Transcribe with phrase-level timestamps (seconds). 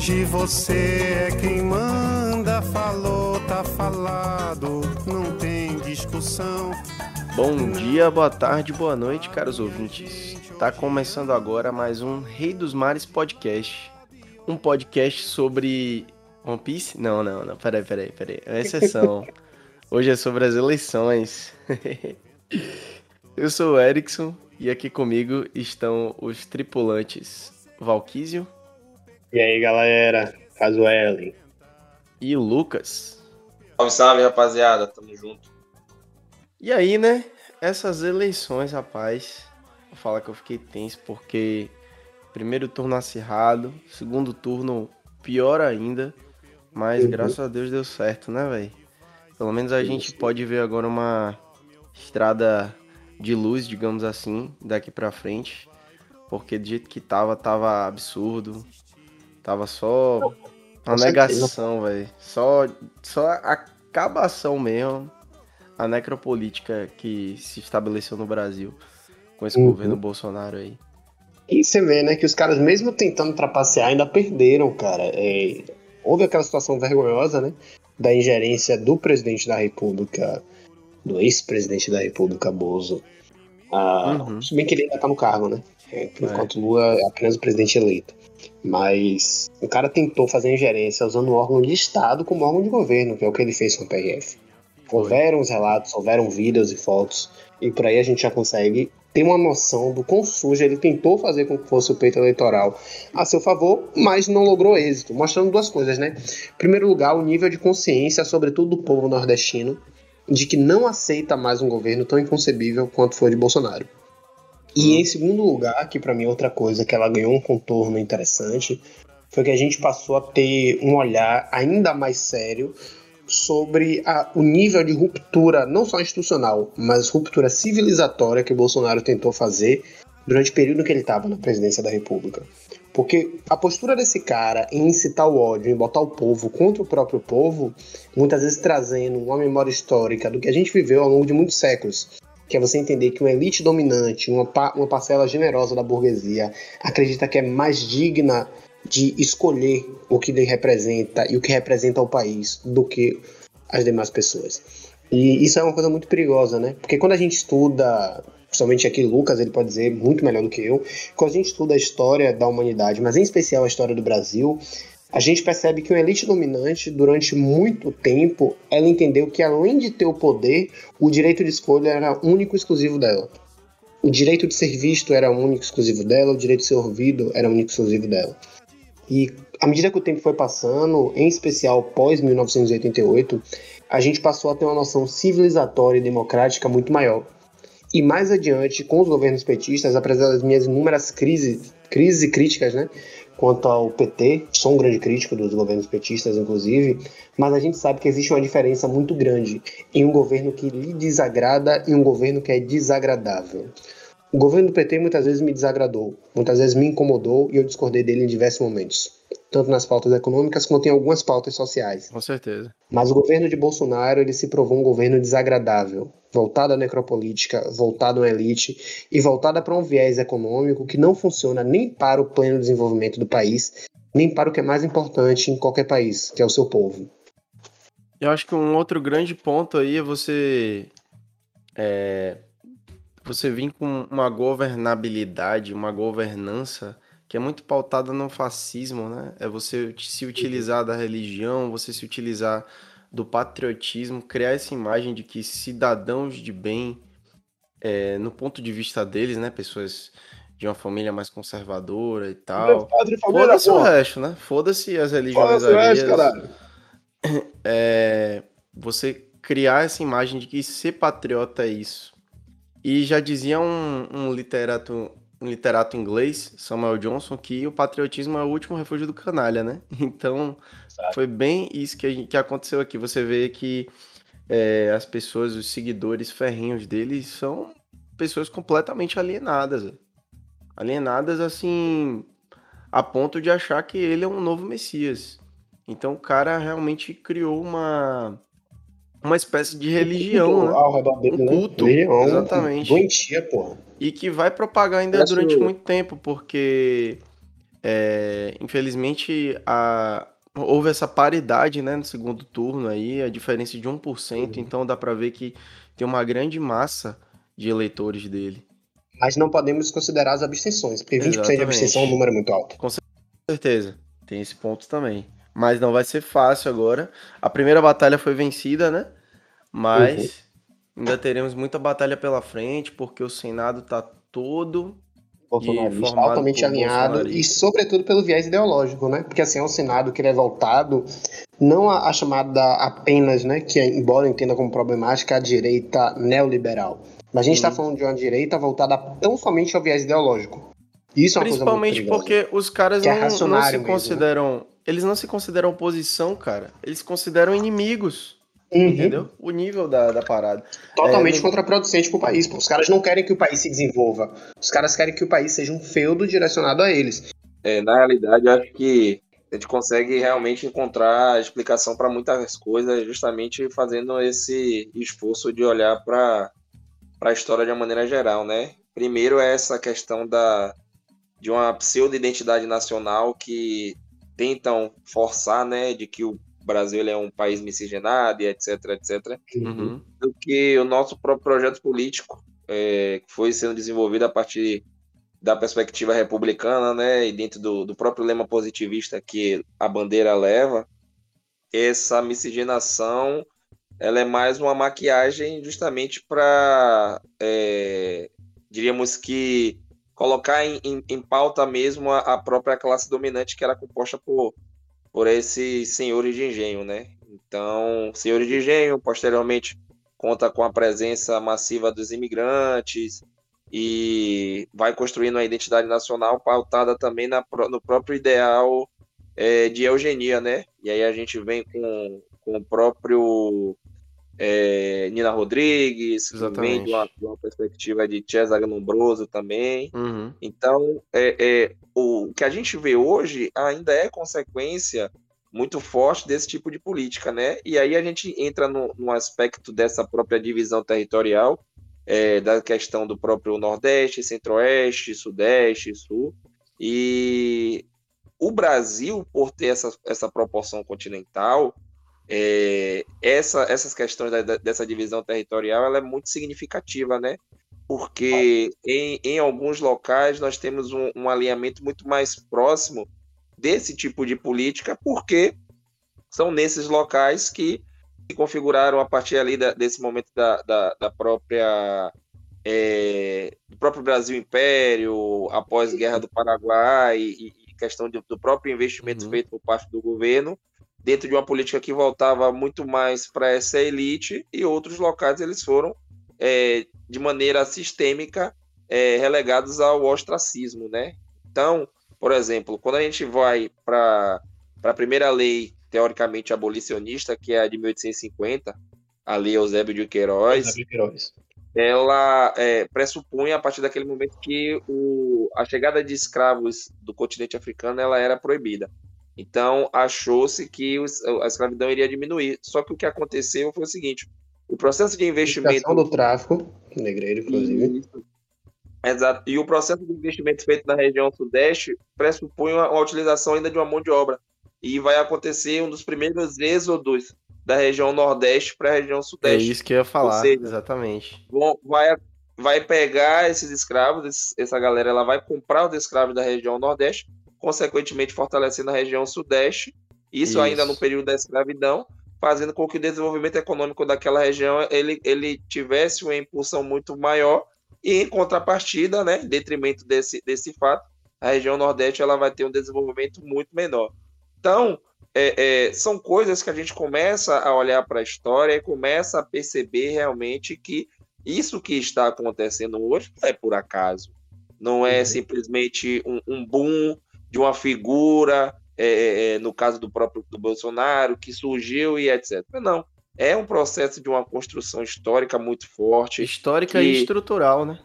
[0.00, 6.70] Hoje você é quem manda, falou, tá falado, não tem discussão.
[7.36, 10.38] Bom dia, boa tarde, boa noite, caros ouvintes.
[10.58, 13.92] Tá começando agora mais um Rei dos Mares podcast.
[14.48, 16.06] Um podcast sobre
[16.46, 16.98] One Piece?
[16.98, 17.58] Não, não, não.
[17.58, 18.40] Peraí, peraí, peraí.
[18.46, 19.28] É exceção.
[19.90, 21.52] Hoje é sobre as eleições.
[23.36, 28.46] Eu sou o Erickson e aqui comigo estão os tripulantes Valquísio.
[29.32, 30.34] E aí, galera?
[30.60, 31.34] Ellen.
[32.20, 33.22] E o Lucas.
[33.76, 34.88] Salve, salve, rapaziada.
[34.88, 35.48] Tamo junto.
[36.60, 37.24] E aí, né?
[37.60, 39.46] Essas eleições, rapaz.
[39.88, 41.70] Vou falar que eu fiquei tenso porque
[42.32, 44.90] primeiro turno acirrado, segundo turno
[45.22, 46.12] pior ainda.
[46.72, 47.10] Mas uhum.
[47.10, 48.72] graças a Deus deu certo, né, velho?
[49.38, 51.38] Pelo menos a gente pode ver agora uma
[51.94, 52.74] estrada
[53.18, 55.68] de luz, digamos assim, daqui para frente,
[56.28, 58.64] porque do jeito que tava, tava absurdo.
[59.42, 60.20] Tava só
[60.86, 62.08] uma negação, velho.
[62.18, 62.66] Só,
[63.02, 65.10] só acabação mesmo.
[65.78, 68.74] A necropolítica que se estabeleceu no Brasil
[69.38, 69.66] com esse uhum.
[69.66, 70.76] governo Bolsonaro aí.
[71.48, 75.04] E você vê, né, que os caras, mesmo tentando trapacear, ainda perderam, cara.
[75.14, 75.64] É,
[76.04, 77.54] houve aquela situação vergonhosa, né,
[77.98, 80.42] da ingerência do presidente da República
[81.04, 83.02] do ex-presidente da República, Bozo.
[83.72, 84.42] Ah, uhum.
[84.42, 85.62] Se bem que ele ainda tá no cargo, né?
[85.92, 86.60] É, enquanto é.
[86.60, 88.14] Lula é apenas o presidente eleito.
[88.62, 93.16] Mas o cara tentou fazer ingerência usando o órgão de Estado como órgão de governo,
[93.16, 94.38] que é o que ele fez com o PRF.
[94.92, 99.22] Houveram os relatos, houveram vídeos e fotos, e por aí a gente já consegue ter
[99.22, 102.78] uma noção do quão sujo ele tentou fazer com que fosse o peito eleitoral
[103.12, 106.16] a seu favor, mas não logrou êxito, mostrando duas coisas, né?
[106.16, 109.78] Em primeiro lugar, o nível de consciência, sobretudo do povo nordestino,
[110.28, 113.86] de que não aceita mais um governo tão inconcebível quanto foi de Bolsonaro.
[114.74, 117.98] E em segundo lugar, que para mim é outra coisa que ela ganhou um contorno
[117.98, 118.80] interessante,
[119.30, 122.74] foi que a gente passou a ter um olhar ainda mais sério
[123.26, 129.02] sobre a, o nível de ruptura, não só institucional, mas ruptura civilizatória que o Bolsonaro
[129.02, 129.82] tentou fazer
[130.26, 132.42] durante o período que ele estava na presidência da República.
[132.92, 136.86] Porque a postura desse cara em incitar o ódio, em botar o povo contra o
[136.86, 137.72] próprio povo,
[138.16, 141.56] muitas vezes trazendo uma memória histórica do que a gente viveu ao longo de muitos
[141.56, 142.10] séculos,
[142.50, 144.42] que é você entender que uma elite dominante, uma,
[144.74, 146.52] uma parcela generosa da burguesia,
[146.82, 148.48] acredita que é mais digna
[148.84, 153.20] de escolher o que ele representa e o que representa o país do que
[153.68, 154.60] as demais pessoas.
[155.12, 156.74] E isso é uma coisa muito perigosa, né?
[156.80, 160.60] Porque quando a gente estuda principalmente aqui Lucas, ele pode dizer muito melhor do que
[160.60, 160.82] eu,
[161.14, 164.58] quando a gente estuda a história da humanidade, mas em especial a história do Brasil,
[165.12, 169.90] a gente percebe que uma elite dominante, durante muito tempo, ela entendeu que além de
[169.90, 173.28] ter o poder, o direito de escolha era único e exclusivo dela.
[174.02, 177.30] O direito de ser visto era único e exclusivo dela, o direito de ser ouvido
[177.34, 178.36] era único e exclusivo dela.
[179.10, 183.42] E à medida que o tempo foi passando, em especial pós 1988,
[183.90, 187.26] a gente passou a ter uma noção civilizatória e democrática muito maior.
[187.92, 192.72] E mais adiante, com os governos petistas, apesar das minhas inúmeras crises, crises e críticas,
[192.72, 192.88] né?
[193.40, 196.98] Quanto ao PT, sou um grande crítico dos governos petistas, inclusive,
[197.38, 199.62] mas a gente sabe que existe uma diferença muito grande
[199.94, 203.68] em um governo que lhe desagrada e um governo que é desagradável.
[204.30, 208.02] O governo do PT muitas vezes me desagradou, muitas vezes me incomodou e eu discordei
[208.02, 209.19] dele em diversos momentos
[209.50, 212.08] tanto nas pautas econômicas quanto em algumas pautas sociais.
[212.08, 212.72] Com certeza.
[212.90, 218.22] Mas o governo de Bolsonaro ele se provou um governo desagradável, voltado à necropolítica, voltado
[218.22, 222.60] à elite e voltado para um viés econômico que não funciona nem para o pleno
[222.60, 226.46] desenvolvimento do país, nem para o que é mais importante em qualquer país, que é
[226.46, 227.10] o seu povo.
[228.20, 230.86] Eu acho que um outro grande ponto aí é você
[231.74, 232.36] é,
[233.24, 236.96] você vir com uma governabilidade, uma governança
[237.30, 239.32] que é muito pautada no fascismo, né?
[239.38, 242.66] É você se utilizar da religião, você se utilizar
[243.10, 247.00] do patriotismo, criar essa imagem de que cidadãos de bem,
[247.80, 249.48] é, no ponto de vista deles, né?
[249.48, 250.10] Pessoas
[250.58, 252.88] de uma família mais conservadora e tal.
[253.20, 254.36] Foda-se o resto, né?
[254.36, 256.02] Foda-se as religiões alheias.
[257.62, 258.42] É,
[258.72, 262.12] você criar essa imagem de que ser patriota é isso.
[262.82, 268.48] E já dizia um, um literato literato inglês, Samuel Johnson, que o patriotismo é o
[268.48, 269.80] último refúgio do canalha, né?
[269.98, 270.56] Então,
[271.14, 272.98] foi bem isso que, gente, que aconteceu aqui.
[272.98, 273.88] Você vê que
[274.48, 277.72] é, as pessoas, os seguidores ferrinhos dele, são
[278.16, 279.92] pessoas completamente alienadas.
[280.76, 282.24] Alienadas, assim,
[282.92, 285.40] a ponto de achar que ele é um novo Messias.
[285.88, 288.40] Então, o cara realmente criou uma
[289.22, 290.72] uma espécie de religião, né?
[290.72, 291.52] Ao redor dele, um né?
[291.52, 291.90] culto, né?
[291.90, 292.88] Religião, exatamente.
[292.88, 293.78] Doentia, porra.
[293.98, 297.18] E que vai propagar ainda Parece durante muito tempo, porque
[297.82, 304.00] É, infelizmente, a, houve essa paridade né, no segundo turno aí, a diferença de 1%,
[304.36, 304.52] uhum.
[304.56, 305.54] então dá para ver que
[305.96, 307.18] tem uma grande massa
[307.56, 308.66] de eleitores dele.
[309.20, 311.56] Mas não podemos considerar as abstenções, porque 20% Exatamente.
[311.56, 312.76] de abstenção é um número muito alto.
[312.76, 312.88] Com
[313.50, 313.96] certeza,
[314.26, 315.26] tem esse ponto também.
[315.54, 317.10] Mas não vai ser fácil agora.
[317.40, 319.06] A primeira batalha foi vencida, né?
[319.72, 320.44] Mas
[320.96, 321.02] uhum.
[321.02, 324.96] ainda teremos muita batalha pela frente, porque o Senado tá todo
[325.50, 329.24] bolsonarista, altamente alinhado e, sobretudo, pelo viés ideológico, né?
[329.24, 331.04] Porque assim é um Senado que ele é voltado
[331.60, 333.60] não a, a chamada apenas, né?
[333.60, 337.02] Que embora entenda como problemática a direita neoliberal,
[337.32, 340.70] mas a gente está falando de uma direita voltada tão somente ao viés ideológico.
[341.16, 344.54] Isso é uma Principalmente coisa muito porque os caras não, é não, se mesmo, consideram.
[344.58, 344.62] Né?
[344.86, 346.70] Eles não se consideram oposição, cara.
[346.82, 348.38] Eles se consideram inimigos.
[348.72, 348.88] Uhum.
[348.88, 349.28] Entendeu?
[349.38, 350.62] O nível da, da parada.
[350.94, 352.46] Totalmente é, contraproducente pro país.
[352.46, 352.56] Pô.
[352.56, 354.32] Os caras não querem que o país se desenvolva.
[354.60, 357.30] Os caras querem que o país seja um feudo direcionado a eles.
[357.64, 363.04] É, na realidade, eu acho que a gente consegue realmente encontrar explicação para muitas coisas,
[363.04, 366.52] justamente fazendo esse esforço de olhar para
[367.20, 368.74] a história de uma maneira geral, né?
[368.94, 370.72] Primeiro é essa questão da,
[371.40, 373.96] de uma pseudo-identidade nacional que
[374.40, 380.02] tentam forçar, né, de que o Brasil é um país miscigenado e etc, etc, uhum.
[380.18, 384.82] do que o nosso próprio projeto político é, que foi sendo desenvolvido a partir
[385.42, 390.88] da perspectiva republicana, né, e dentro do, do próprio lema positivista que a bandeira leva,
[391.70, 393.44] essa miscigenação
[393.98, 398.30] ela é mais uma maquiagem justamente para, é,
[398.70, 399.78] diríamos que,
[400.20, 404.52] colocar em, em, em pauta mesmo a, a, própria classe dominante que era composta por,
[405.10, 407.06] por esses senhores de engenho, né?
[407.26, 409.80] Então, senhores de engenho, posteriormente
[410.18, 413.24] conta com a presença massiva dos imigrantes,
[413.72, 418.86] e vai construindo a identidade nacional pautada também na, no próprio ideal
[419.34, 420.66] é, de eugenia, né?
[420.82, 423.74] E aí a gente vem com, com o próprio
[424.42, 429.90] é, Nina Rodrigues, que vem de uma, de uma, perspectiva de Cesare Lombroso também.
[429.92, 430.32] Uhum.
[430.40, 435.12] Então, é, é, o que a gente vê hoje ainda é consequência
[435.52, 437.58] muito forte desse tipo de política, né?
[437.66, 441.62] E aí a gente entra no, no aspecto dessa própria divisão territorial,
[442.06, 446.34] é, da questão do próprio Nordeste, Centro-Oeste, Sudeste, Sul.
[446.80, 447.84] E
[448.38, 451.74] o Brasil, por ter essa, essa proporção continental,
[452.32, 457.36] é, essa, essas questões da, dessa divisão territorial ela é muito significativa, né?
[457.88, 463.08] Porque em, em alguns locais nós temos um, um alinhamento muito mais próximo
[463.58, 465.56] desse tipo de política, porque
[466.30, 467.82] são nesses locais que
[468.30, 472.12] se configuraram a partir ali da, desse momento da, da, da própria
[472.64, 478.38] é, do próprio Brasil Império, após a Guerra do Paraguai e, e questão de, do
[478.38, 479.30] próprio investimento uhum.
[479.30, 480.56] feito por parte do governo,
[481.02, 485.62] dentro de uma política que voltava muito mais para essa elite e outros locais eles
[485.62, 485.94] foram
[486.38, 488.54] é, de maneira sistêmica
[488.88, 491.14] é, relegados ao ostracismo, né?
[491.50, 491.88] Então,
[492.18, 494.40] por exemplo, quando a gente vai para
[494.82, 498.74] a primeira lei teoricamente abolicionista, que é a de 1850,
[499.26, 501.32] a Lei Eusébio de Queiroz, Eusébio Queiroz.
[501.74, 507.56] ela é, pressupunha, a partir daquele momento, que o, a chegada de escravos do continente
[507.56, 508.90] africano ela era proibida.
[509.36, 510.98] Então, achou-se que
[511.42, 512.58] a escravidão iria diminuir.
[512.62, 514.28] Só que o que aconteceu foi o seguinte:
[514.68, 515.94] o processo de investimento.
[515.94, 518.02] do tráfico, negreiro, inclusive.
[519.04, 519.42] Exato.
[519.46, 523.84] E o processo de investimento feito na região sudeste pressupunha uma utilização ainda de uma
[523.84, 524.38] mão de obra
[524.82, 527.34] e vai acontecer um dos primeiros êxodos
[527.64, 529.68] da região Nordeste para a região Sudeste.
[529.68, 531.46] É isso que eu ia falar, seja, exatamente.
[531.50, 532.16] Vão, vai,
[532.56, 538.32] vai pegar esses escravos, essa galera ela vai comprar os escravos da região Nordeste, consequentemente
[538.32, 539.94] fortalecendo a região Sudeste,
[540.32, 540.60] isso, isso.
[540.60, 542.06] ainda no período da escravidão,
[542.40, 547.64] fazendo com que o desenvolvimento econômico daquela região ele, ele tivesse uma impulsão muito maior
[548.02, 551.06] e em contrapartida, né, em detrimento desse, desse fato,
[551.40, 554.10] a região Nordeste ela vai ter um desenvolvimento muito menor.
[554.58, 554.98] Então,
[555.34, 559.38] é, é, são coisas que a gente começa a olhar para a história e começa
[559.38, 561.08] a perceber realmente que
[561.44, 564.32] isso que está acontecendo hoje não é por acaso.
[564.78, 565.24] Não é uhum.
[565.26, 567.16] simplesmente um, um boom
[567.50, 572.30] de uma figura, é, é, é, no caso do próprio do Bolsonaro, que surgiu e
[572.30, 572.64] etc.
[572.74, 573.04] Não.
[573.36, 576.42] É um processo de uma construção histórica muito forte.
[576.42, 577.06] Histórica que...
[577.06, 577.98] e estrutural, né?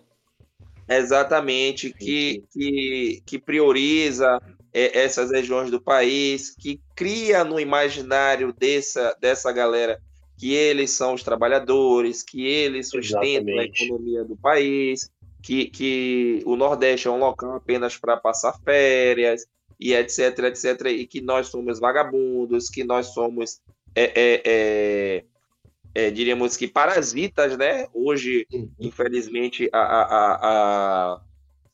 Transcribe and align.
Exatamente, 0.87 1.91
que, 1.91 2.43
que, 2.53 3.21
que 3.25 3.39
prioriza 3.39 4.39
é, 4.71 5.03
essas 5.03 5.31
regiões 5.31 5.71
do 5.71 5.81
país, 5.81 6.55
que 6.55 6.79
cria 6.95 7.43
no 7.43 7.59
imaginário 7.59 8.53
dessa, 8.53 9.17
dessa 9.19 9.51
galera 9.51 9.99
que 10.37 10.53
eles 10.53 10.91
são 10.91 11.13
os 11.13 11.23
trabalhadores, 11.23 12.21
que 12.21 12.45
eles 12.45 12.89
sustentam 12.89 13.53
Exatamente. 13.53 13.81
a 13.81 13.85
economia 13.85 14.23
do 14.23 14.35
país, 14.35 15.09
que, 15.45 15.67
que 15.67 16.41
o 16.43 16.55
Nordeste 16.55 17.07
é 17.07 17.11
um 17.11 17.19
local 17.19 17.53
apenas 17.53 17.95
para 17.95 18.17
passar 18.17 18.59
férias, 18.63 19.45
e 19.79 19.93
etc, 19.93 20.39
etc, 20.39 20.87
e 20.87 21.05
que 21.05 21.21
nós 21.21 21.49
somos 21.49 21.79
vagabundos, 21.79 22.67
que 22.67 22.83
nós 22.83 23.13
somos, 23.13 23.61
é, 23.93 24.05
é, 24.05 24.41
é, 24.43 25.25
é 25.93 26.09
diríamos 26.09 26.57
que 26.57 26.67
parasitas, 26.67 27.55
né? 27.57 27.87
Hoje, 27.93 28.47
uhum. 28.51 28.71
infelizmente, 28.79 29.69
a, 29.71 29.79
a, 29.79 30.39
a, 31.13 31.21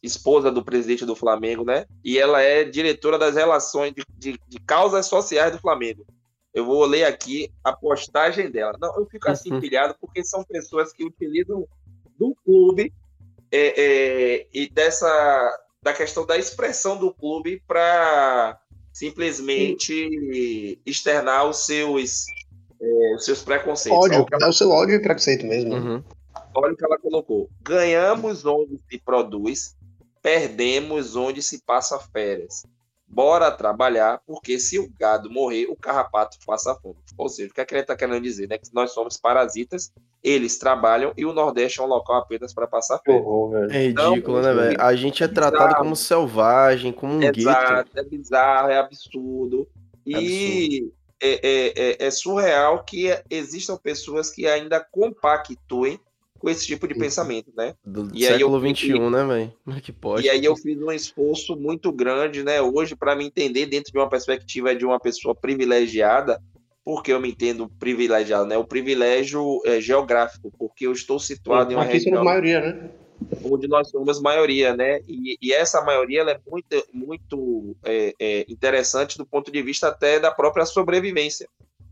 esposa 0.03 0.51
do 0.51 0.65
presidente 0.65 1.05
do 1.05 1.15
Flamengo, 1.15 1.63
né? 1.63 1.85
E 2.03 2.19
ela 2.19 2.41
é 2.41 2.65
diretora 2.65 3.17
das 3.17 3.35
relações 3.35 3.93
de, 3.93 4.03
de, 4.17 4.39
de 4.49 4.59
causas 4.59 5.05
sociais 5.05 5.53
do 5.53 5.61
Flamengo. 5.61 6.05
Eu 6.53 6.65
vou 6.65 6.83
ler 6.83 7.05
aqui 7.05 7.49
a 7.63 7.71
postagem 7.71 8.51
dela. 8.51 8.75
Não, 8.81 8.93
eu 8.97 9.05
fico 9.05 9.31
assim 9.31 9.53
uhum. 9.53 9.61
pilhado 9.61 9.95
porque 10.01 10.25
são 10.25 10.43
pessoas 10.43 10.91
que 10.91 11.05
utilizam 11.05 11.65
do 12.19 12.35
clube 12.43 12.91
é, 13.51 13.73
é, 13.77 14.47
e 14.53 14.69
dessa 14.69 15.59
da 15.83 15.93
questão 15.93 16.25
da 16.25 16.37
expressão 16.37 16.97
do 16.97 17.13
clube 17.13 17.61
para 17.67 18.59
simplesmente 18.93 19.93
Sim. 19.93 20.77
externar 20.85 21.47
os 21.49 21.65
seus 21.65 22.25
é, 22.79 23.15
os 23.15 23.25
seus 23.25 23.41
preconceitos. 23.41 23.99
Ódio, 23.99 24.25
ela... 24.31 24.45
é 24.45 24.49
o 24.49 24.53
seu 24.53 24.69
ódio 24.69 24.95
e 24.95 25.01
preconceito 25.01 25.45
mesmo. 25.45 25.73
Uhum. 25.73 26.03
Olha 26.53 26.73
o 26.73 26.77
que 26.77 26.85
ela 26.85 26.97
colocou. 26.97 27.49
Ganhamos 27.61 28.45
onde 28.45 28.79
se 28.89 28.97
produz, 28.99 29.75
perdemos 30.21 31.15
onde 31.15 31.41
se 31.41 31.61
passa 31.61 31.99
férias. 31.99 32.65
Bora 33.13 33.51
trabalhar, 33.51 34.21
porque 34.25 34.57
se 34.57 34.79
o 34.79 34.89
gado 34.97 35.29
morrer, 35.29 35.65
o 35.65 35.75
carrapato 35.75 36.37
faça 36.45 36.73
fome. 36.75 36.95
Ou 37.17 37.27
seja, 37.27 37.51
o 37.51 37.53
que, 37.53 37.59
é 37.59 37.65
que 37.65 37.73
ele 37.73 37.81
está 37.81 37.93
querendo 37.93 38.21
dizer? 38.21 38.47
Né? 38.47 38.57
Que 38.57 38.73
nós 38.73 38.93
somos 38.93 39.17
parasitas, 39.17 39.91
eles 40.23 40.57
trabalham 40.57 41.11
e 41.17 41.25
o 41.25 41.33
Nordeste 41.33 41.81
é 41.81 41.83
um 41.83 41.87
local 41.87 42.15
apenas 42.15 42.53
para 42.53 42.67
passar 42.67 43.01
fome. 43.05 43.67
é 43.69 43.87
ridículo, 43.87 44.39
então, 44.39 44.41
né, 44.41 44.53
velho? 44.53 44.81
A 44.81 44.95
gente 44.95 45.21
é, 45.21 45.25
é 45.25 45.29
tratado 45.29 45.75
como 45.75 45.93
selvagem, 45.93 46.93
como 46.93 47.13
um 47.15 47.21
Exato, 47.21 47.75
gueto. 47.75 47.99
É 47.99 48.03
bizarro, 48.03 48.69
é 48.69 48.77
absurdo. 48.77 49.67
E 50.05 50.15
absurdo. 50.15 50.93
É, 51.21 51.29
é, 51.43 51.73
é, 51.75 52.07
é 52.07 52.11
surreal 52.11 52.83
que 52.85 53.07
existam 53.29 53.77
pessoas 53.77 54.31
que 54.31 54.47
ainda 54.47 54.79
compactuem 54.79 55.99
com 56.41 56.49
esse 56.49 56.65
tipo 56.65 56.87
de 56.87 56.95
pensamento, 56.95 57.51
né? 57.55 57.75
Do 57.85 58.09
e 58.15 58.25
século 58.25 58.59
XXI, 58.59 58.99
né, 59.11 59.23
velho? 59.23 59.53
É 59.77 59.79
que 59.79 59.91
pode. 59.91 60.25
E 60.25 60.29
aí 60.29 60.43
eu 60.43 60.55
fiz 60.55 60.75
um 60.81 60.91
esforço 60.91 61.55
muito 61.55 61.91
grande, 61.91 62.43
né, 62.43 62.59
hoje, 62.59 62.95
para 62.95 63.15
me 63.15 63.25
entender 63.25 63.67
dentro 63.67 63.91
de 63.91 63.97
uma 63.99 64.09
perspectiva 64.09 64.75
de 64.75 64.83
uma 64.83 64.99
pessoa 64.99 65.35
privilegiada, 65.35 66.41
porque 66.83 67.13
eu 67.13 67.21
me 67.21 67.29
entendo 67.29 67.69
privilegiado, 67.79 68.45
né? 68.45 68.57
O 68.57 68.65
privilégio 68.65 69.61
é, 69.65 69.79
geográfico, 69.79 70.51
porque 70.57 70.87
eu 70.87 70.91
estou 70.91 71.19
situado 71.19 71.69
Sim, 71.69 71.73
em 71.73 71.77
uma 71.77 71.83
aqui 71.83 71.93
região... 71.93 72.23
maioria, 72.23 72.59
né? 72.59 72.89
Onde 73.45 73.67
nós 73.67 73.91
somos 73.91 74.19
maioria, 74.19 74.75
né? 74.75 74.99
E, 75.07 75.37
e 75.39 75.53
essa 75.53 75.79
maioria 75.83 76.23
é 76.23 76.39
muito, 76.49 76.87
muito 76.91 77.75
é, 77.85 78.15
é, 78.19 78.45
interessante 78.49 79.15
do 79.15 79.27
ponto 79.27 79.51
de 79.51 79.61
vista 79.61 79.89
até 79.89 80.19
da 80.19 80.31
própria 80.31 80.65
sobrevivência. 80.65 81.47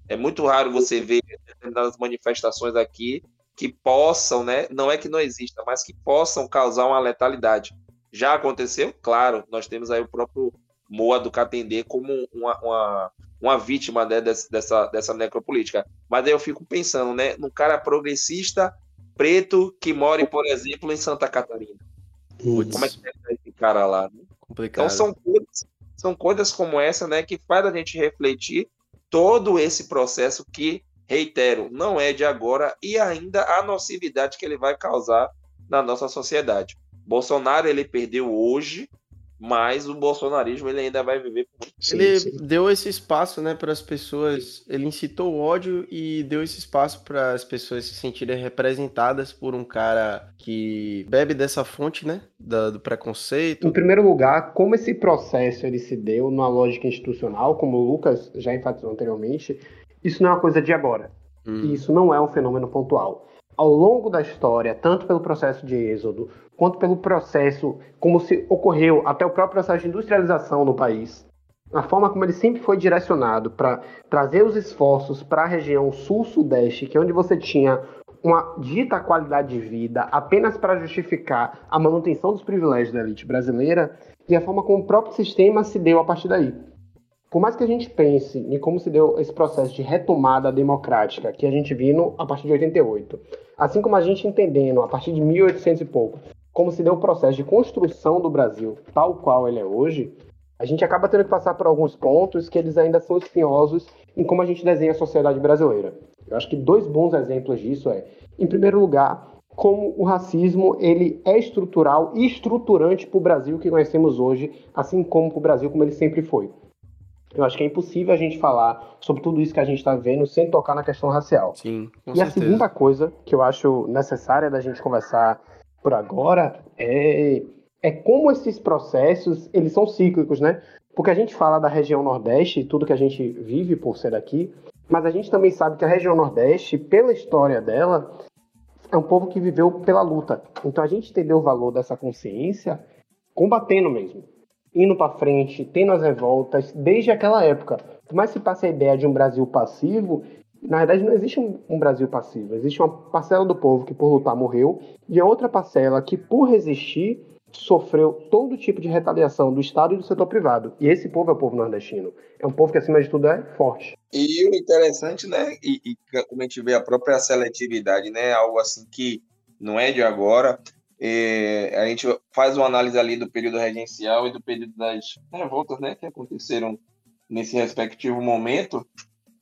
É 0.07 0.17
muito 0.17 0.43
raro 0.43 0.71
você 0.71 0.99
ver 0.99 1.21
determinadas 1.21 1.95
manifestações 1.99 2.75
aqui 2.75 3.21
que 3.59 3.67
possam, 3.67 4.41
né? 4.41 4.67
Não 4.71 4.89
é 4.89 4.97
que 4.97 5.09
não 5.09 5.19
exista, 5.19 5.61
mas 5.67 5.83
que 5.83 5.93
possam 5.93 6.47
causar 6.47 6.85
uma 6.85 6.97
letalidade. 6.97 7.75
Já 8.09 8.33
aconteceu? 8.33 8.93
Claro, 9.01 9.43
nós 9.51 9.67
temos 9.67 9.91
aí 9.91 9.99
o 9.99 10.07
próprio 10.07 10.53
Moa 10.89 11.19
do 11.19 11.29
Catendê 11.29 11.83
como 11.83 12.25
uma, 12.31 12.57
uma, 12.61 13.11
uma 13.41 13.57
vítima 13.59 14.05
né, 14.05 14.21
dessa, 14.21 14.85
dessa 14.87 15.13
necropolítica. 15.13 15.85
Mas 16.09 16.25
aí 16.25 16.31
eu 16.31 16.39
fico 16.39 16.63
pensando, 16.63 17.13
né? 17.13 17.35
Num 17.35 17.49
cara 17.49 17.77
progressista 17.77 18.73
preto 19.13 19.75
que 19.81 19.91
mora, 19.91 20.25
por 20.25 20.45
exemplo, 20.45 20.89
em 20.93 20.97
Santa 20.97 21.27
Catarina. 21.27 21.75
Isso. 22.39 22.71
Como 22.71 22.85
é 22.85 22.87
que 22.87 23.01
é 23.05 23.33
esse 23.33 23.51
cara 23.51 23.85
lá? 23.85 24.03
Né? 24.03 24.23
Complicado. 24.39 24.85
Então 24.85 24.89
são 24.89 25.13
coisas, 25.13 25.65
são 25.97 26.15
coisas 26.15 26.53
como 26.53 26.79
essa, 26.79 27.09
né, 27.09 27.23
que 27.23 27.37
faz 27.45 27.65
a 27.65 27.75
gente 27.75 27.97
refletir 27.97 28.69
todo 29.09 29.59
esse 29.59 29.89
processo 29.89 30.45
que 30.49 30.81
reitero, 31.09 31.69
não 31.71 31.99
é 31.99 32.13
de 32.13 32.23
agora 32.23 32.75
e 32.83 32.99
ainda 32.99 33.43
a 33.43 33.63
nocividade 33.63 34.37
que 34.37 34.45
ele 34.45 34.57
vai 34.57 34.77
causar 34.77 35.27
na 35.67 35.81
nossa 35.81 36.07
sociedade. 36.07 36.77
Bolsonaro 37.05 37.67
ele 37.67 37.83
perdeu 37.83 38.31
hoje, 38.31 38.87
mas 39.39 39.89
o 39.89 39.95
bolsonarismo 39.95 40.69
ele 40.69 40.81
ainda 40.81 41.01
vai 41.01 41.17
viver 41.17 41.47
por 41.47 41.65
muito 41.65 41.73
tempo. 41.79 42.03
Ele 42.03 42.19
sim. 42.19 42.37
deu 42.41 42.69
esse 42.69 42.89
espaço, 42.89 43.41
né, 43.41 43.55
para 43.55 43.71
as 43.71 43.81
pessoas, 43.81 44.63
ele 44.69 44.85
incitou 44.85 45.33
o 45.33 45.39
ódio 45.39 45.87
e 45.89 46.23
deu 46.23 46.43
esse 46.43 46.59
espaço 46.59 47.03
para 47.03 47.31
as 47.31 47.43
pessoas 47.43 47.85
se 47.85 47.95
sentirem 47.95 48.37
representadas 48.37 49.33
por 49.33 49.55
um 49.55 49.63
cara 49.63 50.31
que 50.37 51.07
bebe 51.09 51.33
dessa 51.33 51.63
fonte, 51.63 52.05
né, 52.05 52.21
do, 52.37 52.73
do 52.73 52.79
preconceito. 52.79 53.65
Em 53.65 53.71
primeiro 53.71 54.03
lugar, 54.03 54.53
como 54.53 54.75
esse 54.75 54.93
processo 54.93 55.65
ele 55.65 55.79
se 55.79 55.95
deu 55.95 56.29
numa 56.29 56.47
lógica 56.47 56.87
institucional, 56.87 57.57
como 57.57 57.77
o 57.77 57.91
Lucas 57.91 58.29
já 58.35 58.53
enfatizou 58.53 58.91
anteriormente, 58.91 59.57
isso 60.03 60.23
não 60.23 60.29
é 60.29 60.33
uma 60.33 60.39
coisa 60.39 60.61
de 60.61 60.73
agora. 60.73 61.11
Hum. 61.45 61.71
Isso 61.73 61.91
não 61.91 62.13
é 62.13 62.21
um 62.21 62.27
fenômeno 62.27 62.67
pontual. 62.67 63.27
Ao 63.57 63.67
longo 63.67 64.09
da 64.09 64.21
história, 64.21 64.73
tanto 64.73 65.05
pelo 65.05 65.19
processo 65.19 65.65
de 65.65 65.75
êxodo, 65.75 66.29
quanto 66.55 66.77
pelo 66.77 66.97
processo 66.97 67.77
como 67.99 68.19
se 68.19 68.45
ocorreu 68.49 69.01
até 69.05 69.25
o 69.25 69.29
próprio 69.29 69.61
processo 69.61 69.83
de 69.83 69.89
industrialização 69.89 70.63
no 70.63 70.73
país, 70.73 71.27
a 71.73 71.83
forma 71.83 72.09
como 72.09 72.23
ele 72.23 72.33
sempre 72.33 72.61
foi 72.61 72.77
direcionado 72.77 73.51
para 73.51 73.81
trazer 74.09 74.43
os 74.43 74.55
esforços 74.55 75.21
para 75.21 75.43
a 75.43 75.47
região 75.47 75.91
sul-sudeste, 75.91 76.87
que 76.87 76.97
é 76.97 77.01
onde 77.01 77.11
você 77.11 77.37
tinha 77.37 77.81
uma 78.23 78.55
dita 78.57 78.99
qualidade 78.99 79.49
de 79.49 79.59
vida 79.59 80.01
apenas 80.11 80.57
para 80.57 80.79
justificar 80.79 81.59
a 81.69 81.79
manutenção 81.79 82.31
dos 82.31 82.43
privilégios 82.43 82.93
da 82.93 83.01
elite 83.01 83.25
brasileira, 83.25 83.97
e 84.27 84.35
a 84.35 84.41
forma 84.41 84.63
como 84.63 84.83
o 84.83 84.87
próprio 84.87 85.13
sistema 85.13 85.63
se 85.63 85.77
deu 85.77 85.99
a 85.99 86.05
partir 86.05 86.27
daí 86.27 86.53
por 87.29 87.39
mais 87.39 87.55
que 87.55 87.63
a 87.63 87.67
gente 87.67 87.89
pense 87.89 88.39
em 88.39 88.57
como 88.57 88.79
se 88.79 88.89
deu 88.89 89.19
esse 89.19 89.31
processo 89.31 89.73
de 89.73 89.83
retomada 89.83 90.51
democrática 90.51 91.31
que 91.31 91.45
a 91.45 91.51
gente 91.51 91.73
viu 91.75 92.15
a 92.17 92.25
partir 92.25 92.47
de 92.47 92.53
88, 92.53 93.19
assim 93.57 93.81
como 93.81 93.95
a 93.95 94.01
gente 94.01 94.27
entendendo 94.27 94.81
a 94.81 94.87
partir 94.87 95.13
de 95.13 95.21
1800 95.21 95.81
e 95.81 95.85
pouco, 95.85 96.19
como 96.51 96.71
se 96.71 96.81
deu 96.81 96.93
o 96.93 96.99
processo 96.99 97.37
de 97.37 97.43
construção 97.43 98.19
do 98.19 98.29
Brasil 98.29 98.77
tal 98.93 99.15
qual 99.15 99.47
ele 99.47 99.59
é 99.59 99.65
hoje, 99.65 100.11
a 100.57 100.65
gente 100.65 100.83
acaba 100.83 101.07
tendo 101.07 101.23
que 101.23 101.29
passar 101.29 101.53
por 101.53 101.67
alguns 101.67 101.95
pontos 101.95 102.49
que 102.49 102.57
eles 102.57 102.77
ainda 102.77 102.99
são 102.99 103.17
espinhosos 103.17 103.87
em 104.17 104.23
como 104.23 104.41
a 104.41 104.45
gente 104.45 104.65
desenha 104.65 104.91
a 104.91 104.95
sociedade 104.95 105.39
brasileira. 105.39 105.93
Eu 106.27 106.35
acho 106.35 106.49
que 106.49 106.55
dois 106.55 106.87
bons 106.87 107.13
exemplos 107.13 107.59
disso 107.59 107.89
é, 107.89 108.05
em 108.37 108.47
primeiro 108.47 108.79
lugar, 108.79 109.35
como 109.55 109.93
o 109.97 110.03
racismo 110.03 110.75
ele 110.79 111.21
é 111.25 111.37
estrutural 111.37 112.11
e 112.15 112.25
estruturante 112.25 113.05
para 113.05 113.17
o 113.17 113.21
Brasil 113.21 113.59
que 113.59 113.69
conhecemos 113.69 114.19
hoje, 114.19 114.51
assim 114.73 115.03
como 115.03 115.29
para 115.29 115.37
o 115.37 115.41
Brasil 115.41 115.69
como 115.69 115.83
ele 115.83 115.91
sempre 115.91 116.21
foi. 116.21 116.49
Eu 117.33 117.43
acho 117.43 117.55
que 117.57 117.63
é 117.63 117.67
impossível 117.67 118.13
a 118.13 118.17
gente 118.17 118.39
falar 118.39 118.97
sobre 118.99 119.21
tudo 119.21 119.39
isso 119.39 119.53
que 119.53 119.59
a 119.59 119.65
gente 119.65 119.77
está 119.77 119.95
vendo 119.95 120.25
sem 120.25 120.49
tocar 120.49 120.73
na 120.73 120.83
questão 120.83 121.09
racial. 121.09 121.53
Sim, 121.55 121.89
com 122.05 122.11
e 122.11 122.17
certeza. 122.17 122.23
a 122.23 122.43
segunda 122.43 122.69
coisa 122.69 123.13
que 123.25 123.35
eu 123.35 123.41
acho 123.41 123.85
necessária 123.87 124.49
da 124.49 124.59
gente 124.59 124.81
conversar 124.81 125.39
por 125.81 125.93
agora 125.93 126.59
é, 126.77 127.43
é 127.81 127.91
como 127.91 128.31
esses 128.31 128.59
processos 128.59 129.49
eles 129.53 129.71
são 129.71 129.85
cíclicos, 129.85 130.39
né? 130.39 130.61
Porque 130.95 131.11
a 131.11 131.15
gente 131.15 131.35
fala 131.35 131.59
da 131.59 131.67
região 131.67 132.03
Nordeste, 132.03 132.63
tudo 132.63 132.85
que 132.85 132.93
a 132.93 132.97
gente 132.97 133.29
vive 133.29 133.75
por 133.75 133.95
ser 133.95 134.11
daqui, 134.11 134.53
mas 134.89 135.05
a 135.05 135.11
gente 135.11 135.29
também 135.29 135.51
sabe 135.51 135.77
que 135.77 135.85
a 135.85 135.87
região 135.87 136.15
Nordeste, 136.15 136.77
pela 136.77 137.13
história 137.13 137.61
dela, 137.61 138.17
é 138.91 138.97
um 138.97 139.03
povo 139.03 139.27
que 139.27 139.39
viveu 139.39 139.71
pela 139.71 140.01
luta. 140.01 140.41
Então 140.65 140.83
a 140.83 140.87
gente 140.87 141.11
entendeu 141.11 141.37
o 141.37 141.41
valor 141.43 141.71
dessa 141.71 141.95
consciência 141.95 142.79
combatendo 143.35 143.89
mesmo 143.89 144.23
indo 144.73 144.95
para 144.95 145.17
frente, 145.17 145.65
tendo 145.65 145.91
as 145.91 146.01
revoltas, 146.01 146.71
desde 146.71 147.11
aquela 147.11 147.43
época. 147.43 147.77
Por 148.07 148.15
mais 148.15 148.31
que 148.31 148.39
passe 148.39 148.65
a 148.65 148.69
ideia 148.69 148.97
de 148.97 149.05
um 149.05 149.13
Brasil 149.13 149.45
passivo, 149.45 150.23
na 150.61 150.77
verdade 150.79 151.03
não 151.03 151.13
existe 151.13 151.39
um, 151.39 151.59
um, 151.69 151.79
Brasil 151.79 152.07
passivo. 152.07 152.55
Existe 152.55 152.81
uma 152.81 152.89
parcela 152.89 153.45
do 153.45 153.55
povo 153.55 153.85
que 153.85 153.93
por 153.93 154.13
lutar 154.13 154.35
morreu 154.35 154.79
e 155.07 155.19
a 155.19 155.25
outra 155.25 155.47
parcela 155.47 156.01
que 156.01 156.17
por 156.17 156.49
resistir 156.49 157.23
sofreu 157.51 158.13
todo 158.29 158.57
tipo 158.57 158.79
de 158.79 158.87
retaliação 158.87 159.53
do 159.53 159.59
Estado 159.59 159.93
e 159.93 159.97
do 159.97 160.03
setor 160.03 160.27
privado. 160.27 160.73
E 160.79 160.87
esse 160.87 161.09
povo 161.09 161.31
é 161.31 161.33
o 161.33 161.37
povo 161.37 161.55
nordestino. 161.55 162.13
É 162.39 162.45
um 162.45 162.51
povo 162.51 162.71
que, 162.71 162.77
acima 162.77 163.01
de 163.01 163.09
tudo, 163.09 163.27
é 163.27 163.43
forte. 163.55 163.97
E 164.13 164.47
o 164.47 164.55
interessante, 164.55 165.27
né, 165.27 165.57
e, 165.63 165.81
e 165.83 166.23
como 166.27 166.41
a 166.41 166.43
gente 166.43 166.61
vê 166.61 166.73
a 166.73 166.81
própria 166.81 167.17
seletividade, 167.19 168.11
né, 168.11 168.33
algo 168.33 168.59
assim 168.59 168.85
que 168.91 169.23
não 169.59 169.79
é 169.79 169.91
de 169.91 170.01
agora, 170.01 170.59
a 171.01 171.85
gente 171.85 172.07
faz 172.31 172.57
uma 172.57 172.65
análise 172.65 172.97
ali 172.99 173.15
do 173.15 173.29
período 173.29 173.57
regencial 173.57 174.27
e 174.27 174.33
do 174.33 174.41
período 174.41 174.73
das 174.75 175.05
revoltas 175.31 175.79
né, 175.79 175.95
que 175.95 176.05
aconteceram 176.05 176.77
nesse 177.29 177.55
respectivo 177.55 178.21
momento. 178.21 178.85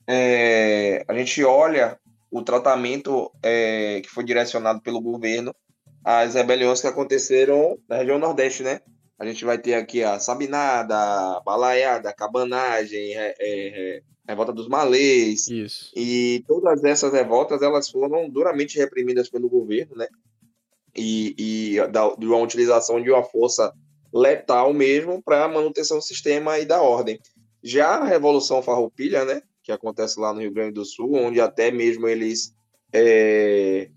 É, 0.07 1.03
a 1.07 1.13
gente 1.13 1.43
olha 1.43 1.99
o 2.29 2.41
tratamento 2.41 3.31
é, 3.41 4.01
que 4.01 4.09
foi 4.09 4.23
direcionado 4.23 4.81
pelo 4.81 5.01
governo 5.01 5.55
às 6.03 6.35
rebeliões 6.35 6.81
que 6.81 6.87
aconteceram 6.87 7.77
na 7.89 7.97
região 7.97 8.19
Nordeste, 8.19 8.63
né? 8.63 8.81
A 9.19 9.25
gente 9.25 9.43
vai 9.43 9.57
ter 9.57 9.73
aqui 9.73 10.03
a 10.03 10.19
Sabinada, 10.19 11.41
Balaiada, 11.43 12.13
Cabanagem, 12.13 13.17
é, 13.17 13.33
é, 13.39 14.01
Revolta 14.27 14.53
dos 14.53 14.67
Malês. 14.67 15.47
Isso. 15.47 15.91
E 15.95 16.43
todas 16.47 16.83
essas 16.83 17.11
revoltas 17.11 17.61
elas 17.61 17.89
foram 17.89 18.29
duramente 18.29 18.77
reprimidas 18.77 19.29
pelo 19.29 19.49
governo, 19.49 19.95
né? 19.95 20.07
E, 20.97 21.35
e 21.37 21.87
da, 21.87 22.13
de 22.15 22.25
uma 22.25 22.39
utilização 22.39 23.01
de 23.01 23.11
uma 23.11 23.23
força 23.23 23.73
letal 24.13 24.73
mesmo 24.73 25.21
para 25.21 25.45
a 25.45 25.47
manutenção 25.47 25.97
do 25.97 26.03
sistema 26.03 26.57
e 26.59 26.65
da 26.65 26.81
ordem. 26.81 27.19
Já 27.63 27.97
a 27.97 28.05
Revolução 28.05 28.61
Farroupilha, 28.61 29.25
né, 29.25 29.41
que 29.63 29.71
acontece 29.71 30.19
lá 30.19 30.33
no 30.33 30.41
Rio 30.41 30.53
Grande 30.53 30.73
do 30.73 30.85
Sul, 30.85 31.13
onde 31.15 31.41
até 31.41 31.71
mesmo 31.71 32.07
eles 32.07 32.55
é, 32.93 33.89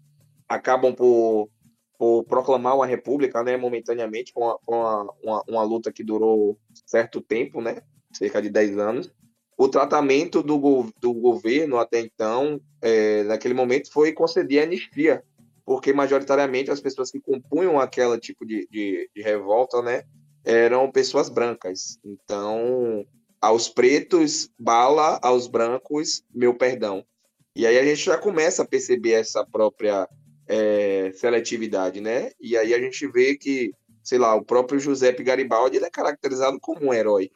acabam 0.48 0.94
por, 0.94 1.48
por, 1.96 2.24
proclamar 2.24 2.74
uma 2.74 2.86
república, 2.86 3.42
né, 3.42 3.56
momentaneamente, 3.56 4.32
com, 4.32 4.56
uma, 4.66 5.14
uma, 5.22 5.44
uma, 5.48 5.62
luta 5.62 5.92
que 5.92 6.02
durou 6.02 6.58
certo 6.84 7.20
tempo, 7.20 7.60
né, 7.60 7.82
cerca 8.12 8.42
de 8.42 8.50
10 8.50 8.78
anos. 8.78 9.12
O 9.56 9.68
tratamento 9.68 10.42
do, 10.42 10.90
do 11.00 11.12
governo 11.12 11.78
até 11.78 12.00
então, 12.00 12.60
é, 12.82 13.22
naquele 13.24 13.54
momento, 13.54 13.92
foi 13.92 14.12
conceder 14.12 14.64
anistia, 14.64 15.22
porque 15.64 15.92
majoritariamente 15.92 16.70
as 16.70 16.80
pessoas 16.80 17.10
que 17.10 17.20
compunham 17.20 17.78
aquele 17.78 18.18
tipo 18.18 18.46
de, 18.46 18.66
de, 18.70 19.10
de 19.14 19.22
revolta, 19.22 19.82
né, 19.82 20.04
eram 20.44 20.90
pessoas 20.90 21.28
brancas. 21.28 21.98
Então, 22.04 23.06
aos 23.40 23.68
pretos, 23.68 24.50
bala, 24.58 25.18
aos 25.22 25.46
brancos, 25.46 26.22
meu 26.34 26.54
perdão. 26.54 27.04
E 27.54 27.66
aí 27.66 27.78
a 27.78 27.84
gente 27.84 28.04
já 28.04 28.16
começa 28.16 28.62
a 28.62 28.66
perceber 28.66 29.12
essa 29.12 29.44
própria 29.44 30.08
é, 30.46 31.12
seletividade, 31.14 32.00
né? 32.00 32.30
E 32.40 32.56
aí 32.56 32.74
a 32.74 32.80
gente 32.80 33.06
vê 33.06 33.36
que, 33.36 33.72
sei 34.02 34.18
lá, 34.18 34.34
o 34.34 34.44
próprio 34.44 34.78
Giuseppe 34.78 35.22
Garibaldi 35.22 35.76
ele 35.76 35.86
é 35.86 35.90
caracterizado 35.90 36.58
como 36.60 36.86
um 36.86 36.94
herói, 36.94 37.30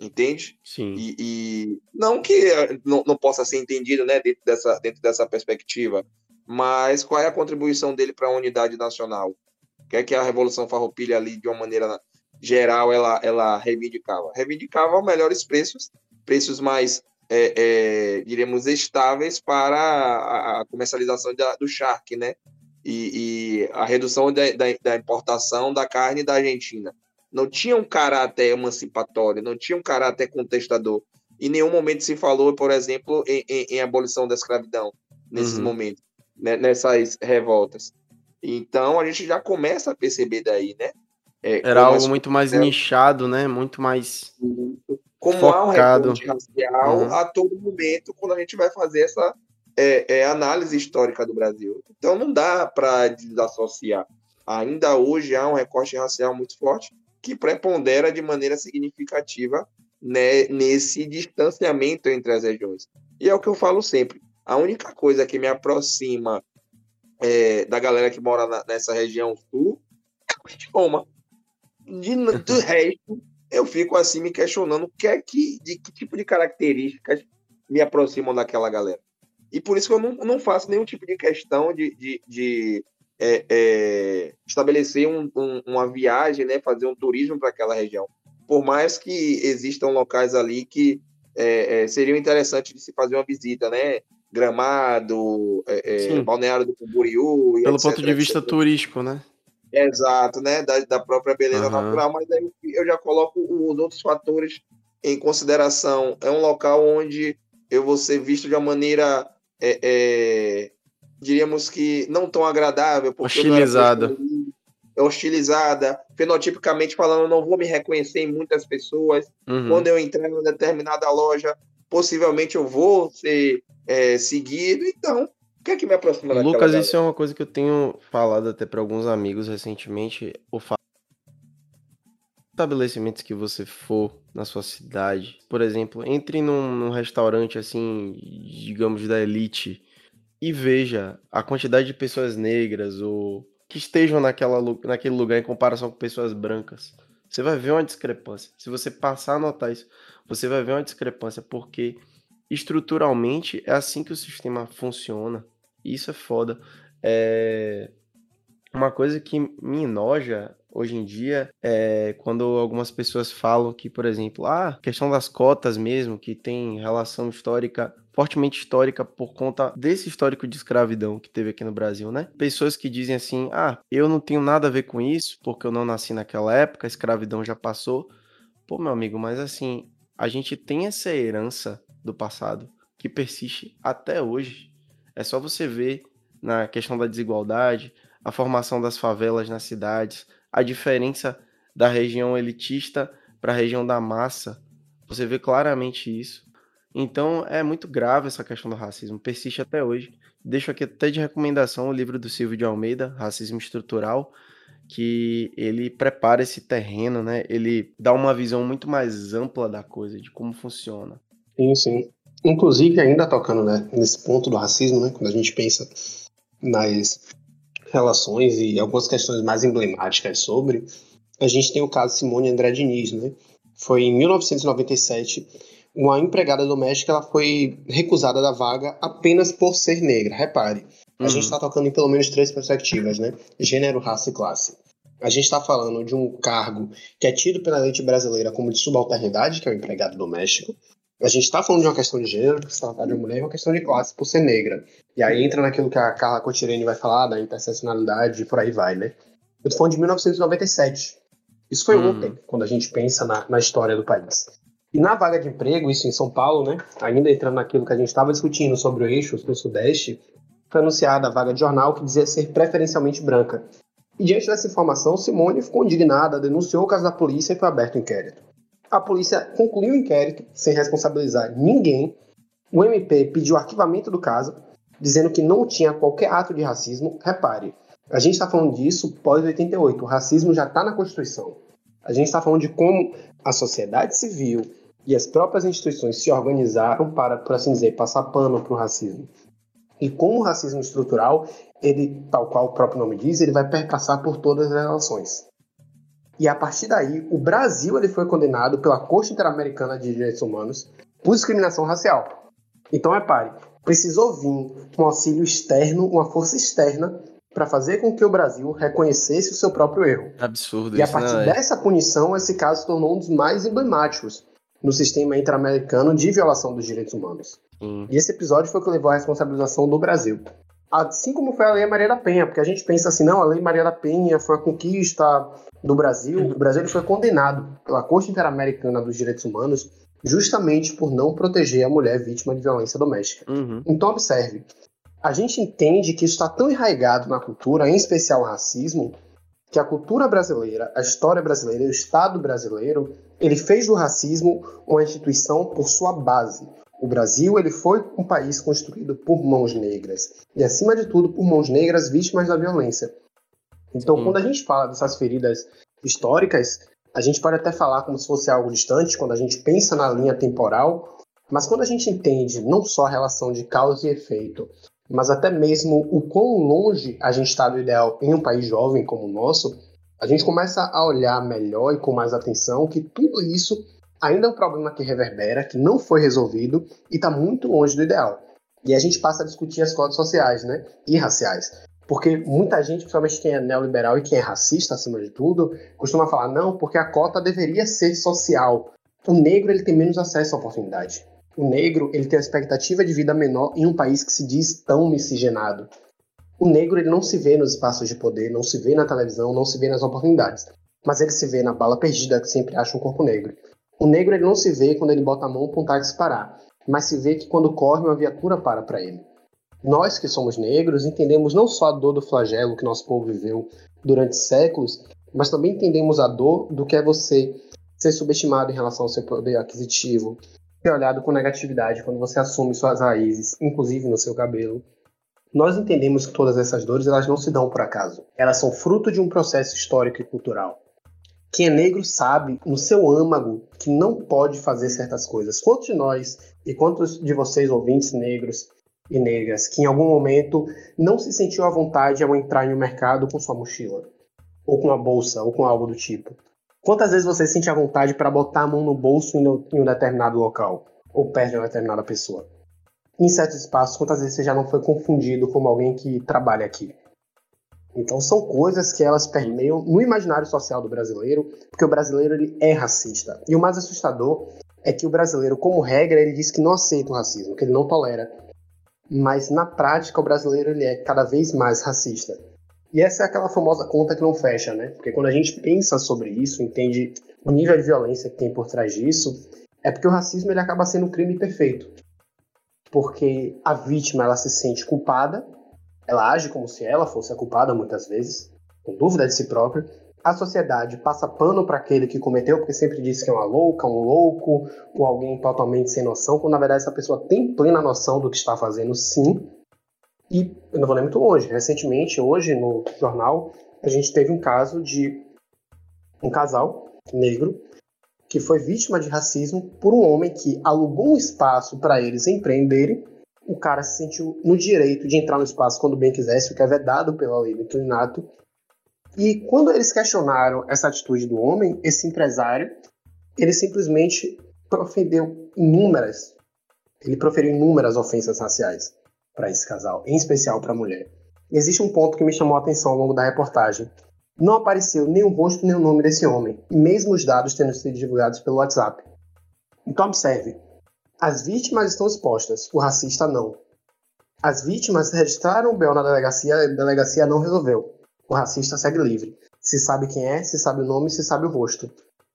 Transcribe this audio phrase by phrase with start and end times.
[0.00, 0.58] entende?
[0.64, 0.94] Sim.
[0.96, 5.26] E, e não que é, não, não, possa ser entendido, né, dentro dessa, dentro dessa
[5.26, 6.06] perspectiva,
[6.50, 9.36] mas qual é a contribuição dele para a unidade nacional?
[9.80, 12.00] O que é que a Revolução Farroupilha ali, de uma maneira
[12.40, 14.32] geral ela, ela reivindicava?
[14.34, 15.90] Reivindicava melhores preços,
[16.24, 22.34] preços mais, é, é, diríamos, estáveis para a, a comercialização da, do charque, né?
[22.82, 26.94] E, e a redução da, da, da, importação da carne da Argentina.
[27.30, 31.02] Não tinha um caráter emancipatório, não tinha um caráter contestador.
[31.38, 34.90] Em nenhum momento se falou, por exemplo, em, em, em abolição da escravidão,
[35.30, 35.64] nesses uhum.
[35.64, 36.02] momentos,
[36.38, 37.92] né, nessas revoltas.
[38.42, 40.90] Então a gente já começa a perceber daí, né?
[41.42, 43.46] É, Era algo muito mais é, nichado, né?
[43.46, 44.34] Muito mais.
[45.18, 46.08] Como focado.
[46.08, 47.14] há um recorte racial uhum.
[47.14, 49.34] a todo momento quando a gente vai fazer essa
[49.76, 51.82] é, é análise histórica do Brasil.
[51.96, 54.06] Então não dá para desassociar.
[54.46, 59.68] Ainda hoje há um recorte racial muito forte que prepondera de maneira significativa
[60.00, 62.88] né, nesse distanciamento entre as regiões.
[63.20, 64.22] E é o que eu falo sempre.
[64.48, 66.42] A única coisa que me aproxima
[67.20, 69.78] é, da galera que mora na, nessa região sul
[70.26, 71.06] é o idioma
[71.86, 76.16] de, do resto, eu fico assim me questionando o que é que, de que tipo
[76.16, 77.22] de características
[77.68, 78.98] me aproximam daquela galera.
[79.52, 82.84] E por isso que eu não, não faço nenhum tipo de questão de, de, de
[83.18, 88.08] é, é, estabelecer um, um, uma viagem, né, fazer um turismo para aquela região.
[88.46, 89.10] Por mais que
[89.44, 91.02] existam locais ali que
[91.36, 94.00] é, é seriam interessantes de se fazer uma visita, né?
[94.30, 97.60] Gramado, é, é, Balneário do Camboriú.
[97.62, 98.48] Pelo etc, ponto de vista etc.
[98.48, 99.22] turístico, né?
[99.72, 100.62] Exato, né?
[100.62, 101.70] Da, da própria beleza uhum.
[101.70, 104.60] natural, mas aí eu já coloco os outros fatores
[105.02, 106.16] em consideração.
[106.20, 107.36] É um local onde
[107.70, 109.28] eu vou ser visto de uma maneira,
[109.60, 110.70] é, é,
[111.20, 113.14] diríamos que não tão agradável.
[113.16, 114.16] Hostilizada.
[114.96, 116.00] Hostilizada.
[116.16, 119.26] Fenotipicamente falando, não vou me reconhecer em muitas pessoas.
[119.46, 119.68] Uhum.
[119.68, 121.56] Quando eu entrar em determinada loja,
[121.88, 124.84] possivelmente eu vou ser é, seguido.
[124.84, 125.28] Então,
[125.68, 126.80] que é que me aproxima daquela Lucas, galera?
[126.80, 130.32] isso é uma coisa que eu tenho falado até para alguns amigos recentemente.
[130.50, 130.78] O fato
[132.52, 138.18] estabelecimentos que você for na sua cidade, por exemplo, entre num, num, restaurante assim,
[138.66, 139.82] digamos da elite
[140.40, 145.90] e veja a quantidade de pessoas negras ou que estejam naquela, naquele lugar em comparação
[145.90, 146.94] com pessoas brancas.
[147.28, 148.50] Você vai ver uma discrepância.
[148.56, 149.86] Se você passar a notar isso,
[150.26, 151.96] você vai ver uma discrepância porque
[152.50, 155.44] estruturalmente é assim que o sistema funciona.
[155.84, 156.60] Isso é foda.
[157.02, 157.90] É...
[158.74, 164.04] Uma coisa que me enoja hoje em dia é quando algumas pessoas falam que, por
[164.04, 170.08] exemplo, ah, questão das cotas mesmo, que tem relação histórica, fortemente histórica por conta desse
[170.08, 172.28] histórico de escravidão que teve aqui no Brasil, né?
[172.36, 175.72] Pessoas que dizem assim: ah, eu não tenho nada a ver com isso, porque eu
[175.72, 178.08] não nasci naquela época, a escravidão já passou.
[178.66, 184.20] Pô, meu amigo, mas assim, a gente tem essa herança do passado que persiste até
[184.20, 184.72] hoje.
[185.14, 186.02] É só você ver
[186.42, 187.92] na questão da desigualdade,
[188.24, 191.38] a formação das favelas nas cidades, a diferença
[191.74, 194.62] da região elitista para a região da massa.
[195.06, 196.46] Você vê claramente isso.
[196.94, 200.18] Então é muito grave essa questão do racismo, persiste até hoje.
[200.44, 204.32] Deixo aqui até de recomendação o livro do Silvio de Almeida, Racismo Estrutural,
[204.88, 207.44] que ele prepara esse terreno, né?
[207.48, 211.20] Ele dá uma visão muito mais ampla da coisa, de como funciona.
[211.58, 212.10] Sim, sim.
[212.44, 215.88] Inclusive, ainda tocando né, nesse ponto do racismo, né, quando a gente pensa
[216.62, 217.18] nas
[217.90, 220.84] relações e algumas questões mais emblemáticas sobre,
[221.40, 223.10] a gente tem o caso Simone André Diniz.
[223.10, 223.32] Né?
[223.74, 225.48] Foi em 1997,
[225.96, 230.36] uma empregada doméstica ela foi recusada da vaga apenas por ser negra.
[230.36, 230.86] Repare,
[231.18, 231.28] a uhum.
[231.28, 233.34] gente está tocando em pelo menos três perspectivas, né?
[233.58, 234.76] Gênero, raça e classe.
[235.20, 238.78] A gente está falando de um cargo que é tido pela lei brasileira como de
[238.78, 240.76] subalternidade, que é o empregado doméstico
[241.20, 243.38] a gente está falando de uma questão de gênero, que se tratar de uma mulher,
[243.38, 244.84] é uma questão de classe por ser negra.
[245.16, 248.70] E aí entra naquilo que a Carla Cotirene vai falar, da interseccionalidade e por aí
[248.70, 249.12] vai, né?
[249.64, 251.18] Eu tô falando de 1997.
[251.70, 252.10] Isso foi uhum.
[252.10, 254.46] ontem, quando a gente pensa na, na história do país.
[254.94, 256.78] E na vaga de emprego, isso em São Paulo, né?
[257.00, 260.20] Ainda entrando naquilo que a gente estava discutindo sobre o eixo do Sudeste,
[260.70, 263.64] foi anunciada a vaga de jornal que dizia ser preferencialmente branca.
[264.18, 267.96] E diante dessa informação, Simone ficou indignada, denunciou o caso da polícia e foi aberto
[267.96, 268.47] o inquérito.
[268.90, 272.16] A polícia concluiu o inquérito sem responsabilizar ninguém.
[272.72, 274.54] O MP pediu arquivamento do caso,
[275.00, 277.18] dizendo que não tinha qualquer ato de racismo.
[277.22, 277.74] Repare,
[278.10, 280.02] a gente está falando disso pós-88.
[280.02, 281.56] O racismo já está na Constituição.
[282.02, 284.62] A gente está falando de como a sociedade civil
[285.06, 289.28] e as próprias instituições se organizaram para, por assim dizer, passar pano para o racismo.
[290.00, 291.46] E como o racismo estrutural,
[291.82, 295.46] ele, tal qual o próprio nome diz, ele vai perpassar por todas as relações.
[296.38, 300.90] E a partir daí, o Brasil ele foi condenado pela Corte Interamericana de Direitos Humanos
[301.22, 302.52] por discriminação racial.
[302.92, 303.52] Então, repare,
[303.84, 307.20] precisou vir um auxílio externo, uma força externa,
[307.52, 310.32] para fazer com que o Brasil reconhecesse o seu próprio erro.
[310.38, 311.46] Absurdo E a partir não, é?
[311.46, 314.46] dessa punição, esse caso se tornou um dos mais emblemáticos
[314.80, 317.58] no sistema interamericano de violação dos direitos humanos.
[317.80, 318.06] Hum.
[318.10, 320.40] E esse episódio foi o que levou à responsabilização do Brasil.
[320.90, 323.44] Assim como foi a Lei Maria da Penha, porque a gente pensa assim, não, a
[323.44, 325.24] Lei Maria da Penha foi a conquista
[325.84, 326.50] do Brasil.
[326.50, 329.90] O Brasil ele foi condenado pela Corte Interamericana dos Direitos Humanos
[330.24, 333.50] justamente por não proteger a mulher vítima de violência doméstica.
[333.50, 333.82] Uhum.
[333.86, 334.64] Então, observe,
[335.22, 339.14] a gente entende que isso está tão enraizado na cultura, em especial o racismo,
[339.70, 345.02] que a cultura brasileira, a história brasileira, o Estado brasileiro, ele fez do racismo uma
[345.02, 346.66] instituição por sua base.
[347.00, 351.44] O Brasil ele foi um país construído por mãos negras e, acima de tudo, por
[351.44, 353.14] mãos negras vítimas da violência.
[353.94, 354.24] Então, Sim.
[354.24, 355.66] quando a gente fala dessas feridas
[356.04, 356.80] históricas,
[357.14, 360.10] a gente pode até falar como se fosse algo distante, quando a gente pensa na
[360.10, 361.18] linha temporal,
[361.50, 364.68] mas quando a gente entende não só a relação de causa e efeito,
[365.08, 369.06] mas até mesmo o quão longe a gente está do ideal em um país jovem
[369.06, 369.78] como o nosso,
[370.20, 373.86] a gente começa a olhar melhor e com mais atenção que tudo isso
[374.20, 378.02] ainda é um problema que reverbera, que não foi resolvido e está muito longe do
[378.02, 378.40] ideal.
[378.84, 380.84] E a gente passa a discutir as cotas sociais, né?
[381.06, 381.86] E raciais.
[382.06, 386.26] Porque muita gente, principalmente quem é neoliberal e quem é racista acima de tudo, costuma
[386.26, 388.92] falar, não, porque a cota deveria ser social.
[389.26, 391.26] O negro ele tem menos acesso à oportunidade.
[391.54, 394.80] O negro ele tem a expectativa de vida menor em um país que se diz
[394.82, 395.88] tão miscigenado.
[396.58, 399.52] O negro ele não se vê nos espaços de poder, não se vê na televisão,
[399.52, 400.66] não se vê nas oportunidades.
[401.04, 403.54] Mas ele se vê na bala perdida que sempre acha um corpo negro.
[404.00, 406.56] O negro ele não se vê quando ele bota a mão para um táxi parar,
[406.86, 409.20] mas se vê que quando corre uma viatura para para ele.
[409.82, 413.68] Nós que somos negros entendemos não só a dor do flagelo que nosso povo viveu
[414.04, 417.54] durante séculos, mas também entendemos a dor do que é você
[417.96, 420.38] ser subestimado em relação ao seu poder aquisitivo,
[420.80, 424.82] ser olhado com negatividade quando você assume suas raízes, inclusive no seu cabelo.
[425.52, 428.24] Nós entendemos que todas essas dores elas não se dão por acaso.
[428.36, 430.78] Elas são fruto de um processo histórico e cultural.
[431.50, 435.60] Quem é negro sabe no seu âmago que não pode fazer certas coisas.
[435.60, 438.68] Quantos de nós e quantos de vocês ouvintes negros
[439.10, 442.78] e negras que em algum momento não se sentiu à vontade ao entrar em um
[442.78, 444.02] mercado com sua mochila,
[444.66, 446.36] ou com uma bolsa, ou com algo do tipo?
[446.82, 449.84] Quantas vezes você sente a vontade para botar a mão no bolso em em um
[449.84, 452.46] determinado local, ou perto de uma determinada pessoa?
[453.18, 456.94] Em certos espaços, quantas vezes você já não foi confundido como alguém que trabalha aqui?
[457.98, 462.56] Então são coisas que elas permeiam no imaginário social do brasileiro, porque o brasileiro ele
[462.60, 463.42] é racista.
[463.48, 464.48] E o mais assustador
[464.84, 467.72] é que o brasileiro, como regra, ele diz que não aceita o racismo, que ele
[467.72, 468.30] não tolera.
[469.10, 472.38] Mas na prática o brasileiro ele é cada vez mais racista.
[472.92, 474.90] E essa é aquela famosa conta que não fecha, né?
[474.90, 478.68] Porque quando a gente pensa sobre isso, entende o nível de violência que tem por
[478.68, 479.50] trás disso,
[479.82, 481.90] é porque o racismo ele acaba sendo um crime perfeito.
[482.92, 485.44] Porque a vítima ela se sente culpada,
[486.08, 488.50] ela age como se ela fosse a culpada muitas vezes,
[488.82, 489.84] com dúvida de si própria.
[490.24, 493.86] A sociedade passa pano para aquele que cometeu, porque sempre diz que é uma louca,
[493.86, 498.18] um louco, ou alguém totalmente sem noção, quando na verdade essa pessoa tem plena noção
[498.18, 499.48] do que está fazendo, sim.
[500.30, 501.46] E eu não vou nem muito longe.
[501.46, 505.22] Recentemente, hoje, no jornal, a gente teve um caso de
[506.22, 507.60] um casal negro
[508.28, 513.04] que foi vítima de racismo por um homem que alugou um espaço para eles empreenderem.
[513.48, 516.62] O cara se sentiu no direito de entrar no espaço quando bem quisesse, o que
[516.62, 518.28] é vedado pela lei do inclinato.
[519.16, 522.70] E quando eles questionaram essa atitude do homem, esse empresário,
[523.38, 524.36] ele simplesmente
[524.68, 526.34] proferiu inúmeras,
[527.02, 528.92] ele proferiu inúmeras ofensas raciais
[529.34, 531.10] para esse casal, em especial para a mulher.
[531.50, 533.90] Existe um ponto que me chamou a atenção ao longo da reportagem.
[534.38, 537.94] Não apareceu nem o rosto nem o nome desse homem, mesmo os dados tendo sido
[537.94, 539.02] divulgados pelo WhatsApp.
[539.86, 540.54] Então observe,
[541.20, 543.56] as vítimas estão expostas, o racista não.
[544.40, 547.92] As vítimas registraram o BO na delegacia, a delegacia não resolveu.
[548.28, 549.36] O racista segue livre.
[549.60, 551.90] se sabe quem é, se sabe o nome, se sabe o rosto.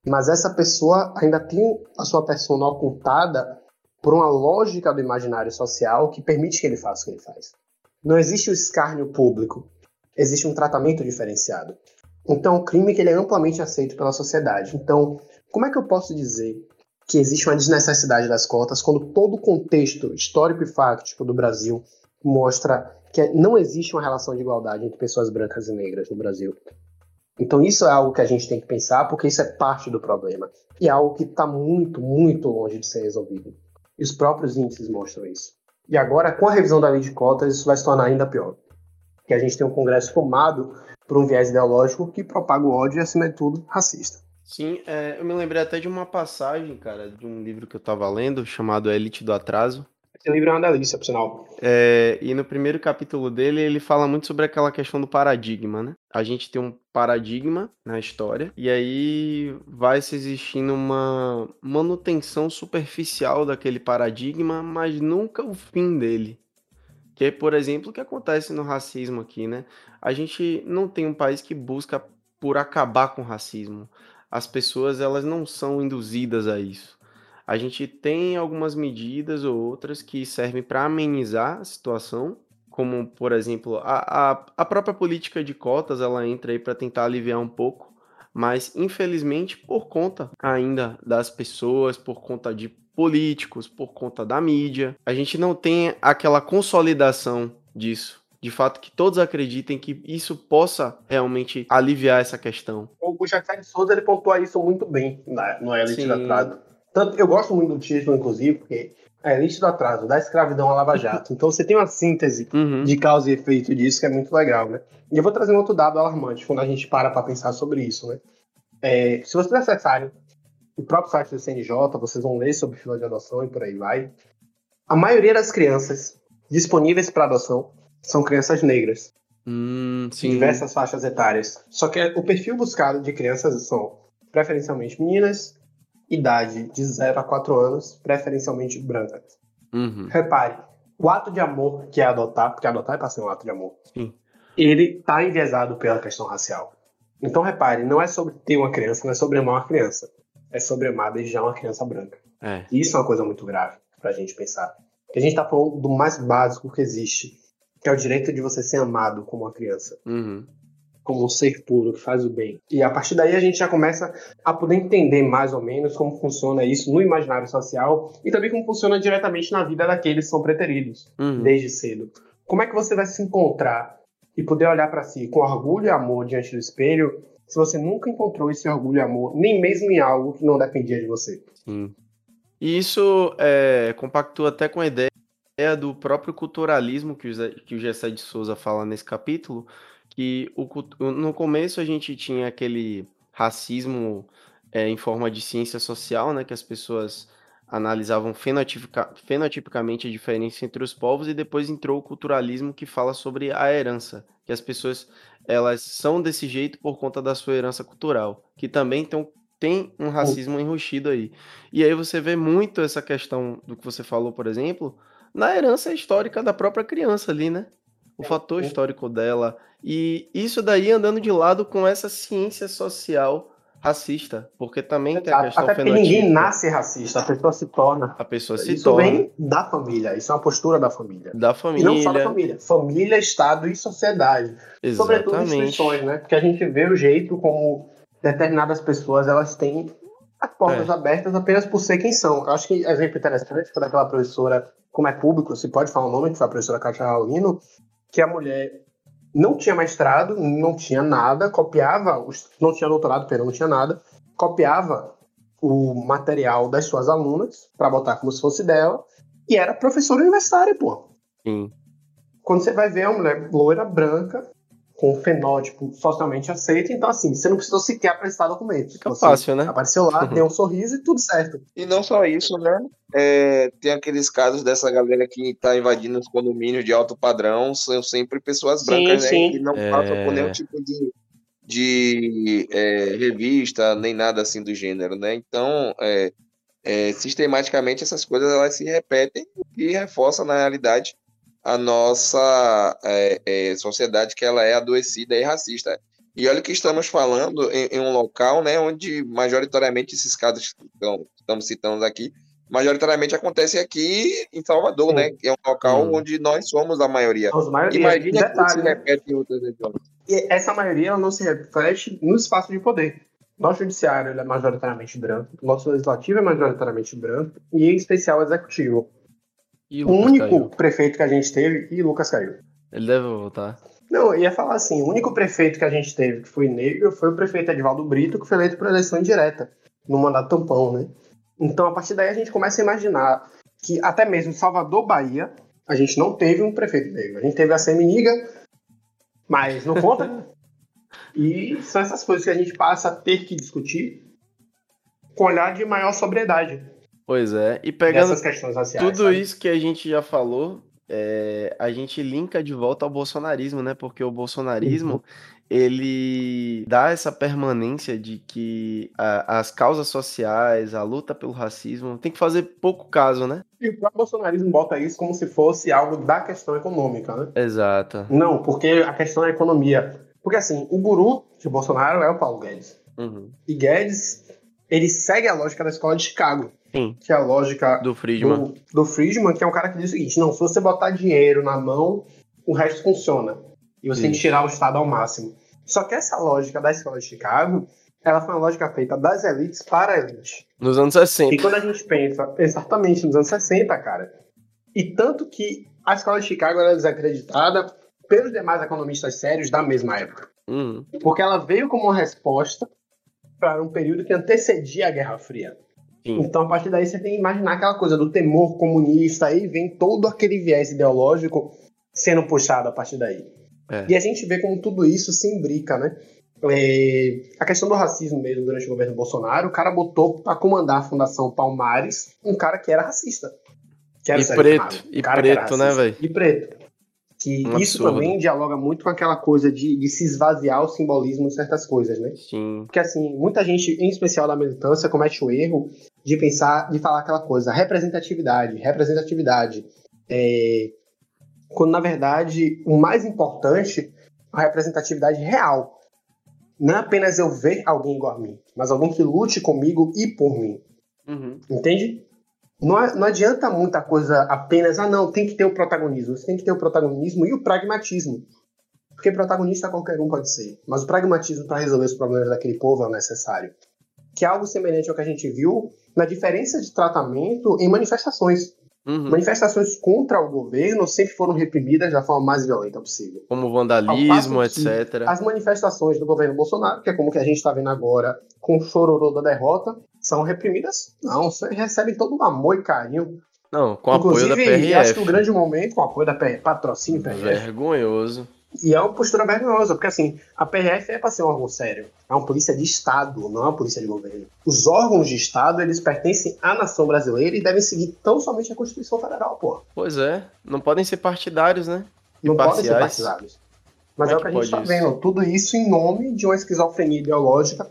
[0.06, 3.58] Mas essa pessoa ainda tem a sua persona ocultada
[4.02, 7.54] por uma lógica do imaginário social que permite que ele faça o que ele faz.
[8.04, 9.66] Não existe o escárnio público,
[10.18, 11.78] existe um tratamento diferenciado.
[12.28, 14.76] Então, o crime que ele é amplamente aceito pela sociedade.
[14.76, 15.18] Então,
[15.50, 16.68] como é que eu posso dizer
[17.14, 21.84] que existe uma desnecessidade das cotas quando todo o contexto histórico e fático do Brasil
[22.24, 26.58] mostra que não existe uma relação de igualdade entre pessoas brancas e negras no Brasil?
[27.40, 30.00] Então, isso é algo que a gente tem que pensar, porque isso é parte do
[30.00, 30.50] problema.
[30.82, 33.54] E é algo que está muito, muito longe de ser resolvido.
[33.96, 35.52] E os próprios índices mostram isso.
[35.88, 38.56] E agora, com a revisão da lei de cotas, isso vai se tornar ainda pior.
[39.28, 40.74] Que a gente tem um Congresso formado
[41.08, 44.23] por um viés ideológico que propaga o ódio e, acima de tudo, racista.
[44.44, 47.80] Sim, é, eu me lembrei até de uma passagem, cara, de um livro que eu
[47.80, 49.86] estava lendo, chamado Elite do Atraso.
[50.16, 51.48] Esse livro é uma delícia, por sinal.
[51.62, 55.96] É, e no primeiro capítulo dele, ele fala muito sobre aquela questão do paradigma, né?
[56.14, 63.46] A gente tem um paradigma na história, e aí vai se existindo uma manutenção superficial
[63.46, 66.40] daquele paradigma, mas nunca o fim dele.
[67.16, 69.66] Que é, por exemplo, o que acontece no racismo aqui, né?
[70.02, 72.04] A gente não tem um país que busca
[72.40, 73.90] por acabar com o racismo.
[74.34, 76.98] As pessoas, elas não são induzidas a isso.
[77.46, 83.32] A gente tem algumas medidas ou outras que servem para amenizar a situação, como, por
[83.32, 87.48] exemplo, a, a, a própria política de cotas, ela entra aí para tentar aliviar um
[87.48, 87.94] pouco,
[88.34, 94.96] mas infelizmente, por conta ainda das pessoas, por conta de políticos, por conta da mídia.
[95.06, 98.23] A gente não tem aquela consolidação disso.
[98.44, 102.90] De fato, que todos acreditem que isso possa realmente aliviar essa questão.
[103.02, 106.60] O Jacques de Souza ele pontua isso muito bem na, no Elite do Atraso.
[106.94, 108.92] Tanto, eu gosto muito do título, inclusive, porque
[109.24, 111.32] é Elite do Atraso, da escravidão à Lava Jato.
[111.32, 112.84] Então você tem uma síntese uhum.
[112.84, 114.82] de causa e efeito disso que é muito legal, né?
[115.10, 117.82] E eu vou trazer um outro dado alarmante quando a gente para para pensar sobre
[117.82, 118.20] isso, né?
[118.82, 120.12] É, se vocês acessarem
[120.76, 123.78] o próprio site do CNJ, vocês vão ler sobre fila de adoção e por aí
[123.78, 124.12] vai.
[124.86, 126.20] A maioria das crianças
[126.52, 127.72] disponíveis para adoção
[128.04, 129.14] são crianças negras.
[129.46, 131.66] Hum, de diversas faixas etárias.
[131.70, 134.00] Só que o perfil buscado de crianças são
[134.32, 135.60] preferencialmente meninas,
[136.10, 139.38] idade de 0 a 4 anos, preferencialmente brancas.
[139.74, 140.08] Uhum.
[140.10, 140.58] Repare,
[140.98, 143.52] o ato de amor que é adotar, porque adotar é para ser um ato de
[143.52, 144.14] amor, Sim.
[144.56, 146.74] ele está enviesado pela questão racial.
[147.22, 150.10] Então repare, não é sobre ter uma criança, não é sobre amar uma criança
[150.54, 152.18] é sobre amar desde já uma criança branca.
[152.40, 152.66] É.
[152.72, 154.68] E isso é uma coisa muito grave para a gente pensar.
[155.08, 157.40] Porque a gente está falando do mais básico que existe,
[157.84, 159.98] que é o direito de você ser amado como uma criança.
[160.06, 160.46] Uhum.
[161.04, 162.62] Como um ser puro que faz o bem.
[162.72, 166.18] E a partir daí a gente já começa a poder entender mais ou menos como
[166.18, 170.42] funciona isso no imaginário social e também como funciona diretamente na vida daqueles que são
[170.42, 171.44] preteridos uhum.
[171.44, 172.10] desde cedo.
[172.46, 174.00] Como é que você vai se encontrar
[174.36, 178.10] e poder olhar para si com orgulho e amor diante do espelho se você nunca
[178.10, 181.44] encontrou esse orgulho e amor, nem mesmo em algo que não dependia de você.
[181.66, 181.94] Sim.
[182.60, 185.13] E isso é, compactua até com a ideia
[185.80, 189.68] do próprio culturalismo que o, que o Gessé de Souza fala nesse capítulo,
[190.10, 190.68] que o,
[191.12, 194.28] no começo a gente tinha aquele racismo
[194.72, 197.30] é, em forma de ciência social, né, que as pessoas
[197.68, 203.14] analisavam fenotipica, fenotipicamente a diferença entre os povos e depois entrou o culturalismo que fala
[203.14, 205.08] sobre a herança, que as pessoas
[205.48, 209.28] elas são desse jeito por conta da sua herança cultural, que também tem um,
[209.60, 211.32] tem um racismo enrustido aí.
[211.72, 214.98] E aí você vê muito essa questão do que você falou, por exemplo,
[215.34, 217.66] na herança histórica da própria criança ali, né?
[218.18, 219.58] O fator histórico dela.
[219.84, 223.50] E isso daí andando de lado com essa ciência social
[223.84, 228.16] racista, porque também tem a questão Até porque ninguém nasce racista, a pessoa se torna.
[228.18, 229.04] A pessoa se isso torna.
[229.04, 231.32] Isso vem da família, isso é uma postura da família.
[231.34, 231.82] Da família.
[231.82, 234.56] E não só da família, família, Estado e sociedade.
[234.82, 234.96] Exatamente.
[234.96, 236.18] Sobretudo instituições, né?
[236.18, 237.90] Porque a gente vê o jeito como
[238.22, 239.94] determinadas pessoas elas têm
[240.44, 240.92] as portas é.
[240.92, 242.44] abertas apenas por ser quem são.
[242.44, 246.12] Eu acho que exemplo interessante foi daquela professora, como é público, se pode falar o
[246.12, 247.62] nome, que foi a professora Cátia Raulino,
[248.12, 248.84] que a mulher
[249.34, 252.28] não tinha mestrado, não tinha nada, copiava,
[252.60, 254.02] não tinha doutorado, perdão, não tinha nada,
[254.36, 255.16] copiava
[255.62, 259.02] o material das suas alunas para botar como se fosse dela
[259.48, 261.10] e era professora universitária, pô.
[261.48, 261.72] Sim.
[262.42, 264.46] Quando você vai ver é uma mulher loira, branca,
[265.04, 268.94] com um fenótipo socialmente aceito, então assim, você não precisou sequer apresentar documentos.
[268.94, 269.66] Fica fácil, né?
[269.66, 271.60] Apareceu lá, deu um sorriso e tudo certo.
[271.76, 272.80] E não só isso, né?
[273.14, 278.02] É, tem aqueles casos dessa galera que está invadindo os condomínios de alto padrão, são
[278.02, 279.52] sempre pessoas brancas, sim, né?
[279.52, 279.92] Que não é...
[279.92, 281.12] passam por nenhum tipo de,
[281.62, 285.34] de é, revista, nem nada assim do gênero, né?
[285.34, 286.32] Então, é,
[286.82, 289.46] é sistematicamente essas coisas elas se repetem
[289.78, 291.14] e reforçam na realidade
[291.64, 295.98] a nossa é, é, sociedade que ela é adoecida e racista.
[296.36, 300.86] E olha que estamos falando em, em, um local, né, onde majoritariamente esses casos que
[301.40, 302.34] estamos citando aqui,
[302.70, 305.16] majoritariamente acontecem aqui em Salvador, Sim.
[305.16, 306.16] né, que é um local hum.
[306.16, 307.52] onde nós somos a maioria.
[307.72, 308.00] maioria.
[308.00, 308.90] Imagina que se né?
[308.90, 309.96] repete em outras regiões.
[310.28, 313.22] E essa maioria não se reflete no espaço de poder.
[313.58, 319.10] Nosso judiciário é majoritariamente branco, nosso legislativo é majoritariamente branco, e em especial o executivo.
[320.02, 320.70] O único caiu.
[320.70, 322.56] prefeito que a gente teve, e Lucas caiu.
[322.92, 323.78] Ele deve voltar.
[324.10, 327.12] Não, eu ia falar assim, o único prefeito que a gente teve que foi negro
[327.12, 329.72] foi o prefeito Edvaldo Brito, que foi eleito por eleição indireta,
[330.08, 331.08] no mandato tampão, né?
[331.60, 333.50] Então, a partir daí, a gente começa a imaginar
[333.84, 335.52] que até mesmo Salvador, Bahia,
[335.88, 337.40] a gente não teve um prefeito negro.
[337.40, 338.32] A gente teve a Seminiga,
[339.48, 340.48] mas não conta.
[341.36, 344.24] E são essas coisas que a gente passa a ter que discutir
[345.36, 346.84] com olhar de maior sobriedade.
[347.26, 348.34] Pois é, e pegando
[349.00, 349.40] tudo sabe?
[349.40, 353.94] isso que a gente já falou, é, a gente linka de volta ao bolsonarismo, né?
[353.94, 355.22] Porque o bolsonarismo, uhum.
[355.70, 362.32] ele dá essa permanência de que a, as causas sociais, a luta pelo racismo, tem
[362.32, 363.64] que fazer pouco caso, né?
[363.80, 367.52] E o próprio bolsonarismo bota isso como se fosse algo da questão econômica, né?
[367.56, 368.26] Exato.
[368.30, 370.20] Não, porque a questão é a economia.
[370.42, 373.00] Porque assim, o guru de Bolsonaro é o Paulo Guedes.
[373.18, 373.52] Uhum.
[373.68, 374.46] E Guedes,
[374.90, 376.72] ele segue a lógica da escola de Chicago.
[376.94, 377.18] Sim.
[377.20, 378.56] Que é a lógica do Friedman.
[378.56, 381.10] Do, do Friedman, que é um cara que diz o seguinte: não, se você botar
[381.10, 382.26] dinheiro na mão,
[382.68, 383.58] o resto funciona.
[384.02, 384.22] E você Isso.
[384.22, 385.56] tem que tirar o Estado ao máximo.
[385.86, 387.88] Só que essa lógica da escola de Chicago,
[388.24, 390.68] ela foi uma lógica feita das elites para a elite.
[390.80, 391.56] Nos anos 60.
[391.56, 394.32] E quando a gente pensa, exatamente, nos anos 60, cara.
[394.96, 397.88] E tanto que a escola de Chicago era desacreditada
[398.30, 400.50] pelos demais economistas sérios da mesma época.
[400.70, 401.06] Uhum.
[401.22, 402.88] Porque ela veio como uma resposta
[403.60, 405.78] para um período que antecedia a Guerra Fria.
[406.26, 406.40] Sim.
[406.40, 409.98] Então, a partir daí, você tem que imaginar aquela coisa do temor comunista, aí vem
[409.98, 411.72] todo aquele viés ideológico
[412.14, 413.46] sendo puxado a partir daí.
[413.92, 414.06] É.
[414.08, 416.16] E a gente vê como tudo isso se imbrica, né?
[416.72, 421.00] É, a questão do racismo mesmo durante o governo Bolsonaro, o cara botou para comandar
[421.00, 423.50] a Fundação Palmares um cara que era racista.
[424.24, 426.16] Que era e preto, e preto, né, velho?
[426.22, 426.83] E preto.
[427.44, 428.14] Que um isso absurdo.
[428.14, 432.20] também dialoga muito com aquela coisa de, de, se esvaziar o simbolismo de certas coisas,
[432.20, 432.34] né?
[432.36, 432.84] Sim.
[432.86, 435.90] Porque assim, muita gente, em especial da militância, comete o erro
[436.24, 439.86] de pensar, de falar aquela coisa, representatividade, representatividade.
[440.30, 440.92] É,
[441.70, 444.12] quando na verdade o mais importante é
[444.54, 446.00] a representatividade real.
[446.80, 450.28] Não é apenas eu ver alguém igual a mim, mas alguém que lute comigo e
[450.28, 450.80] por mim.
[451.28, 451.60] Uhum.
[451.70, 452.26] Entende?
[452.84, 456.36] Não, não adianta muita coisa apenas, ah, não, tem que ter o protagonismo.
[456.36, 458.46] Você tem que ter o protagonismo e o pragmatismo.
[459.16, 460.80] Porque protagonista qualquer um pode ser.
[460.88, 463.72] Mas o pragmatismo para resolver os problemas daquele povo é necessário.
[464.36, 468.74] Que é algo semelhante ao que a gente viu na diferença de tratamento em manifestações.
[469.06, 469.30] Uhum.
[469.30, 473.42] Manifestações contra o governo sempre foram reprimidas da forma mais violenta possível.
[473.50, 475.24] Como vandalismo, etc.
[475.28, 478.78] As manifestações do governo Bolsonaro, que é como que a gente está vendo agora com
[478.78, 481.14] o chororô da derrota, são reprimidas?
[481.22, 483.42] Não, recebem todo o amor e carinho.
[483.72, 484.94] Não, com Inclusive, apoio da PRF.
[484.94, 487.42] acho que o grande momento, com apoio da PRF, patrocínio PRF.
[487.42, 488.48] Vergonhoso.
[488.82, 492.08] E é uma postura vergonhosa, porque assim, a PRF é para ser um órgão sério.
[492.28, 494.46] É uma polícia de Estado, não é uma polícia de governo.
[494.66, 498.76] Os órgãos de Estado, eles pertencem à nação brasileira e devem seguir tão somente a
[498.76, 499.84] Constituição Federal, pô.
[499.94, 502.06] Pois é, não podem ser partidários, né?
[502.42, 502.88] E não parciais.
[502.88, 503.60] podem ser partidários.
[504.18, 505.14] Mas é, é o que a gente está vendo.
[505.18, 507.90] Tudo isso em nome de uma esquizofrenia ideológica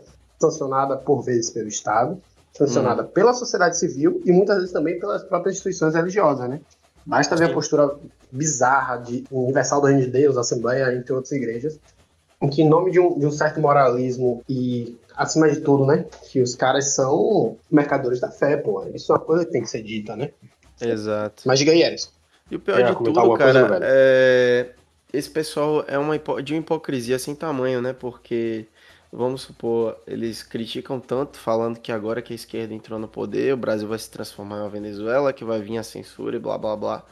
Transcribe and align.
sancionada 0.51 0.97
por 0.97 1.21
vezes 1.21 1.49
pelo 1.49 1.67
Estado, 1.67 2.21
sancionada 2.51 3.03
hum. 3.03 3.07
pela 3.07 3.33
sociedade 3.33 3.77
civil 3.77 4.21
e 4.25 4.31
muitas 4.31 4.57
vezes 4.57 4.71
também 4.71 4.99
pelas 4.99 5.23
próprias 5.23 5.55
instituições 5.55 5.95
religiosas, 5.95 6.49
né? 6.49 6.59
Basta 7.05 7.35
ver 7.35 7.45
a 7.45 7.53
postura 7.53 7.95
bizarra 8.31 8.97
de 8.97 9.25
Universal 9.29 9.81
do 9.81 9.87
Reino 9.87 10.01
de 10.01 10.09
Deus, 10.09 10.37
Assembleia, 10.37 10.95
entre 10.95 11.13
outras 11.13 11.31
igrejas, 11.33 11.79
em 12.41 12.49
que, 12.49 12.61
em 12.61 12.69
nome 12.69 12.91
de 12.91 12.99
um, 12.99 13.19
de 13.19 13.25
um 13.25 13.31
certo 13.31 13.59
moralismo 13.59 14.43
e, 14.47 14.97
acima 15.15 15.49
de 15.49 15.59
tudo, 15.59 15.85
né, 15.85 16.05
que 16.31 16.41
os 16.41 16.55
caras 16.55 16.93
são 16.95 17.57
mercadores 17.69 18.19
da 18.19 18.31
fé, 18.31 18.55
pô. 18.55 18.85
Isso 18.93 19.11
é 19.11 19.15
uma 19.15 19.21
coisa 19.21 19.45
que 19.45 19.51
tem 19.51 19.61
que 19.61 19.69
ser 19.69 19.83
dita, 19.83 20.15
né? 20.15 20.31
Exato. 20.79 21.43
Mas 21.45 21.59
diga 21.59 21.71
aí, 21.71 21.83
Eris. 21.83 22.11
E 22.49 22.55
o 22.55 22.59
pior 22.59 22.81
de 22.83 22.95
tudo, 22.97 23.13
cara, 23.37 23.67
coisa, 23.67 23.79
é... 23.83 24.69
esse 25.11 25.29
pessoal 25.29 25.83
é 25.87 25.97
uma 25.97 26.17
de 26.41 26.53
uma 26.53 26.59
hipocrisia 26.59 27.17
sem 27.19 27.35
tamanho, 27.35 27.81
né? 27.81 27.93
Porque 27.93 28.67
vamos 29.13 29.43
supor, 29.43 30.01
eles 30.07 30.41
criticam 30.41 30.99
tanto, 30.99 31.37
falando 31.37 31.79
que 31.79 31.91
agora 31.91 32.21
que 32.21 32.33
a 32.33 32.35
esquerda 32.35 32.73
entrou 32.73 32.97
no 32.97 33.07
poder, 33.07 33.53
o 33.53 33.57
Brasil 33.57 33.87
vai 33.87 33.99
se 33.99 34.09
transformar 34.09 34.57
em 34.57 34.61
uma 34.61 34.69
Venezuela, 34.69 35.31
que 35.31 35.45
vai 35.45 35.61
vir 35.61 35.77
a 35.77 35.83
censura 35.83 36.35
e 36.35 36.39
blá 36.39 36.57
blá 36.57 36.75
blá. 36.75 37.03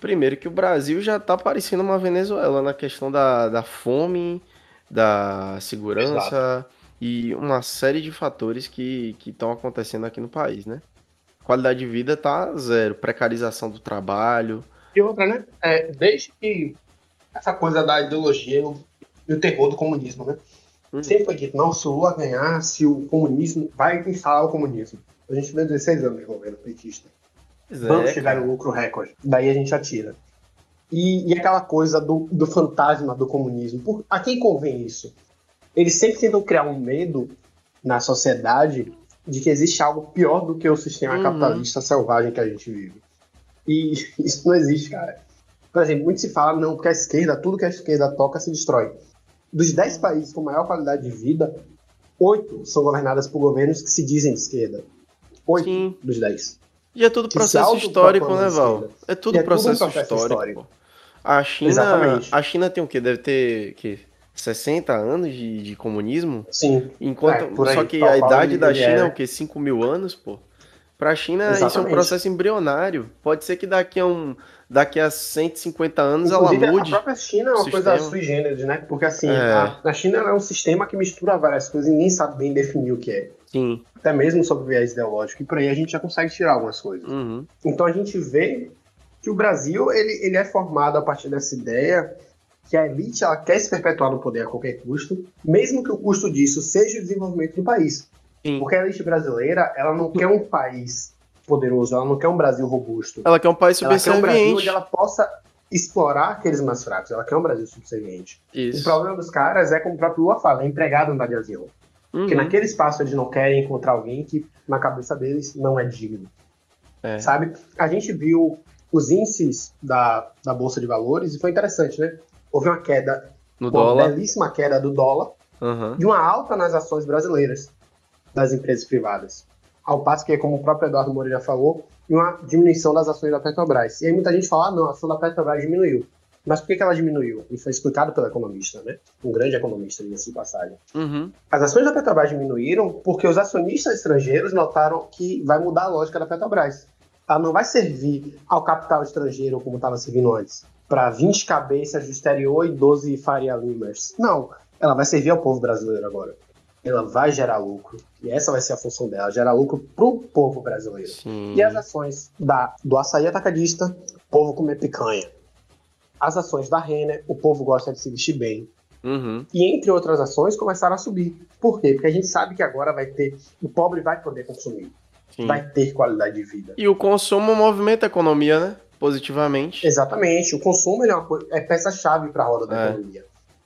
Primeiro 0.00 0.36
que 0.36 0.48
o 0.48 0.50
Brasil 0.50 1.02
já 1.02 1.20
tá 1.20 1.36
parecendo 1.36 1.82
uma 1.82 1.98
Venezuela 1.98 2.62
na 2.62 2.72
questão 2.72 3.12
da, 3.12 3.48
da 3.48 3.62
fome, 3.62 4.42
da 4.90 5.58
segurança 5.60 6.16
Exato. 6.16 6.70
e 7.00 7.34
uma 7.34 7.60
série 7.62 8.00
de 8.00 8.10
fatores 8.10 8.66
que 8.66 9.14
estão 9.26 9.52
acontecendo 9.52 10.06
aqui 10.06 10.20
no 10.20 10.28
país, 10.28 10.64
né? 10.64 10.80
Qualidade 11.44 11.80
de 11.80 11.86
vida 11.86 12.16
tá 12.16 12.56
zero, 12.56 12.94
precarização 12.94 13.70
do 13.70 13.78
trabalho. 13.78 14.64
E 14.96 15.02
outra, 15.02 15.26
né? 15.26 15.44
É, 15.60 15.92
desde 15.92 16.32
que 16.40 16.74
essa 17.34 17.52
coisa 17.52 17.82
da 17.82 18.00
ideologia 18.00 18.62
e 19.28 19.32
o 19.32 19.40
terror 19.40 19.70
do 19.70 19.76
comunismo, 19.76 20.24
né? 20.24 20.36
Sempre 21.00 21.24
foi 21.24 21.34
dito, 21.34 21.56
não, 21.56 21.72
se 21.72 21.88
o 21.88 21.92
Lula 21.92 22.14
ganhar, 22.14 22.60
se 22.62 22.84
o 22.84 23.06
comunismo 23.06 23.70
vai 23.74 24.06
instalar 24.08 24.44
o 24.44 24.50
comunismo. 24.50 24.98
A 25.30 25.34
gente 25.34 25.54
vê 25.54 25.64
16 25.64 26.04
anos 26.04 26.18
de 26.18 26.26
governo 26.26 26.58
petista. 26.58 27.08
Vamos 27.70 28.10
é, 28.10 28.12
chegar 28.12 28.38
no 28.38 28.46
lucro 28.46 28.70
recorde. 28.70 29.14
Daí 29.24 29.48
a 29.48 29.54
gente 29.54 29.74
atira. 29.74 30.14
E, 30.90 31.30
e 31.30 31.38
aquela 31.38 31.62
coisa 31.62 31.98
do, 31.98 32.28
do 32.30 32.46
fantasma 32.46 33.14
do 33.14 33.26
comunismo. 33.26 33.80
Por, 33.80 34.04
a 34.10 34.20
quem 34.20 34.38
convém 34.38 34.84
isso? 34.84 35.14
Eles 35.74 35.94
sempre 35.94 36.20
tentam 36.20 36.42
criar 36.42 36.68
um 36.68 36.78
medo 36.78 37.30
na 37.82 37.98
sociedade 37.98 38.92
de 39.26 39.40
que 39.40 39.48
existe 39.48 39.82
algo 39.82 40.10
pior 40.12 40.40
do 40.40 40.56
que 40.56 40.68
o 40.68 40.76
sistema 40.76 41.16
uhum. 41.16 41.22
capitalista 41.22 41.80
selvagem 41.80 42.32
que 42.32 42.40
a 42.40 42.48
gente 42.48 42.70
vive. 42.70 43.02
E 43.66 43.92
isso 44.22 44.46
não 44.46 44.54
existe, 44.54 44.90
cara. 44.90 45.18
Por 45.72 45.82
exemplo, 45.82 46.04
muito 46.04 46.20
se 46.20 46.28
fala, 46.28 46.60
não, 46.60 46.74
porque 46.74 46.88
a 46.88 46.92
esquerda, 46.92 47.36
tudo 47.36 47.56
que 47.56 47.64
a 47.64 47.70
esquerda 47.70 48.10
toca 48.14 48.38
se 48.38 48.50
destrói. 48.50 48.92
Dos 49.52 49.72
10 49.72 49.98
países 49.98 50.32
com 50.32 50.42
maior 50.42 50.66
qualidade 50.66 51.02
de 51.02 51.10
vida, 51.10 51.54
oito 52.18 52.64
são 52.64 52.82
governadas 52.82 53.26
por 53.26 53.38
governos 53.40 53.82
que 53.82 53.90
se 53.90 54.02
dizem 54.04 54.32
de 54.34 54.40
esquerda. 54.40 54.84
Oito 55.46 55.96
dos 56.02 56.18
10. 56.18 56.60
E 56.94 57.04
é 57.04 57.10
tudo 57.10 57.28
Que 57.28 57.34
processo 57.34 57.76
histórico, 57.76 58.34
né, 58.34 58.48
Val? 58.48 58.84
É 59.08 59.14
tudo 59.14 59.38
é 59.38 59.40
tudo 59.40 59.40
um 59.40 59.44
processo, 59.44 59.78
processo 59.78 60.02
histórico. 60.14 60.32
histórico. 60.32 60.66
A 61.24 61.42
China, 61.44 61.70
Exatamente. 61.70 62.28
a 62.32 62.42
China 62.42 62.70
tem 62.70 62.82
o 62.82 62.86
quê? 62.86 63.00
Deve 63.00 63.18
ter 63.18 63.74
que 63.74 63.98
60 64.34 64.92
anos 64.92 65.32
de, 65.32 65.62
de 65.62 65.76
comunismo? 65.76 66.46
Sim. 66.50 66.90
Enquanto, 67.00 67.44
É, 67.64 67.68
aí, 67.70 67.74
só 67.74 67.84
que 67.84 68.02
a 68.02 68.16
idade 68.18 68.58
da 68.58 68.70
ele 68.70 68.78
China 68.78 68.96
é 68.96 69.00
é. 69.00 69.04
o 69.04 69.12
quê? 69.12 69.26
5 69.26 69.58
mil 69.60 69.82
anos, 69.82 70.14
pô? 70.14 70.38
Pra 70.98 71.14
China 71.16 71.44
isso 71.50 71.62
é 71.62 71.64
um 71.64 71.66
Exatamente. 71.66 71.92
processo 71.92 72.28
embrionário. 72.28 73.10
Pode 73.22 73.44
ser 73.44 73.56
que 73.56 73.66
daqui 73.66 73.98
a, 74.00 74.06
um, 74.06 74.36
daqui 74.72 74.98
a 74.98 75.10
150 75.10 76.00
anos 76.00 76.30
Inclusive, 76.30 76.64
ela 76.64 76.72
mude. 76.72 76.88
a 76.88 76.96
própria 76.96 77.14
China 77.14 77.50
é 77.50 77.52
uma 77.54 77.62
o 77.62 77.70
coisa 77.70 77.90
sistema. 77.92 78.10
sui 78.10 78.22
generis, 78.22 78.64
né? 78.64 78.78
Porque 78.88 79.04
assim, 79.04 79.28
É. 79.28 79.52
a, 79.84 79.92
China 79.92 80.18
é 80.18 80.32
um 80.32 80.40
sistema 80.40 80.86
que 80.86 80.96
mistura 80.96 81.36
várias 81.36 81.68
coisas 81.68 81.88
e 81.88 81.92
ninguém 81.92 82.08
sabe 82.10 82.38
bem 82.38 82.52
definir 82.54 82.92
o 82.92 82.96
que 82.96 83.10
é. 83.10 83.30
Sim. 83.46 83.82
Até 83.94 84.12
mesmo 84.14 84.42
sobre 84.42 84.66
viés 84.66 84.92
ideológico. 84.92 85.42
E 85.42 85.46
por 85.46 85.58
aí 85.58 85.68
a 85.68 85.74
gente 85.74 85.92
já 85.92 86.00
consegue 86.00 86.32
tirar 86.32 86.54
algumas 86.54 86.80
coisas. 86.80 87.06
Uhum. 87.06 87.46
Então 87.64 87.84
a 87.84 87.92
gente 87.92 88.18
vê 88.18 88.70
que 89.20 89.28
o 89.28 89.34
Brasil 89.34 89.92
ele, 89.92 90.24
ele 90.24 90.36
é 90.38 90.44
formado 90.44 90.96
a 90.96 91.02
partir 91.02 91.28
dessa 91.28 91.54
ideia 91.54 92.16
que 92.70 92.76
a 92.76 92.86
elite 92.86 93.22
ela 93.22 93.36
quer 93.36 93.58
se 93.58 93.68
perpetuar 93.68 94.10
no 94.10 94.20
poder 94.20 94.42
a 94.42 94.46
qualquer 94.46 94.74
custo, 94.80 95.22
mesmo 95.44 95.84
que 95.84 95.92
o 95.92 95.98
custo 95.98 96.32
disso 96.32 96.62
seja 96.62 96.98
o 96.98 97.02
desenvolvimento 97.02 97.56
do 97.56 97.62
país. 97.62 98.08
Sim. 98.44 98.58
Porque 98.58 98.74
a 98.74 98.84
elite 98.84 99.02
brasileira 99.02 99.70
ela 99.76 99.94
não 99.94 100.10
quer 100.10 100.26
um 100.26 100.38
país 100.40 101.11
poderoso, 101.56 101.94
ela 101.94 102.04
não 102.04 102.18
quer 102.18 102.28
um 102.28 102.36
Brasil 102.36 102.66
robusto. 102.66 103.20
Ela 103.24 103.38
quer 103.38 103.48
um 103.48 103.54
país 103.54 103.80
Ela 103.82 103.90
quer 103.98 104.10
um 104.10 104.20
Brasil 104.20 104.22
subserviente. 104.40 104.54
onde 104.56 104.68
ela 104.68 104.80
possa 104.80 105.28
explorar 105.70 106.28
aqueles 106.30 106.60
mais 106.60 106.82
fracos. 106.82 107.10
Ela 107.10 107.24
quer 107.24 107.36
um 107.36 107.42
Brasil 107.42 107.66
subserviente. 107.66 108.42
O 108.54 108.58
Isso. 108.58 108.84
problema 108.84 109.16
dos 109.16 109.30
caras 109.30 109.70
é, 109.72 109.80
como 109.80 109.94
o 109.94 109.98
próprio 109.98 110.24
Lula 110.24 110.40
fala, 110.40 110.62
é 110.62 110.66
empregado 110.66 111.12
andar 111.12 111.26
de 111.26 111.34
avião. 111.34 111.66
Porque 112.10 112.34
Uhum. 112.34 112.42
naquele 112.42 112.64
espaço 112.66 113.02
eles 113.02 113.12
não 113.14 113.28
querem 113.30 113.64
encontrar 113.64 113.92
alguém 113.92 114.22
que, 114.24 114.46
na 114.68 114.78
cabeça 114.78 115.14
deles, 115.16 115.54
não 115.54 115.78
é 115.78 115.84
digno. 115.84 116.26
É. 117.02 117.18
Sabe? 117.18 117.52
A 117.78 117.88
gente 117.88 118.12
viu 118.12 118.58
os 118.92 119.10
índices 119.10 119.72
da, 119.82 120.30
da 120.44 120.52
Bolsa 120.54 120.80
de 120.80 120.86
Valores 120.86 121.34
e 121.34 121.38
foi 121.38 121.50
interessante, 121.50 121.98
né? 122.00 122.18
Houve 122.50 122.68
uma 122.68 122.78
queda, 122.80 123.30
No 123.58 123.68
uma 123.68 123.72
dólar. 123.72 124.08
belíssima 124.10 124.50
queda 124.50 124.78
do 124.80 124.90
dólar 124.92 125.30
Uhum. 125.60 125.96
e 125.98 126.04
uma 126.04 126.18
alta 126.18 126.54
nas 126.56 126.74
ações 126.74 127.04
brasileiras 127.04 127.70
das 128.34 128.52
empresas 128.52 128.84
privadas. 128.84 129.46
Ao 129.84 130.02
passo 130.02 130.24
que, 130.24 130.36
como 130.38 130.56
o 130.56 130.62
próprio 130.62 130.88
Eduardo 130.88 131.12
Moreira 131.12 131.40
falou, 131.40 131.84
uma 132.08 132.38
diminuição 132.46 132.94
das 132.94 133.08
ações 133.08 133.30
da 133.30 133.40
Petrobras. 133.40 134.00
E 134.00 134.06
aí 134.06 134.12
muita 134.12 134.32
gente 134.32 134.48
fala, 134.48 134.68
ah, 134.68 134.70
não, 134.70 134.86
a 134.86 134.90
ação 134.90 135.08
da 135.08 135.16
Petrobras 135.16 135.62
diminuiu. 135.62 136.06
Mas 136.44 136.60
por 136.60 136.66
que, 136.66 136.76
que 136.76 136.82
ela 136.82 136.94
diminuiu? 136.94 137.44
E 137.50 137.56
foi 137.56 137.70
explicado 137.70 138.12
pelo 138.12 138.26
economista, 138.26 138.82
né? 138.82 138.98
Um 139.24 139.30
grande 139.30 139.54
economista, 139.54 140.02
diga-se 140.02 140.26
de 140.26 140.32
passagem. 140.32 140.76
Uhum. 140.94 141.30
As 141.50 141.62
ações 141.62 141.84
da 141.84 141.92
Petrobras 141.92 142.30
diminuíram 142.30 142.92
porque 142.92 143.26
os 143.28 143.38
acionistas 143.38 143.94
estrangeiros 143.94 144.52
notaram 144.52 145.06
que 145.10 145.42
vai 145.44 145.60
mudar 145.60 145.84
a 145.84 145.88
lógica 145.88 146.18
da 146.18 146.26
Petrobras. 146.26 146.86
Ela 147.28 147.38
não 147.38 147.52
vai 147.52 147.64
servir 147.64 148.38
ao 148.48 148.64
capital 148.64 149.02
estrangeiro 149.02 149.60
como 149.60 149.76
estava 149.76 149.96
servindo 149.96 150.34
antes, 150.34 150.64
para 150.88 151.10
20 151.10 151.46
cabeças 151.46 152.04
do 152.04 152.10
exterior 152.10 152.66
e 152.66 152.70
12 152.72 153.16
Faria 153.18 153.54
Limers. 153.54 154.14
Não, 154.18 154.50
ela 154.80 154.94
vai 154.94 155.04
servir 155.04 155.30
ao 155.30 155.38
povo 155.38 155.60
brasileiro 155.60 156.04
agora. 156.04 156.34
Ela 156.84 157.04
vai 157.04 157.30
gerar 157.30 157.58
lucro. 157.58 157.96
E 158.22 158.30
essa 158.30 158.50
vai 158.50 158.60
ser 158.60 158.72
a 158.72 158.76
função 158.76 159.08
dela, 159.08 159.30
gerar 159.30 159.52
lucro 159.52 159.78
pro 159.94 160.18
povo 160.18 160.60
brasileiro. 160.60 161.08
Sim. 161.10 161.54
E 161.54 161.62
as 161.62 161.74
ações 161.76 162.30
da, 162.38 162.74
do 162.84 162.96
açaí 162.96 163.26
atacadista, 163.26 163.86
o 164.16 164.30
povo 164.30 164.52
comer 164.54 164.78
picanha. 164.78 165.30
As 166.18 166.36
ações 166.36 166.68
da 166.68 166.78
Renner, 166.78 167.24
o 167.28 167.34
povo 167.36 167.64
gosta 167.64 167.92
de 167.92 168.00
se 168.00 168.10
vestir 168.10 168.34
bem 168.38 168.68
Uhum. 169.04 169.44
e 169.52 169.64
entre 169.76 169.90
outras 169.90 170.20
ações 170.20 170.54
começaram 170.56 170.94
a 170.94 170.98
subir. 170.98 171.36
Por 171.60 171.80
quê? 171.80 171.92
Porque 171.92 172.06
a 172.06 172.10
gente 172.10 172.28
sabe 172.28 172.54
que 172.54 172.62
agora 172.62 172.92
vai 172.92 173.06
ter, 173.06 173.36
o 173.60 173.68
pobre 173.68 174.00
vai 174.00 174.22
poder 174.22 174.46
consumir, 174.46 174.92
Sim. 175.34 175.44
vai 175.44 175.68
ter 175.70 175.92
qualidade 175.92 176.36
de 176.36 176.44
vida. 176.44 176.74
E 176.78 176.86
o 176.86 176.94
consumo 176.94 177.52
movimenta 177.52 178.06
a 178.06 178.08
economia, 178.08 178.60
né? 178.60 178.76
Positivamente. 179.00 179.84
Exatamente, 179.84 180.54
o 180.54 180.60
consumo 180.60 181.04
é, 181.04 181.12
uma 181.12 181.26
é 181.50 181.60
peça-chave 181.60 182.28
para 182.30 182.44
a 182.44 182.46
roda 182.46 182.66
da 182.68 182.80
É. 182.80 182.88
economia. 182.90 183.24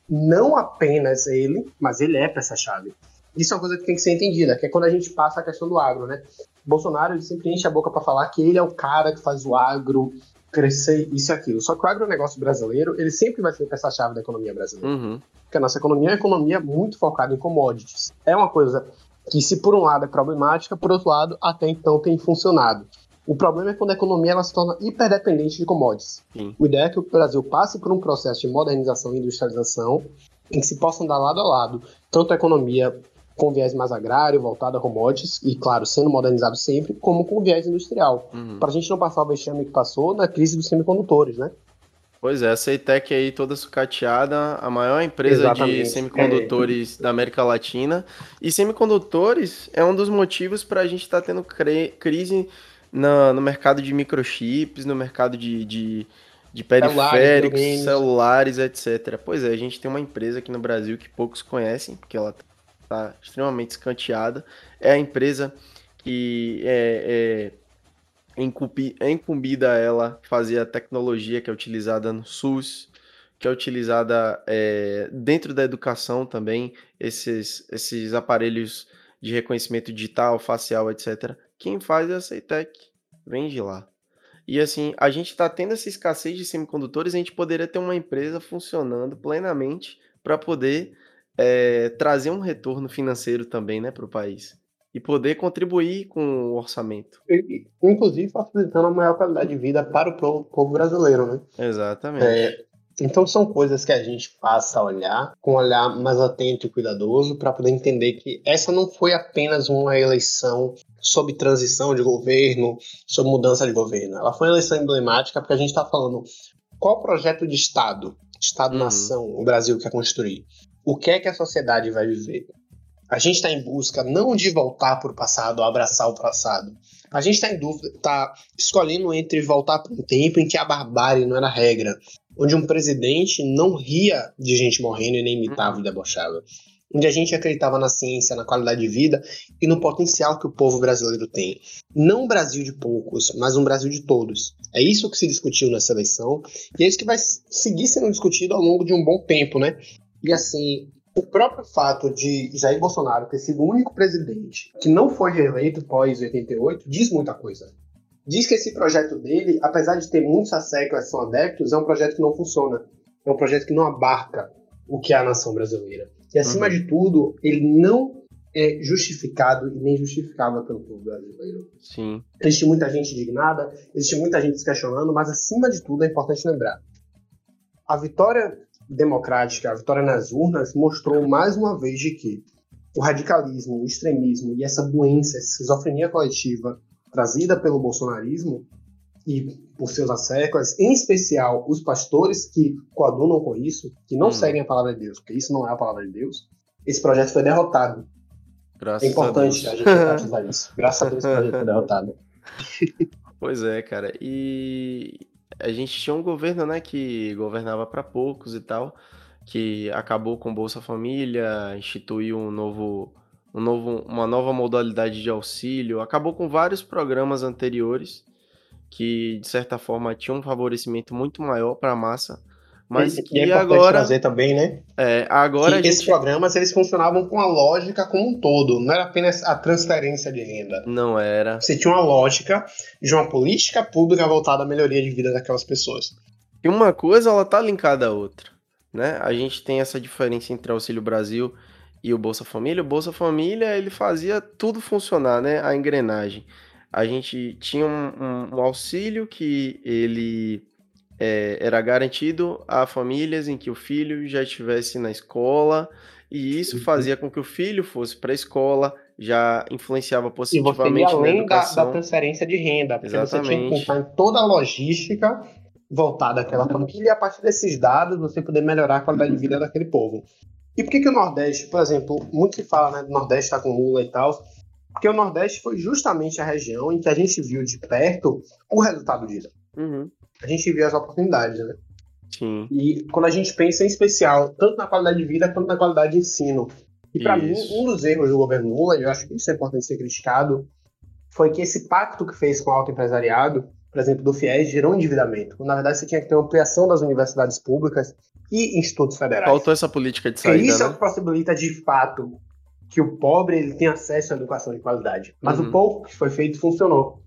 Não 0.08 0.56
apenas 0.56 1.26
ele, 1.26 1.70
mas 1.80 2.00
ele 2.00 2.16
é 2.16 2.28
peça-chave. 2.28 2.94
Isso 3.36 3.52
é 3.52 3.56
uma 3.56 3.60
coisa 3.60 3.76
que 3.76 3.84
tem 3.84 3.94
que 3.94 4.00
ser 4.00 4.14
entendida, 4.14 4.56
que 4.56 4.66
é 4.66 4.68
quando 4.68 4.84
a 4.84 4.90
gente 4.90 5.10
passa 5.10 5.40
a 5.40 5.42
questão 5.42 5.68
do 5.68 5.78
agro, 5.78 6.06
né? 6.06 6.22
Bolsonaro 6.64 7.14
ele 7.14 7.22
sempre 7.22 7.52
enche 7.52 7.66
a 7.66 7.70
boca 7.70 7.90
para 7.90 8.00
falar 8.00 8.28
que 8.28 8.42
ele 8.42 8.58
é 8.58 8.62
o 8.62 8.74
cara 8.74 9.12
que 9.12 9.20
faz 9.20 9.44
o 9.44 9.54
agro 9.54 10.12
crescer 10.50 11.08
isso 11.12 11.32
e 11.32 11.34
aquilo. 11.34 11.60
Só 11.60 11.74
que 11.74 11.84
o 11.84 11.88
agronegócio 11.88 12.40
brasileiro, 12.40 12.98
ele 12.98 13.10
sempre 13.10 13.42
vai 13.42 13.52
ser 13.52 13.66
peça-chave 13.66 14.14
da 14.14 14.20
economia 14.20 14.54
brasileira. 14.54 14.88
Uhum. 14.88 15.20
Porque 15.42 15.58
a 15.58 15.60
nossa 15.60 15.78
economia 15.78 16.08
é 16.08 16.12
uma 16.12 16.18
economia 16.18 16.60
muito 16.60 16.98
focada 16.98 17.34
em 17.34 17.36
commodities. 17.36 18.12
É 18.24 18.34
uma 18.34 18.48
coisa 18.48 18.86
que, 19.30 19.42
se 19.42 19.58
por 19.58 19.74
um 19.74 19.80
lado 19.80 20.06
é 20.06 20.08
problemática, 20.08 20.76
por 20.76 20.90
outro 20.90 21.10
lado, 21.10 21.36
até 21.42 21.68
então 21.68 22.00
tem 22.00 22.16
funcionado. 22.16 22.86
O 23.26 23.34
problema 23.34 23.70
é 23.70 23.74
quando 23.74 23.90
a 23.90 23.94
economia 23.94 24.32
ela 24.32 24.42
se 24.44 24.52
torna 24.54 24.76
hiperdependente 24.80 25.58
de 25.58 25.64
commodities. 25.64 26.22
Sim. 26.32 26.54
O 26.58 26.66
ideal 26.66 26.86
é 26.86 26.90
que 26.90 26.98
o 26.98 27.02
Brasil 27.02 27.42
passe 27.42 27.78
por 27.80 27.90
um 27.92 27.98
processo 27.98 28.42
de 28.42 28.48
modernização 28.48 29.14
e 29.14 29.18
industrialização 29.18 30.04
em 30.50 30.60
que 30.60 30.66
se 30.66 30.76
possam 30.78 31.06
dar 31.06 31.18
lado 31.18 31.40
a 31.40 31.42
lado 31.42 31.82
tanto 32.10 32.32
a 32.32 32.36
economia 32.36 32.96
com 33.36 33.52
viés 33.52 33.74
mais 33.74 33.92
agrário, 33.92 34.40
voltada 34.40 34.78
a 34.78 34.80
commodities, 34.80 35.42
e 35.42 35.54
claro, 35.56 35.84
sendo 35.84 36.08
modernizado 36.08 36.56
sempre, 36.56 36.94
como 36.94 37.24
com 37.24 37.42
viés 37.42 37.66
industrial. 37.66 38.30
Uhum. 38.32 38.58
Para 38.58 38.70
a 38.70 38.72
gente 38.72 38.88
não 38.88 38.96
passar 38.96 39.22
o 39.22 39.26
vexame 39.26 39.64
que 39.66 39.70
passou 39.70 40.14
na 40.14 40.26
crise 40.26 40.56
dos 40.56 40.66
semicondutores, 40.68 41.36
né? 41.36 41.50
Pois 42.18 42.40
é, 42.40 42.50
a 42.50 42.56
Ceitec 42.56 43.12
aí 43.12 43.30
toda 43.30 43.54
sucateada, 43.54 44.54
a 44.54 44.70
maior 44.70 45.02
empresa 45.02 45.42
Exatamente. 45.42 45.82
de 45.82 45.88
semicondutores 45.90 46.96
da 46.96 47.10
América 47.10 47.44
Latina. 47.44 48.06
E 48.40 48.50
semicondutores 48.50 49.68
é 49.72 49.84
um 49.84 49.94
dos 49.94 50.08
motivos 50.08 50.64
para 50.64 50.80
a 50.80 50.86
gente 50.86 51.02
estar 51.02 51.20
tendo 51.20 51.44
cre- 51.44 51.92
crise 52.00 52.48
na- 52.96 53.32
no 53.32 53.40
mercado 53.40 53.82
de 53.82 53.92
microchips, 53.94 54.84
no 54.84 54.94
mercado 54.94 55.36
de, 55.36 55.64
de, 55.64 56.06
de 56.52 56.64
periféricos, 56.64 57.60
videogames. 57.60 57.82
celulares, 57.82 58.58
etc. 58.58 59.18
Pois 59.18 59.44
é, 59.44 59.48
a 59.48 59.56
gente 59.56 59.80
tem 59.80 59.90
uma 59.90 60.00
empresa 60.00 60.38
aqui 60.38 60.50
no 60.50 60.58
Brasil 60.58 60.98
que 60.98 61.08
poucos 61.08 61.42
conhecem, 61.42 61.96
porque 61.96 62.16
ela 62.16 62.34
está 62.82 63.14
extremamente 63.22 63.70
escanteada. 63.72 64.44
É 64.80 64.92
a 64.92 64.98
empresa 64.98 65.54
que 65.98 66.60
é- 66.64 67.52
é 67.52 67.66
é 69.00 69.10
incumbida 69.10 69.72
a 69.72 69.76
ela 69.78 70.20
fazer 70.22 70.58
a 70.58 70.66
tecnologia 70.66 71.40
que 71.40 71.48
é 71.50 71.52
utilizada 71.52 72.12
no 72.12 72.24
SUS, 72.24 72.88
que 73.38 73.48
é 73.48 73.50
utilizada 73.50 74.42
é, 74.46 75.08
dentro 75.12 75.54
da 75.54 75.62
educação 75.64 76.26
também, 76.26 76.74
esses, 76.98 77.66
esses 77.70 78.12
aparelhos 78.14 78.88
de 79.20 79.32
reconhecimento 79.32 79.92
digital, 79.92 80.38
facial, 80.38 80.90
etc. 80.90 81.36
Quem 81.58 81.80
faz 81.80 82.10
é 82.10 82.14
a 82.14 82.20
Ceitec, 82.20 82.70
vem 83.26 83.48
de 83.48 83.60
lá. 83.60 83.88
E 84.46 84.60
assim, 84.60 84.94
a 84.96 85.10
gente 85.10 85.30
está 85.30 85.48
tendo 85.48 85.72
essa 85.72 85.88
escassez 85.88 86.36
de 86.36 86.44
semicondutores, 86.44 87.14
a 87.14 87.18
gente 87.18 87.32
poderia 87.32 87.66
ter 87.66 87.78
uma 87.78 87.96
empresa 87.96 88.40
funcionando 88.40 89.16
plenamente 89.16 89.98
para 90.22 90.38
poder 90.38 90.96
é, 91.36 91.88
trazer 91.90 92.30
um 92.30 92.38
retorno 92.38 92.88
financeiro 92.88 93.44
também 93.44 93.80
né, 93.80 93.90
para 93.90 94.04
o 94.04 94.08
país. 94.08 94.56
E 94.94 95.00
poder 95.00 95.34
contribuir 95.34 96.06
com 96.06 96.52
o 96.52 96.56
orçamento. 96.56 97.20
E, 97.28 97.66
inclusive 97.82 98.30
facilitando 98.30 98.86
a 98.86 98.90
maior 98.90 99.14
qualidade 99.14 99.50
de 99.50 99.56
vida 99.56 99.84
para 99.84 100.08
o 100.08 100.16
povo, 100.16 100.44
povo 100.44 100.72
brasileiro, 100.72 101.26
né? 101.26 101.40
Exatamente. 101.58 102.24
É, 102.24 102.64
então 103.00 103.26
são 103.26 103.44
coisas 103.44 103.84
que 103.84 103.92
a 103.92 104.02
gente 104.02 104.38
passa 104.40 104.80
a 104.80 104.84
olhar 104.84 105.34
com 105.42 105.52
um 105.52 105.56
olhar 105.56 105.90
mais 106.00 106.18
atento 106.18 106.66
e 106.66 106.70
cuidadoso 106.70 107.36
para 107.36 107.52
poder 107.52 107.70
entender 107.70 108.14
que 108.14 108.40
essa 108.44 108.72
não 108.72 108.88
foi 108.88 109.12
apenas 109.12 109.68
uma 109.68 109.98
eleição 109.98 110.74
sob 111.06 111.32
transição 111.34 111.94
de 111.94 112.02
governo, 112.02 112.76
sob 113.06 113.28
mudança 113.28 113.66
de 113.66 113.72
governo. 113.72 114.16
Ela 114.16 114.32
foi 114.32 114.48
uma 114.48 114.54
eleição 114.54 114.76
emblemática 114.82 115.40
porque 115.40 115.54
a 115.54 115.56
gente 115.56 115.68
está 115.68 115.84
falando 115.84 116.24
qual 116.78 117.00
projeto 117.00 117.46
de 117.46 117.54
Estado, 117.54 118.16
Estado-nação, 118.40 119.24
o 119.24 119.44
Brasil 119.44 119.78
quer 119.78 119.90
construir. 119.90 120.44
O 120.84 120.96
que 120.96 121.10
é 121.10 121.20
que 121.20 121.28
a 121.28 121.34
sociedade 121.34 121.90
vai 121.90 122.06
viver? 122.06 122.46
A 123.08 123.18
gente 123.18 123.36
está 123.36 123.50
em 123.50 123.62
busca 123.62 124.02
não 124.02 124.34
de 124.34 124.50
voltar 124.50 124.96
para 124.96 125.12
o 125.12 125.14
passado, 125.14 125.62
abraçar 125.62 126.08
o 126.08 126.14
passado. 126.14 126.72
A 127.12 127.20
gente 127.20 127.36
está 127.36 127.52
em 127.52 127.58
dúvida, 127.58 127.88
está 127.88 128.34
escolhendo 128.58 129.14
entre 129.14 129.40
voltar 129.40 129.78
para 129.78 129.92
um 129.92 130.02
tempo 130.02 130.40
em 130.40 130.48
que 130.48 130.58
a 130.58 130.64
barbárie 130.64 131.24
não 131.24 131.36
era 131.36 131.48
regra, 131.48 131.96
onde 132.36 132.56
um 132.56 132.66
presidente 132.66 133.44
não 133.44 133.76
ria 133.76 134.32
de 134.36 134.56
gente 134.56 134.82
morrendo 134.82 135.16
e 135.16 135.22
nem 135.22 135.36
imitava 135.36 135.78
e 135.78 135.84
debochava, 135.84 136.42
onde 136.94 137.06
a 137.06 137.10
gente 137.10 137.34
acreditava 137.34 137.78
na 137.78 137.88
ciência, 137.88 138.36
na 138.36 138.44
qualidade 138.44 138.80
de 138.80 138.88
vida 138.88 139.22
e 139.60 139.66
no 139.66 139.80
potencial 139.80 140.38
que 140.38 140.46
o 140.46 140.52
povo 140.52 140.78
brasileiro 140.78 141.26
tem. 141.26 141.60
Não 141.94 142.24
um 142.24 142.28
Brasil 142.28 142.62
de 142.62 142.72
poucos, 142.72 143.32
mas 143.36 143.56
um 143.56 143.64
Brasil 143.64 143.90
de 143.90 144.02
todos. 144.02 144.54
É 144.74 144.82
isso 144.82 145.10
que 145.10 145.16
se 145.16 145.26
discutiu 145.26 145.70
nessa 145.70 145.92
eleição 145.92 146.42
e 146.78 146.84
é 146.84 146.86
isso 146.86 146.98
que 146.98 147.04
vai 147.04 147.16
seguir 147.18 147.86
sendo 147.86 148.10
discutido 148.10 148.54
ao 148.54 148.60
longo 148.60 148.84
de 148.84 148.92
um 148.92 149.04
bom 149.04 149.18
tempo, 149.26 149.58
né? 149.58 149.78
E 150.22 150.32
assim, 150.32 150.90
o 151.16 151.22
próprio 151.22 151.64
fato 151.64 152.10
de 152.10 152.50
Jair 152.54 152.78
Bolsonaro 152.78 153.28
ter 153.28 153.38
sido 153.38 153.62
o 153.62 153.70
único 153.70 153.94
presidente 153.94 154.72
que 154.80 154.88
não 154.88 155.08
foi 155.08 155.32
reeleito 155.32 155.84
pós 155.84 156.20
88 156.20 156.88
diz 156.88 157.10
muita 157.10 157.32
coisa. 157.32 157.72
Diz 158.26 158.46
que 158.46 158.54
esse 158.54 158.74
projeto 158.74 159.18
dele, 159.18 159.58
apesar 159.62 159.96
de 159.96 160.10
ter 160.10 160.20
muitos 160.20 160.52
asseclas 160.52 161.04
que 161.04 161.10
são 161.10 161.20
adeptos, 161.22 161.72
é 161.72 161.76
um 161.76 161.84
projeto 161.84 162.16
que 162.16 162.22
não 162.22 162.34
funciona. 162.34 162.84
É 163.24 163.30
um 163.30 163.36
projeto 163.36 163.66
que 163.66 163.72
não 163.72 163.84
abarca 163.84 164.52
o 164.88 164.98
que 164.98 165.14
é 165.14 165.16
a 165.16 165.22
nação 165.22 165.54
brasileira. 165.54 166.10
E, 166.36 166.38
acima 166.38 166.66
uhum. 166.66 166.72
de 166.72 166.86
tudo, 166.86 167.34
ele 167.42 167.80
não 167.80 168.22
é 168.54 168.78
justificado 168.82 169.74
e 169.74 169.80
nem 169.80 169.96
justificável 169.96 170.64
pelo 170.66 170.80
povo 170.80 171.02
brasileiro. 171.02 171.66
Sim. 171.80 172.22
Existe 172.38 172.66
muita 172.66 172.90
gente 172.90 173.14
indignada, 173.14 173.72
existe 173.94 174.16
muita 174.16 174.38
gente 174.42 174.58
se 174.58 174.64
questionando, 174.64 175.14
mas, 175.14 175.30
acima 175.30 175.70
de 175.70 175.82
tudo, 175.82 176.04
é 176.04 176.08
importante 176.08 176.46
lembrar. 176.46 176.78
A 177.88 177.96
vitória 177.96 178.58
democrática, 178.86 179.70
a 179.70 179.74
vitória 179.76 180.02
nas 180.02 180.30
urnas, 180.30 180.74
mostrou 180.74 181.26
mais 181.26 181.56
uma 181.56 181.80
vez 181.80 181.98
de 181.98 182.10
que 182.16 182.44
o 182.94 183.00
radicalismo, 183.00 183.80
o 183.80 183.86
extremismo 183.86 184.54
e 184.54 184.62
essa 184.62 184.82
doença, 184.82 185.38
essa 185.38 185.52
esquizofrenia 185.52 186.10
coletiva 186.10 186.78
trazida 187.10 187.58
pelo 187.58 187.80
bolsonarismo 187.80 188.66
e 189.26 189.46
por 189.76 189.88
seus 189.88 190.10
asseclas, 190.10 190.78
em 190.78 190.92
especial 190.92 191.64
os 191.68 191.80
pastores 191.80 192.46
que 192.46 192.74
coadunam 192.94 193.40
com 193.40 193.56
isso, 193.56 193.92
que 194.06 194.16
não 194.16 194.28
hum. 194.28 194.32
seguem 194.32 194.60
a 194.60 194.64
palavra 194.64 194.94
de 194.94 195.00
Deus, 195.00 195.18
porque 195.18 195.34
isso 195.34 195.52
não 195.52 195.68
é 195.68 195.72
a 195.72 195.76
palavra 195.76 196.06
de 196.06 196.12
Deus, 196.12 196.48
esse 196.86 197.02
projeto 197.02 197.32
foi 197.32 197.42
derrotado. 197.42 198.06
Graças 198.78 199.08
é 199.08 199.12
importante 199.12 199.66
a, 199.66 199.72
a 199.72 199.76
gente 199.76 199.88
enfatizar 199.88 200.46
isso. 200.46 200.72
Graças 200.76 201.02
a 201.02 201.10
Deus 201.10 201.24
esse 201.24 201.34
projeto 201.34 201.56
foi 201.56 201.64
derrotado. 201.64 202.16
Pois 203.38 203.62
é, 203.62 203.82
cara. 203.82 204.14
E 204.18 205.28
a 205.60 205.70
gente 205.70 205.92
tinha 206.00 206.14
um 206.14 206.22
governo, 206.22 206.64
né, 206.64 206.80
que 206.80 207.34
governava 207.34 207.86
para 207.86 208.02
poucos 208.02 208.54
e 208.54 208.60
tal, 208.60 208.96
que 209.44 209.90
acabou 209.90 210.38
com 210.38 210.54
Bolsa 210.54 210.80
Família, 210.80 211.76
instituiu 211.76 212.38
um 212.38 212.50
novo, 212.50 213.14
um 213.54 213.60
novo, 213.60 214.04
uma 214.08 214.26
nova 214.26 214.52
modalidade 214.52 215.22
de 215.22 215.28
auxílio, 215.28 216.00
acabou 216.00 216.34
com 216.34 216.48
vários 216.48 216.82
programas 216.82 217.42
anteriores 217.42 218.24
que 218.90 219.38
de 219.40 219.48
certa 219.48 219.78
forma 219.78 220.14
tinham 220.14 220.38
um 220.38 220.42
favorecimento 220.42 221.14
muito 221.14 221.42
maior 221.42 221.74
para 221.74 221.92
a 221.92 221.96
massa, 221.96 222.40
mas 222.88 223.18
e, 223.18 223.22
que 223.22 223.40
é 223.40 223.52
agora 223.52 223.98
trazer 223.98 224.20
também, 224.20 224.54
né? 224.54 224.80
É, 224.96 225.26
agora 225.28 225.76
gente... 225.76 225.88
esses 225.88 226.04
programas 226.04 226.54
eles 226.54 226.72
funcionavam 226.72 227.26
com 227.28 227.40
a 227.40 227.46
lógica 227.46 228.06
como 228.06 228.30
um 228.30 228.40
todo, 228.40 228.78
não 228.78 228.94
era 228.94 229.04
apenas 229.04 229.42
a 229.42 229.56
transferência 229.56 230.32
de 230.32 230.40
renda. 230.40 230.84
Não 230.86 231.18
era. 231.18 231.60
Você 231.60 231.76
tinha 231.76 231.92
uma 231.92 232.02
lógica 232.02 232.64
de 233.02 233.12
uma 233.12 233.28
política 233.28 233.82
pública 233.82 234.26
voltada 234.26 234.62
à 234.62 234.66
melhoria 234.66 235.02
de 235.02 235.10
vida 235.10 235.32
daquelas 235.32 235.64
pessoas. 235.64 236.14
E 236.62 236.68
uma 236.68 236.92
coisa 236.92 237.30
ela 237.30 237.44
tá 237.44 237.60
linkada 237.60 238.06
à 238.06 238.10
outra, 238.10 238.50
né? 238.92 239.18
A 239.20 239.32
gente 239.32 239.64
tem 239.64 239.80
essa 239.80 240.00
diferença 240.00 240.52
entre 240.52 240.70
o 240.70 240.74
Auxílio 240.74 241.02
Brasil 241.02 241.52
e 242.04 242.14
o 242.14 242.18
Bolsa 242.18 242.44
Família. 242.44 242.82
O 242.82 242.86
Bolsa 242.86 243.12
Família 243.12 243.76
ele 243.76 243.90
fazia 243.90 244.40
tudo 244.40 244.80
funcionar, 244.80 245.42
né? 245.42 245.60
A 245.60 245.74
engrenagem. 245.74 246.46
A 246.92 247.04
gente 247.04 247.54
tinha 247.60 247.86
um, 247.86 248.54
um, 248.54 248.60
auxílio 248.60 249.26
que 249.26 249.80
ele 249.84 250.62
é, 251.18 251.58
era 251.60 251.80
garantido 251.80 252.64
a 252.66 252.86
famílias 252.86 253.48
em 253.48 253.56
que 253.56 253.70
o 253.70 253.74
filho 253.74 254.26
já 254.26 254.42
estivesse 254.42 254.98
na 254.98 255.10
escola, 255.10 255.88
e 256.30 256.58
isso 256.58 256.76
uhum. 256.76 256.82
fazia 256.82 257.16
com 257.16 257.30
que 257.30 257.38
o 257.38 257.44
filho 257.44 257.84
fosse 257.84 258.16
para 258.16 258.32
a 258.32 258.34
escola, 258.34 258.94
já 259.18 259.64
influenciava 259.70 260.30
positivamente 260.30 260.80
e 260.80 260.94
você 260.94 261.00
ia 261.00 261.08
além 261.08 261.32
na 261.34 261.38
educação. 261.40 261.76
Da, 261.76 261.84
da 261.84 261.90
transferência 261.92 262.46
de 262.46 262.56
renda, 262.56 262.98
porque 262.98 263.16
Exatamente. 263.16 263.46
você 263.46 263.56
tinha 263.56 263.70
que 263.70 263.86
contar 263.86 264.00
em 264.00 264.16
toda 264.16 264.38
a 264.38 264.46
logística 264.46 265.42
voltada 265.90 266.40
àquela 266.40 266.66
família, 266.68 267.04
e 267.04 267.08
a 267.08 267.16
partir 267.16 267.42
desses 267.42 267.78
dados 267.78 268.18
você 268.18 268.42
poder 268.42 268.60
melhorar 268.60 268.96
a 268.96 269.00
qualidade 269.00 269.32
de 269.32 269.38
vida 269.38 269.58
daquele 269.58 269.84
povo. 269.84 270.24
E 270.76 270.82
por 270.82 270.90
que, 270.90 271.00
que 271.00 271.08
o 271.08 271.12
Nordeste, 271.12 271.68
por 271.68 271.80
exemplo, 271.80 272.26
muito 272.32 272.56
se 272.56 272.64
fala, 272.64 272.98
né, 272.98 273.02
do 273.06 273.10
Nordeste 273.10 273.44
está 273.44 273.60
com 273.60 273.70
Lula 273.70 274.02
e 274.02 274.10
tal, 274.10 274.44
porque 274.96 275.08
o 275.08 275.12
Nordeste 275.12 275.60
foi 275.60 275.76
justamente 275.76 276.40
a 276.40 276.44
região 276.44 276.90
em 276.90 277.00
que 277.00 277.08
a 277.08 277.14
gente 277.14 277.40
viu 277.42 277.62
de 277.62 277.78
perto 277.78 278.42
o 278.70 278.80
resultado 278.80 279.26
disso. 279.26 279.48
Uhum 279.76 280.10
a 280.42 280.46
gente 280.46 280.72
vê 280.72 280.82
as 280.82 280.94
oportunidades, 280.94 281.58
né? 281.58 281.74
Sim. 282.38 282.68
E 282.70 283.04
quando 283.12 283.26
a 283.26 283.30
gente 283.30 283.54
pensa 283.54 283.84
em 283.84 283.86
especial, 283.86 284.50
tanto 284.50 284.76
na 284.76 284.86
qualidade 284.86 285.18
de 285.18 285.24
vida 285.24 285.52
quanto 285.52 285.68
na 285.68 285.76
qualidade 285.76 286.12
de 286.12 286.18
ensino. 286.18 286.68
E 287.14 287.22
para 287.22 287.36
mim, 287.36 287.54
um 287.72 287.84
dos 287.84 288.04
erros 288.04 288.28
do 288.28 288.36
governo 288.36 288.74
Lula, 288.74 288.96
e 288.96 289.02
eu 289.02 289.10
acho 289.10 289.26
que 289.26 289.34
isso 289.34 289.50
é 289.50 289.54
importante 289.54 289.86
ser 289.86 289.96
criticado, 289.96 290.68
foi 291.30 291.50
que 291.50 291.62
esse 291.62 291.88
pacto 291.88 292.26
que 292.26 292.36
fez 292.36 292.60
com 292.60 292.70
o 292.70 292.74
alto 292.74 292.90
empresariado, 292.90 293.68
por 293.90 294.00
exemplo, 294.00 294.22
do 294.22 294.34
FIES, 294.34 294.70
gerou 294.70 294.94
endividamento. 294.94 295.56
Na 295.64 295.74
verdade, 295.74 295.98
você 295.98 296.06
tinha 296.06 296.20
que 296.20 296.28
ter 296.28 296.34
uma 296.34 296.44
ampliação 296.44 296.86
das 296.86 297.00
universidades 297.00 297.58
públicas 297.58 298.14
e 298.52 298.78
institutos 298.78 299.16
federais. 299.16 299.48
Faltou 299.48 299.72
essa 299.72 299.88
política 299.88 300.30
de 300.30 300.40
saída, 300.40 300.58
Porque 300.58 300.70
isso 300.70 300.78
né? 300.80 300.84
é 300.84 300.88
o 300.88 300.92
que 300.92 300.98
possibilita, 301.00 301.54
de 301.54 301.82
fato, 301.82 302.32
que 302.88 303.00
o 303.00 303.16
pobre 303.16 303.58
ele 303.58 303.74
tenha 303.74 303.92
acesso 303.92 304.32
à 304.32 304.36
educação 304.36 304.74
de 304.74 304.80
qualidade. 304.80 305.34
Mas 305.40 305.58
uhum. 305.58 305.68
o 305.68 305.70
pouco 305.72 306.06
que 306.06 306.16
foi 306.16 306.30
feito 306.30 306.58
funcionou. 306.60 307.22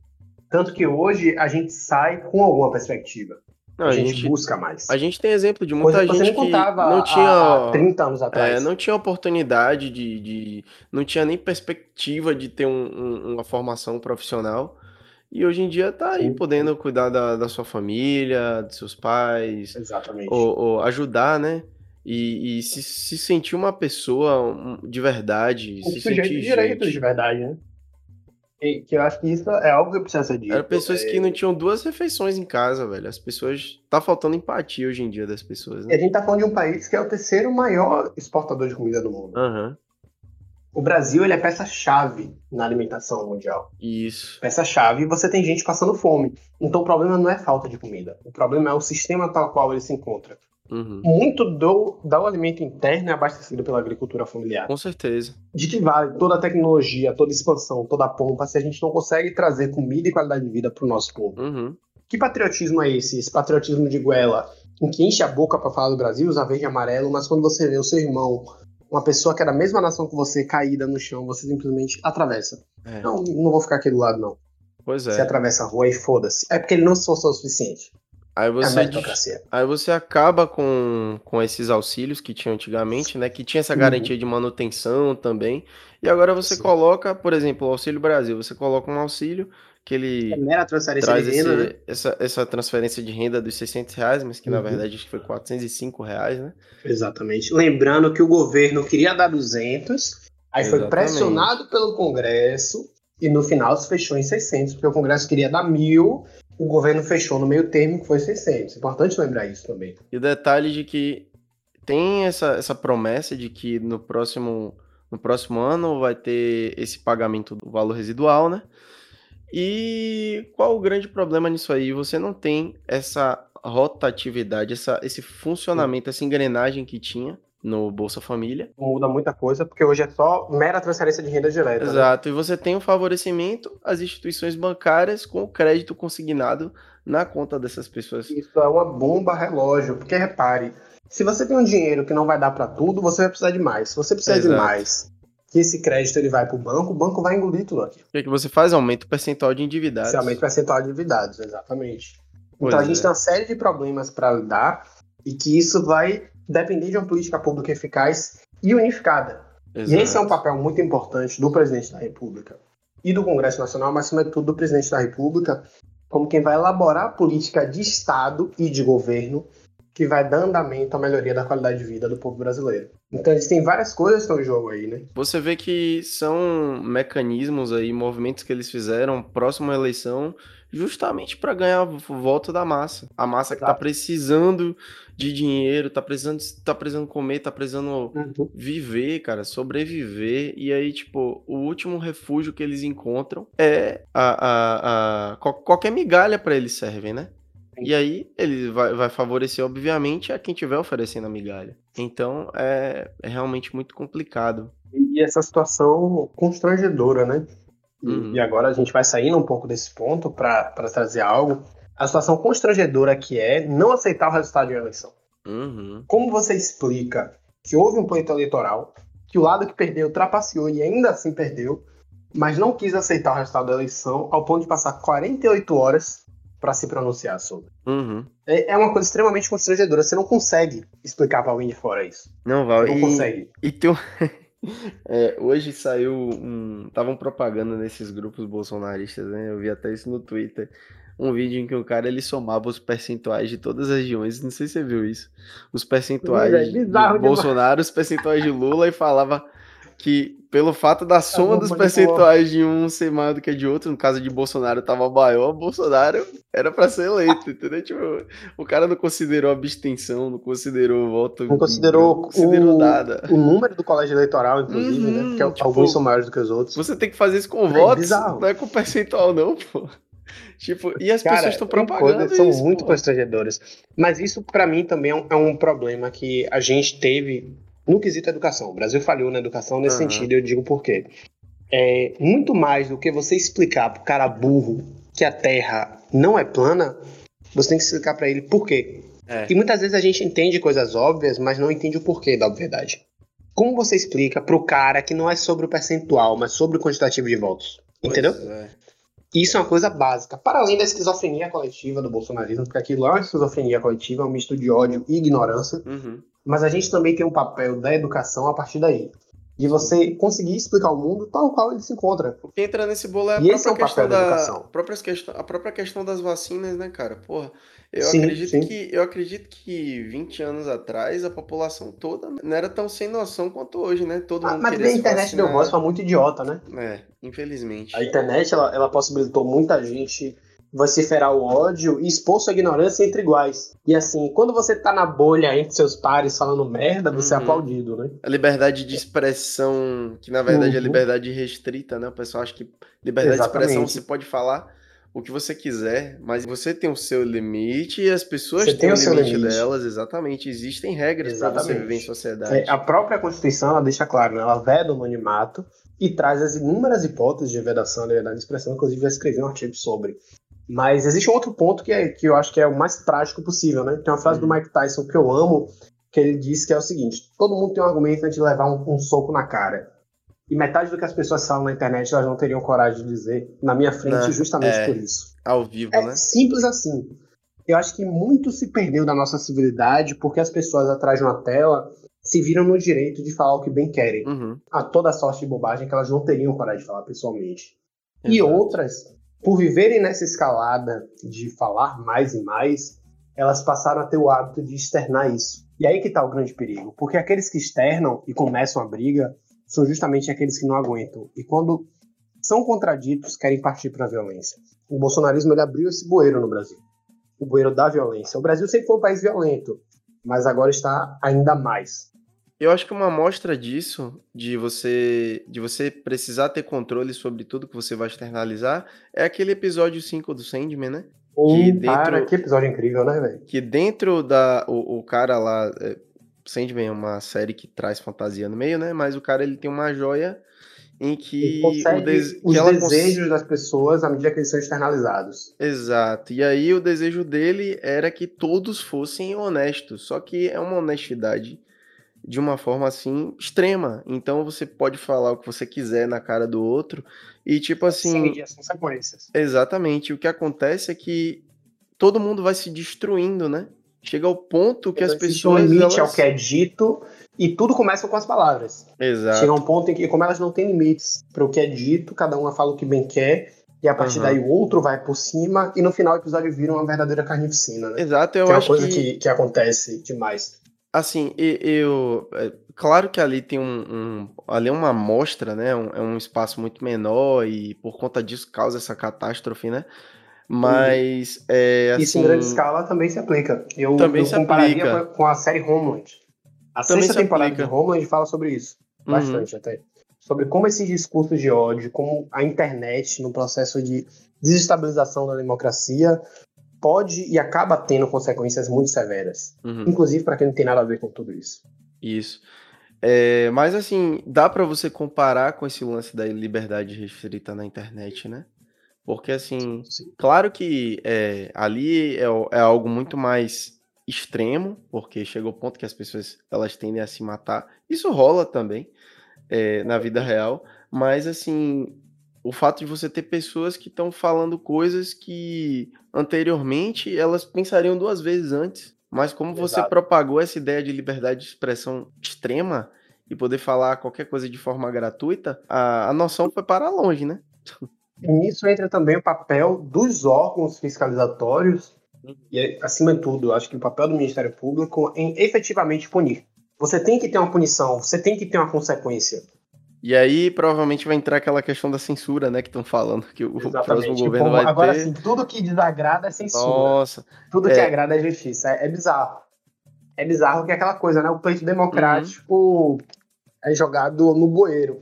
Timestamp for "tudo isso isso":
501.10-502.42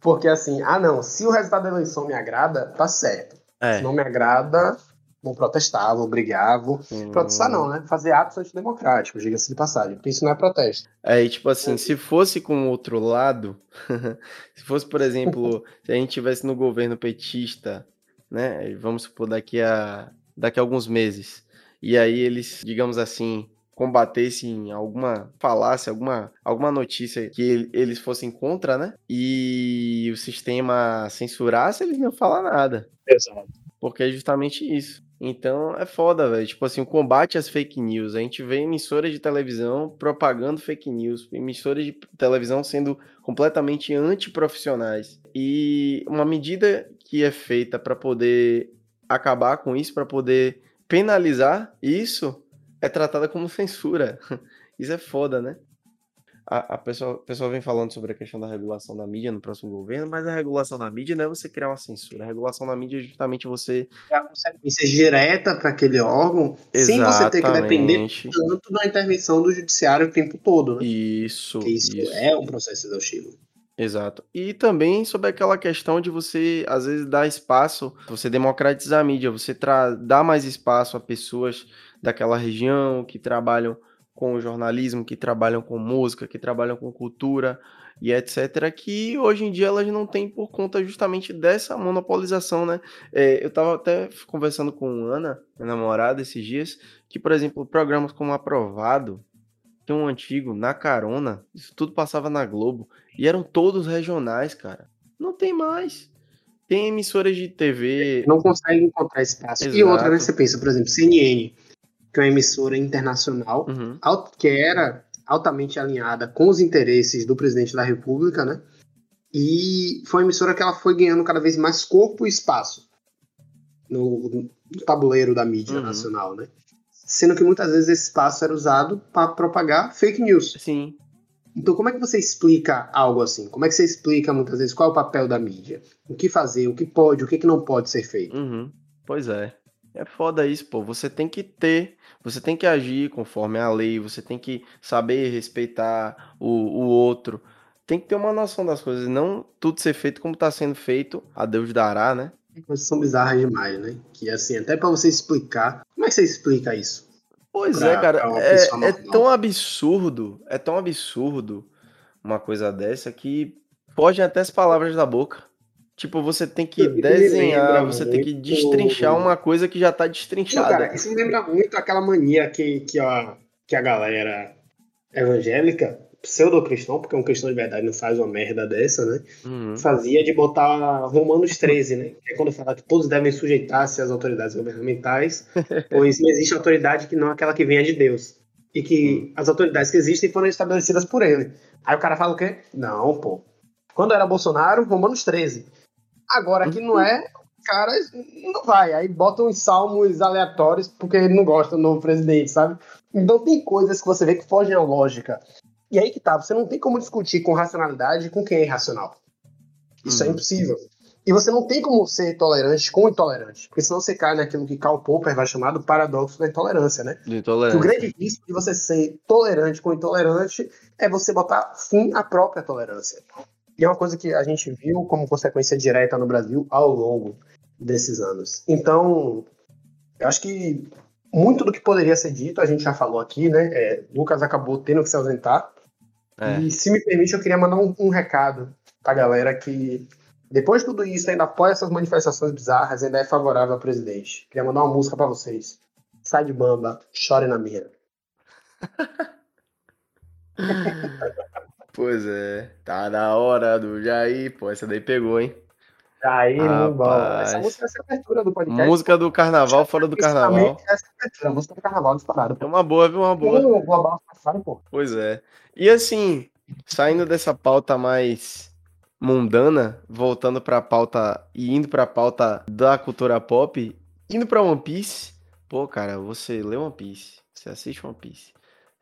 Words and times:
Porque 0.00 0.28
assim, 0.28 0.62
ah 0.62 0.78
não, 0.78 1.02
se 1.02 1.26
o 1.26 1.30
resultado 1.30 1.64
da 1.64 1.70
eleição 1.70 2.06
me 2.06 2.14
agrada, 2.14 2.66
tá 2.76 2.86
certo. 2.86 3.34
é. 3.60 3.78
Se 3.78 3.82
não 3.82 3.92
me 3.92 4.00
agrada, 4.02 4.76
vou 5.22 6.08
brigar, 6.08 6.62
vou. 6.62 6.80
hum, 6.92 7.10
Protestar 7.10 7.50
não, 7.50 7.68
né? 7.68 7.84
Fazer 7.88 8.12
atos 8.12 8.38
antidemocráticos, 8.38 9.22
diga-se 9.22 9.48
de 9.48 9.54
passagem. 9.54 9.96
Porque 9.96 10.10
isso 10.10 10.24
não 10.24 10.32
é 10.32 10.34
protesto. 10.34 10.88
É, 11.02 11.22
e 11.22 11.28
tipo 11.28 11.48
assim, 11.48 11.76
se 11.76 11.96
fosse 11.96 12.40
com 12.40 12.66
o 12.66 12.70
outro 12.70 12.98
lado, 13.00 13.60
se 14.54 14.62
fosse, 14.64 14.86
por 14.86 15.00
exemplo, 15.00 15.64
se 15.84 15.92
a 15.92 15.94
gente 15.94 16.10
tivesse 16.10 16.46
no 16.46 16.54
governo 16.54 16.96
petista, 16.96 17.86
né? 18.30 18.74
Vamos 18.76 19.02
supor 19.04 19.28
daqui 19.28 19.60
a 19.60 20.10
daqui 20.36 20.58
a 20.60 20.62
alguns 20.62 20.86
meses, 20.86 21.44
e 21.82 21.96
aí 21.96 22.18
eles, 22.20 22.60
digamos 22.62 22.98
assim, 22.98 23.48
combatessem 23.74 24.70
alguma 24.70 25.32
falácia, 25.38 25.90
alguma 25.90 26.30
alguma 26.44 26.70
notícia 26.70 27.30
que 27.30 27.40
ele- 27.42 27.70
eles 27.72 27.98
fossem 27.98 28.30
contra, 28.30 28.76
né? 28.76 28.94
E 29.08 30.10
o 30.12 30.16
sistema 30.16 31.08
censurasse, 31.10 31.82
eles 31.84 31.96
não 31.96 32.04
iam 32.04 32.12
falar 32.12 32.42
nada. 32.42 32.88
Exato. 33.08 33.48
Porque 33.80 34.02
é 34.02 34.10
justamente 34.10 34.64
isso. 34.64 35.02
Então 35.20 35.74
é 35.76 35.86
foda, 35.86 36.28
velho. 36.28 36.46
Tipo 36.46 36.64
assim, 36.64 36.80
o 36.80 36.86
combate 36.86 37.38
às 37.38 37.48
fake 37.48 37.80
news. 37.80 38.14
A 38.14 38.20
gente 38.20 38.42
vê 38.42 38.58
emissoras 38.58 39.10
de 39.10 39.18
televisão 39.18 39.88
propagando 39.88 40.60
fake 40.60 40.90
news, 40.90 41.28
emissoras 41.32 41.84
de 41.84 41.92
televisão 42.18 42.62
sendo 42.62 42.98
completamente 43.22 43.94
antiprofissionais. 43.94 45.20
E 45.34 46.04
uma 46.08 46.24
medida 46.24 46.88
que 47.00 47.24
é 47.24 47.30
feita 47.30 47.78
para 47.78 47.96
poder 47.96 48.70
acabar 49.08 49.56
com 49.58 49.76
isso, 49.76 49.94
para 49.94 50.04
poder 50.04 50.62
penalizar 50.88 51.74
isso, 51.82 52.42
é 52.80 52.88
tratada 52.88 53.28
como 53.28 53.48
censura. 53.48 54.18
Isso 54.78 54.92
é 54.92 54.98
foda, 54.98 55.40
né? 55.40 55.56
A, 56.48 56.74
a 56.74 56.78
pessoa, 56.78 57.14
a 57.14 57.18
pessoa 57.18 57.50
vem 57.50 57.60
falando 57.60 57.92
sobre 57.92 58.12
a 58.12 58.14
questão 58.14 58.38
da 58.38 58.46
regulação 58.46 58.96
da 58.96 59.04
mídia 59.04 59.32
no 59.32 59.40
próximo 59.40 59.70
governo, 59.70 60.08
mas 60.08 60.24
a 60.26 60.34
regulação 60.34 60.78
da 60.78 60.88
mídia 60.88 61.16
não 61.16 61.24
é 61.24 61.28
você 61.28 61.48
criar 61.48 61.68
uma 61.68 61.76
censura. 61.76 62.22
A 62.22 62.26
regulação 62.26 62.66
da 62.66 62.76
mídia 62.76 62.98
é 62.98 63.02
justamente 63.02 63.48
você 63.48 63.88
a 64.12 64.20
consequência 64.20 64.88
direta 64.88 65.56
para 65.56 65.70
aquele 65.70 65.98
órgão, 65.98 66.56
sem 66.72 67.02
você 67.02 67.28
ter 67.30 67.42
que 67.42 67.50
depender 67.50 67.94
Exatamente. 67.94 68.30
tanto 68.30 68.72
da 68.72 68.86
intervenção 68.86 69.42
do 69.42 69.50
judiciário 69.50 70.06
o 70.06 70.10
tempo 70.10 70.38
todo, 70.38 70.76
né? 70.76 70.84
Isso, 70.84 71.58
Porque 71.58 71.72
isso, 71.72 71.96
isso. 71.96 72.12
é 72.12 72.36
um 72.36 72.46
processo 72.46 72.86
exaustivo. 72.86 73.36
Exato. 73.78 74.24
E 74.32 74.54
também 74.54 75.04
sobre 75.04 75.28
aquela 75.28 75.58
questão 75.58 76.00
de 76.00 76.08
você, 76.08 76.64
às 76.66 76.86
vezes, 76.86 77.06
dar 77.06 77.26
espaço, 77.26 77.92
você 78.08 78.30
democratizar 78.30 79.00
a 79.00 79.04
mídia, 79.04 79.30
você 79.30 79.54
dar 80.00 80.24
mais 80.24 80.44
espaço 80.44 80.96
a 80.96 81.00
pessoas 81.00 81.66
daquela 82.00 82.38
região 82.38 83.04
que 83.04 83.18
trabalham 83.18 83.76
com 84.16 84.40
jornalismo, 84.40 85.04
que 85.04 85.14
trabalham 85.14 85.60
com 85.60 85.78
música, 85.78 86.26
que 86.26 86.38
trabalham 86.38 86.74
com 86.74 86.90
cultura 86.90 87.60
e 88.00 88.12
etc., 88.12 88.72
que 88.74 89.16
hoje 89.18 89.44
em 89.44 89.52
dia 89.52 89.66
elas 89.66 89.86
não 89.86 90.06
têm 90.06 90.28
por 90.28 90.48
conta 90.48 90.82
justamente 90.82 91.32
dessa 91.32 91.76
monopolização, 91.76 92.66
né? 92.66 92.80
É, 93.12 93.44
eu 93.44 93.50
tava 93.50 93.74
até 93.74 94.08
conversando 94.26 94.72
com 94.72 95.04
Ana, 95.04 95.38
minha 95.58 95.68
namorada, 95.68 96.22
esses 96.22 96.44
dias, 96.44 96.78
que, 97.08 97.18
por 97.18 97.30
exemplo, 97.30 97.64
programas 97.64 98.10
como 98.10 98.32
Aprovado, 98.32 99.22
tem 99.84 99.94
um 99.94 100.08
antigo, 100.08 100.54
Na 100.54 100.74
Carona, 100.74 101.44
isso 101.54 101.74
tudo 101.74 101.92
passava 101.92 102.28
na 102.28 102.44
Globo, 102.44 102.88
e 103.18 103.28
eram 103.28 103.42
todos 103.42 103.86
regionais, 103.86 104.54
cara. 104.54 104.90
Não 105.18 105.32
tem 105.32 105.52
mais. 105.52 106.10
Tem 106.66 106.88
emissoras 106.88 107.36
de 107.36 107.48
TV. 107.48 108.24
Não 108.26 108.40
consegue 108.40 108.82
encontrar 108.82 109.22
espaço. 109.22 109.64
E 109.64 109.68
Exato. 109.68 109.88
outra, 109.88 110.10
né? 110.10 110.18
Você 110.18 110.32
pensa, 110.32 110.58
por 110.58 110.68
exemplo, 110.68 110.88
CNN, 110.88 111.52
que 112.16 112.20
é 112.20 112.22
uma 112.24 112.30
emissora 112.30 112.78
internacional, 112.78 113.66
Uhum, 113.68 113.98
que 114.38 114.48
era 114.48 115.04
altamente 115.26 115.78
alinhada 115.78 116.26
com 116.26 116.48
os 116.48 116.60
interesses 116.60 117.26
do 117.26 117.36
presidente 117.36 117.74
da 117.74 117.82
República, 117.82 118.42
né? 118.42 118.62
E 119.34 120.02
foi 120.06 120.22
uma 120.22 120.26
emissora 120.28 120.54
que 120.54 120.62
ela 120.62 120.72
foi 120.72 120.96
ganhando 120.96 121.22
cada 121.24 121.38
vez 121.40 121.58
mais 121.58 121.84
corpo 121.84 122.24
e 122.24 122.30
espaço 122.30 122.88
no, 123.90 124.30
no 124.30 124.80
tabuleiro 124.86 125.34
da 125.34 125.44
mídia 125.44 125.76
Uhum. 125.76 125.82
nacional, 125.82 126.34
né? 126.34 126.48
Sendo 126.90 127.34
que 127.34 127.44
muitas 127.44 127.70
vezes 127.70 127.88
esse 127.90 128.04
espaço 128.04 128.42
era 128.44 128.54
usado 128.54 128.98
para 129.12 129.28
propagar 129.28 129.94
fake 129.94 130.22
news. 130.22 130.54
Sim. 130.58 130.94
Então, 131.54 131.74
como 131.74 131.90
é 131.90 131.92
que 131.92 132.00
você 132.00 132.18
explica 132.18 132.88
algo 132.94 133.20
assim? 133.20 133.46
Como 133.50 133.64
é 133.66 133.68
que 133.68 133.74
você 133.74 133.84
explica 133.84 134.32
muitas 134.32 134.58
vezes 134.58 134.72
qual 134.74 134.88
é 134.88 134.92
o 134.92 134.94
papel 134.94 135.28
da 135.28 135.38
mídia? 135.38 135.82
O 136.08 136.14
que 136.14 136.30
fazer, 136.30 136.66
o 136.66 136.74
que 136.74 136.86
pode, 136.86 137.24
o 137.24 137.26
que 137.26 137.36
que 137.36 137.46
não 137.46 137.60
pode 137.62 137.90
ser 137.90 138.04
feito? 138.04 138.34
Uhum. 138.34 138.72
Pois 139.06 139.28
é. 139.28 139.54
É 139.96 140.04
foda 140.04 140.46
isso, 140.46 140.66
pô. 140.66 140.82
Você 140.82 141.08
tem 141.08 141.26
que 141.26 141.42
ter, 141.42 141.96
você 142.22 142.38
tem 142.38 142.54
que 142.54 142.66
agir 142.66 143.08
conforme 143.08 143.58
a 143.58 143.70
lei, 143.70 143.98
você 143.98 144.20
tem 144.20 144.38
que 144.38 144.62
saber 144.80 145.30
respeitar 145.30 146.34
o, 146.38 146.46
o 146.48 146.84
outro. 146.84 147.40
Tem 147.86 147.98
que 147.98 148.06
ter 148.06 148.14
uma 148.14 148.32
noção 148.32 148.66
das 148.66 148.82
coisas, 148.82 149.08
não 149.08 149.46
tudo 149.58 149.80
ser 149.80 149.94
feito 149.94 150.20
como 150.20 150.36
tá 150.36 150.50
sendo 150.50 150.74
feito, 150.74 151.22
a 151.34 151.46
Deus 151.46 151.72
dará, 151.72 152.14
né? 152.14 152.30
Coisas 152.66 152.86
são 152.86 153.00
bizarras 153.00 153.40
demais, 153.40 153.78
né? 153.78 153.96
Que 154.12 154.28
assim, 154.28 154.58
até 154.58 154.76
para 154.76 154.88
você 154.90 155.08
explicar, 155.08 155.82
como 155.94 156.04
é 156.04 156.08
que 156.08 156.14
você 156.14 156.24
explica 156.24 156.74
isso? 156.74 157.08
Pois 157.50 157.78
Pra- 157.78 157.92
é, 157.92 157.96
cara, 157.96 158.22
é, 158.38 158.68
é 158.88 158.92
tão 158.92 159.28
absurdo, 159.28 160.42
é 160.46 160.58
tão 160.58 160.76
absurdo 160.76 161.66
uma 162.22 162.38
coisa 162.38 162.70
dessa 162.70 163.10
que 163.10 163.56
fogem 163.94 164.22
até 164.22 164.40
as 164.40 164.50
palavras 164.50 164.94
da 164.94 165.06
boca. 165.06 165.42
Tipo, 165.96 166.22
você 166.22 166.46
tem 166.46 166.66
que 166.66 166.82
Isso 166.82 166.90
desenhar, 167.00 167.84
você 167.86 168.04
tem 168.04 168.20
que 168.20 168.32
muito- 168.34 168.44
destrinchar 168.46 169.16
uma 169.16 169.36
coisa 169.36 169.66
que 169.66 169.78
já 169.78 169.90
tá 169.90 170.04
Não, 170.04 170.12
destrinchada. 170.12 170.68
cara, 170.68 170.94
isso 170.94 171.08
me 171.08 171.14
lembra 171.16 171.42
muito 171.42 171.74
aquela 171.76 172.00
mania 172.02 172.50
que, 172.50 172.80
que, 172.80 172.98
a, 172.98 173.34
que 173.66 173.74
a 173.74 173.80
galera 173.80 174.52
evangélica 175.14 175.98
pseudo-cristão, 176.22 177.00
porque 177.00 177.14
um 177.14 177.22
cristão 177.22 177.48
de 177.48 177.54
verdade 177.56 177.86
não 177.86 177.92
faz 177.92 178.18
uma 178.18 178.26
merda 178.26 178.66
dessa, 178.66 179.06
né? 179.06 179.20
Uhum. 179.44 179.76
Fazia 179.78 180.24
de 180.24 180.34
botar 180.34 181.06
Romanos 181.06 181.56
13, 181.56 181.96
né? 181.96 182.10
Que 182.24 182.32
é 182.32 182.36
quando 182.36 182.50
fala 182.52 182.74
que 182.74 182.82
todos 182.82 183.08
devem 183.08 183.30
sujeitar-se 183.30 184.02
às 184.02 184.10
autoridades 184.10 184.56
governamentais, 184.56 185.46
pois 185.90 186.18
não 186.20 186.28
existe 186.28 186.52
autoridade 186.52 187.06
que 187.06 187.14
não 187.16 187.30
aquela 187.30 187.54
que 187.54 187.64
venha 187.64 187.82
de 187.84 187.92
Deus. 187.92 188.34
E 188.74 188.82
que 188.82 189.32
as 189.36 189.48
autoridades 189.48 189.90
que 189.90 189.96
existem 189.96 190.30
foram 190.30 190.46
estabelecidas 190.48 191.04
por 191.04 191.22
ele. 191.22 191.52
Aí 191.84 191.96
o 191.96 192.00
cara 192.00 192.16
fala 192.16 192.34
o 192.34 192.36
quê? 192.36 192.56
Não, 192.74 193.18
pô. 193.18 193.42
Quando 193.94 194.12
era 194.12 194.26
Bolsonaro, 194.26 194.84
Romanos 194.84 195.24
13. 195.24 195.64
Agora 196.28 196.70
que 196.70 196.80
não 196.80 196.98
é, 197.00 197.24
cara 197.64 197.92
não 198.52 198.62
vai. 198.64 198.92
Aí 198.92 199.08
botam 199.08 199.46
uns 199.48 199.62
salmos 199.62 200.20
aleatórios 200.20 200.88
porque 200.88 201.16
ele 201.16 201.34
não 201.34 201.44
gosta 201.44 201.76
do 201.76 201.82
novo 201.82 202.00
presidente, 202.00 202.50
sabe? 202.50 202.78
Então 203.14 203.38
tem 203.40 203.62
coisas 203.64 204.00
que 204.00 204.06
você 204.06 204.24
vê 204.24 204.34
que 204.36 204.46
fogem 204.48 204.74
à 204.74 204.80
lógica. 204.80 205.40
E 205.90 205.98
aí 205.98 206.10
que 206.10 206.20
tá, 206.20 206.40
você 206.40 206.52
não 206.54 206.66
tem 206.66 206.78
como 206.78 206.98
discutir 206.98 207.40
com 207.40 207.52
racionalidade 207.52 208.30
com 208.30 208.44
quem 208.44 208.58
é 208.58 208.62
irracional. 208.64 209.16
Isso 210.04 210.22
é 210.22 210.26
Uhum. 210.26 210.32
impossível. 210.32 210.76
E 211.26 211.32
você 211.32 211.50
não 211.50 211.66
tem 211.66 211.82
como 211.82 212.06
ser 212.06 212.36
tolerante 212.36 212.90
com 212.92 213.04
o 213.06 213.08
intolerante, 213.08 213.68
porque 213.68 213.82
senão 213.82 214.00
você 214.00 214.14
cai 214.14 214.36
naquilo 214.36 214.64
que 214.64 214.76
Karl 214.76 215.00
Popper 215.00 215.34
vai 215.34 215.44
chamar 215.44 215.72
do 215.72 215.82
paradoxo 215.82 216.38
da 216.38 216.46
intolerância, 216.46 217.02
né? 217.02 217.14
De 217.24 217.30
Que 217.30 217.34
o 217.34 217.38
intolerância. 217.38 217.80
grande 217.80 218.14
risco 218.16 218.46
de 218.46 218.52
você 218.52 218.72
ser 218.72 219.18
tolerante 219.26 219.82
com 219.82 219.90
o 219.90 219.94
intolerante 219.94 220.70
é 220.96 221.08
você 221.08 221.32
botar 221.32 221.74
fim 221.74 222.12
à 222.14 222.22
própria 222.22 222.62
tolerância. 222.62 223.20
E 223.78 223.84
é 223.84 223.88
uma 223.88 223.96
coisa 223.96 224.16
que 224.16 224.32
a 224.32 224.42
gente 224.42 224.70
viu 224.72 225.04
como 225.04 225.28
consequência 225.28 225.76
direta 225.76 226.16
no 226.16 226.26
Brasil 226.26 226.66
ao 226.70 226.90
longo 226.90 227.36
desses 227.78 228.20
anos. 228.20 228.62
Então, 228.66 229.44
eu 230.18 230.28
acho 230.28 230.40
que 230.40 230.88
muito 231.32 231.64
do 231.64 231.72
que 231.72 231.80
poderia 231.80 232.16
ser 232.16 232.32
dito 232.32 232.60
a 232.60 232.66
gente 232.66 232.82
já 232.82 232.94
falou 232.94 233.20
aqui, 233.20 233.48
né? 233.48 233.70
É, 233.72 234.04
Lucas 234.14 234.42
acabou 234.42 234.78
tendo 234.78 235.02
que 235.02 235.08
se 235.08 235.16
ausentar. 235.16 235.70
É. 236.38 236.60
E 236.60 236.70
se 236.70 236.90
me 236.90 237.00
permite, 237.00 237.34
eu 237.34 237.40
queria 237.40 237.58
mandar 237.58 237.76
um, 237.76 237.94
um 237.98 238.08
recado 238.08 238.74
pra 239.02 239.14
galera 239.14 239.54
que, 239.54 240.06
depois 240.50 240.82
de 240.82 240.86
tudo 240.86 241.04
isso, 241.04 241.30
ainda 241.30 241.44
apoia 241.44 241.72
essas 241.72 241.90
manifestações 241.90 242.52
bizarras, 242.52 243.02
ainda 243.02 243.18
é 243.18 243.24
favorável 243.24 243.74
ao 243.74 243.80
presidente. 243.80 244.46
Queria 244.50 244.64
mandar 244.64 244.84
uma 244.84 244.94
música 244.94 245.16
pra 245.16 245.26
vocês. 245.26 245.78
Sai 246.22 246.44
de 246.44 246.52
bamba, 246.52 247.00
chore 247.12 247.46
na 247.46 247.58
minha. 247.58 247.86
Pois 251.96 252.26
é. 252.26 252.70
Tá 252.84 253.08
na 253.08 253.34
hora 253.34 253.80
do 253.80 254.02
Jair. 254.02 254.54
Pô, 254.58 254.70
essa 254.70 254.86
daí 254.86 255.00
pegou, 255.00 255.40
hein? 255.40 255.54
Aí, 256.22 256.58
Rapaz. 256.58 256.94
bom. 256.94 257.40
Essa 257.40 257.58
música 257.58 257.80
vai 257.80 257.88
ser 257.88 257.98
a 258.00 258.02
abertura 258.02 258.44
do 258.44 258.52
podcast. 258.52 258.86
Música 258.86 259.16
do 259.16 259.32
carnaval 259.32 259.86
fora 259.86 260.06
do 260.06 260.16
carnaval. 260.16 260.76
Essa 260.86 261.06
é 261.06 261.08
abertura, 261.20 261.50
música 261.50 261.74
do 261.74 261.80
carnaval 261.80 262.14
disparado. 262.16 262.56
É 262.60 262.64
uma 262.66 262.82
boa, 262.82 263.08
viu? 263.08 263.20
Uma 263.20 263.34
boa. 263.34 263.60
O 263.60 263.82
Global 263.82 264.20
Safari, 264.34 264.62
pô. 264.62 264.82
Pois 264.90 265.14
é. 265.14 265.40
E 265.74 265.88
assim, 265.88 266.50
saindo 266.84 267.24
dessa 267.24 267.54
pauta 267.54 267.96
mais 267.96 268.70
mundana, 269.18 269.98
voltando 270.06 270.60
pra 270.60 270.82
pauta 270.82 271.42
e 271.54 271.74
indo 271.74 271.88
pra 271.88 272.06
pauta 272.06 272.62
da 272.68 272.98
cultura 272.98 273.40
pop, 273.40 273.96
indo 274.28 274.46
pra 274.46 274.60
One 274.60 274.82
Piece. 274.82 275.32
Pô, 275.66 275.88
cara, 275.88 276.18
você 276.18 276.62
lê 276.62 276.76
One 276.76 276.92
Piece, 276.92 277.40
você 277.54 277.70
assiste 277.70 278.06
One 278.06 278.14
Piece. 278.14 278.55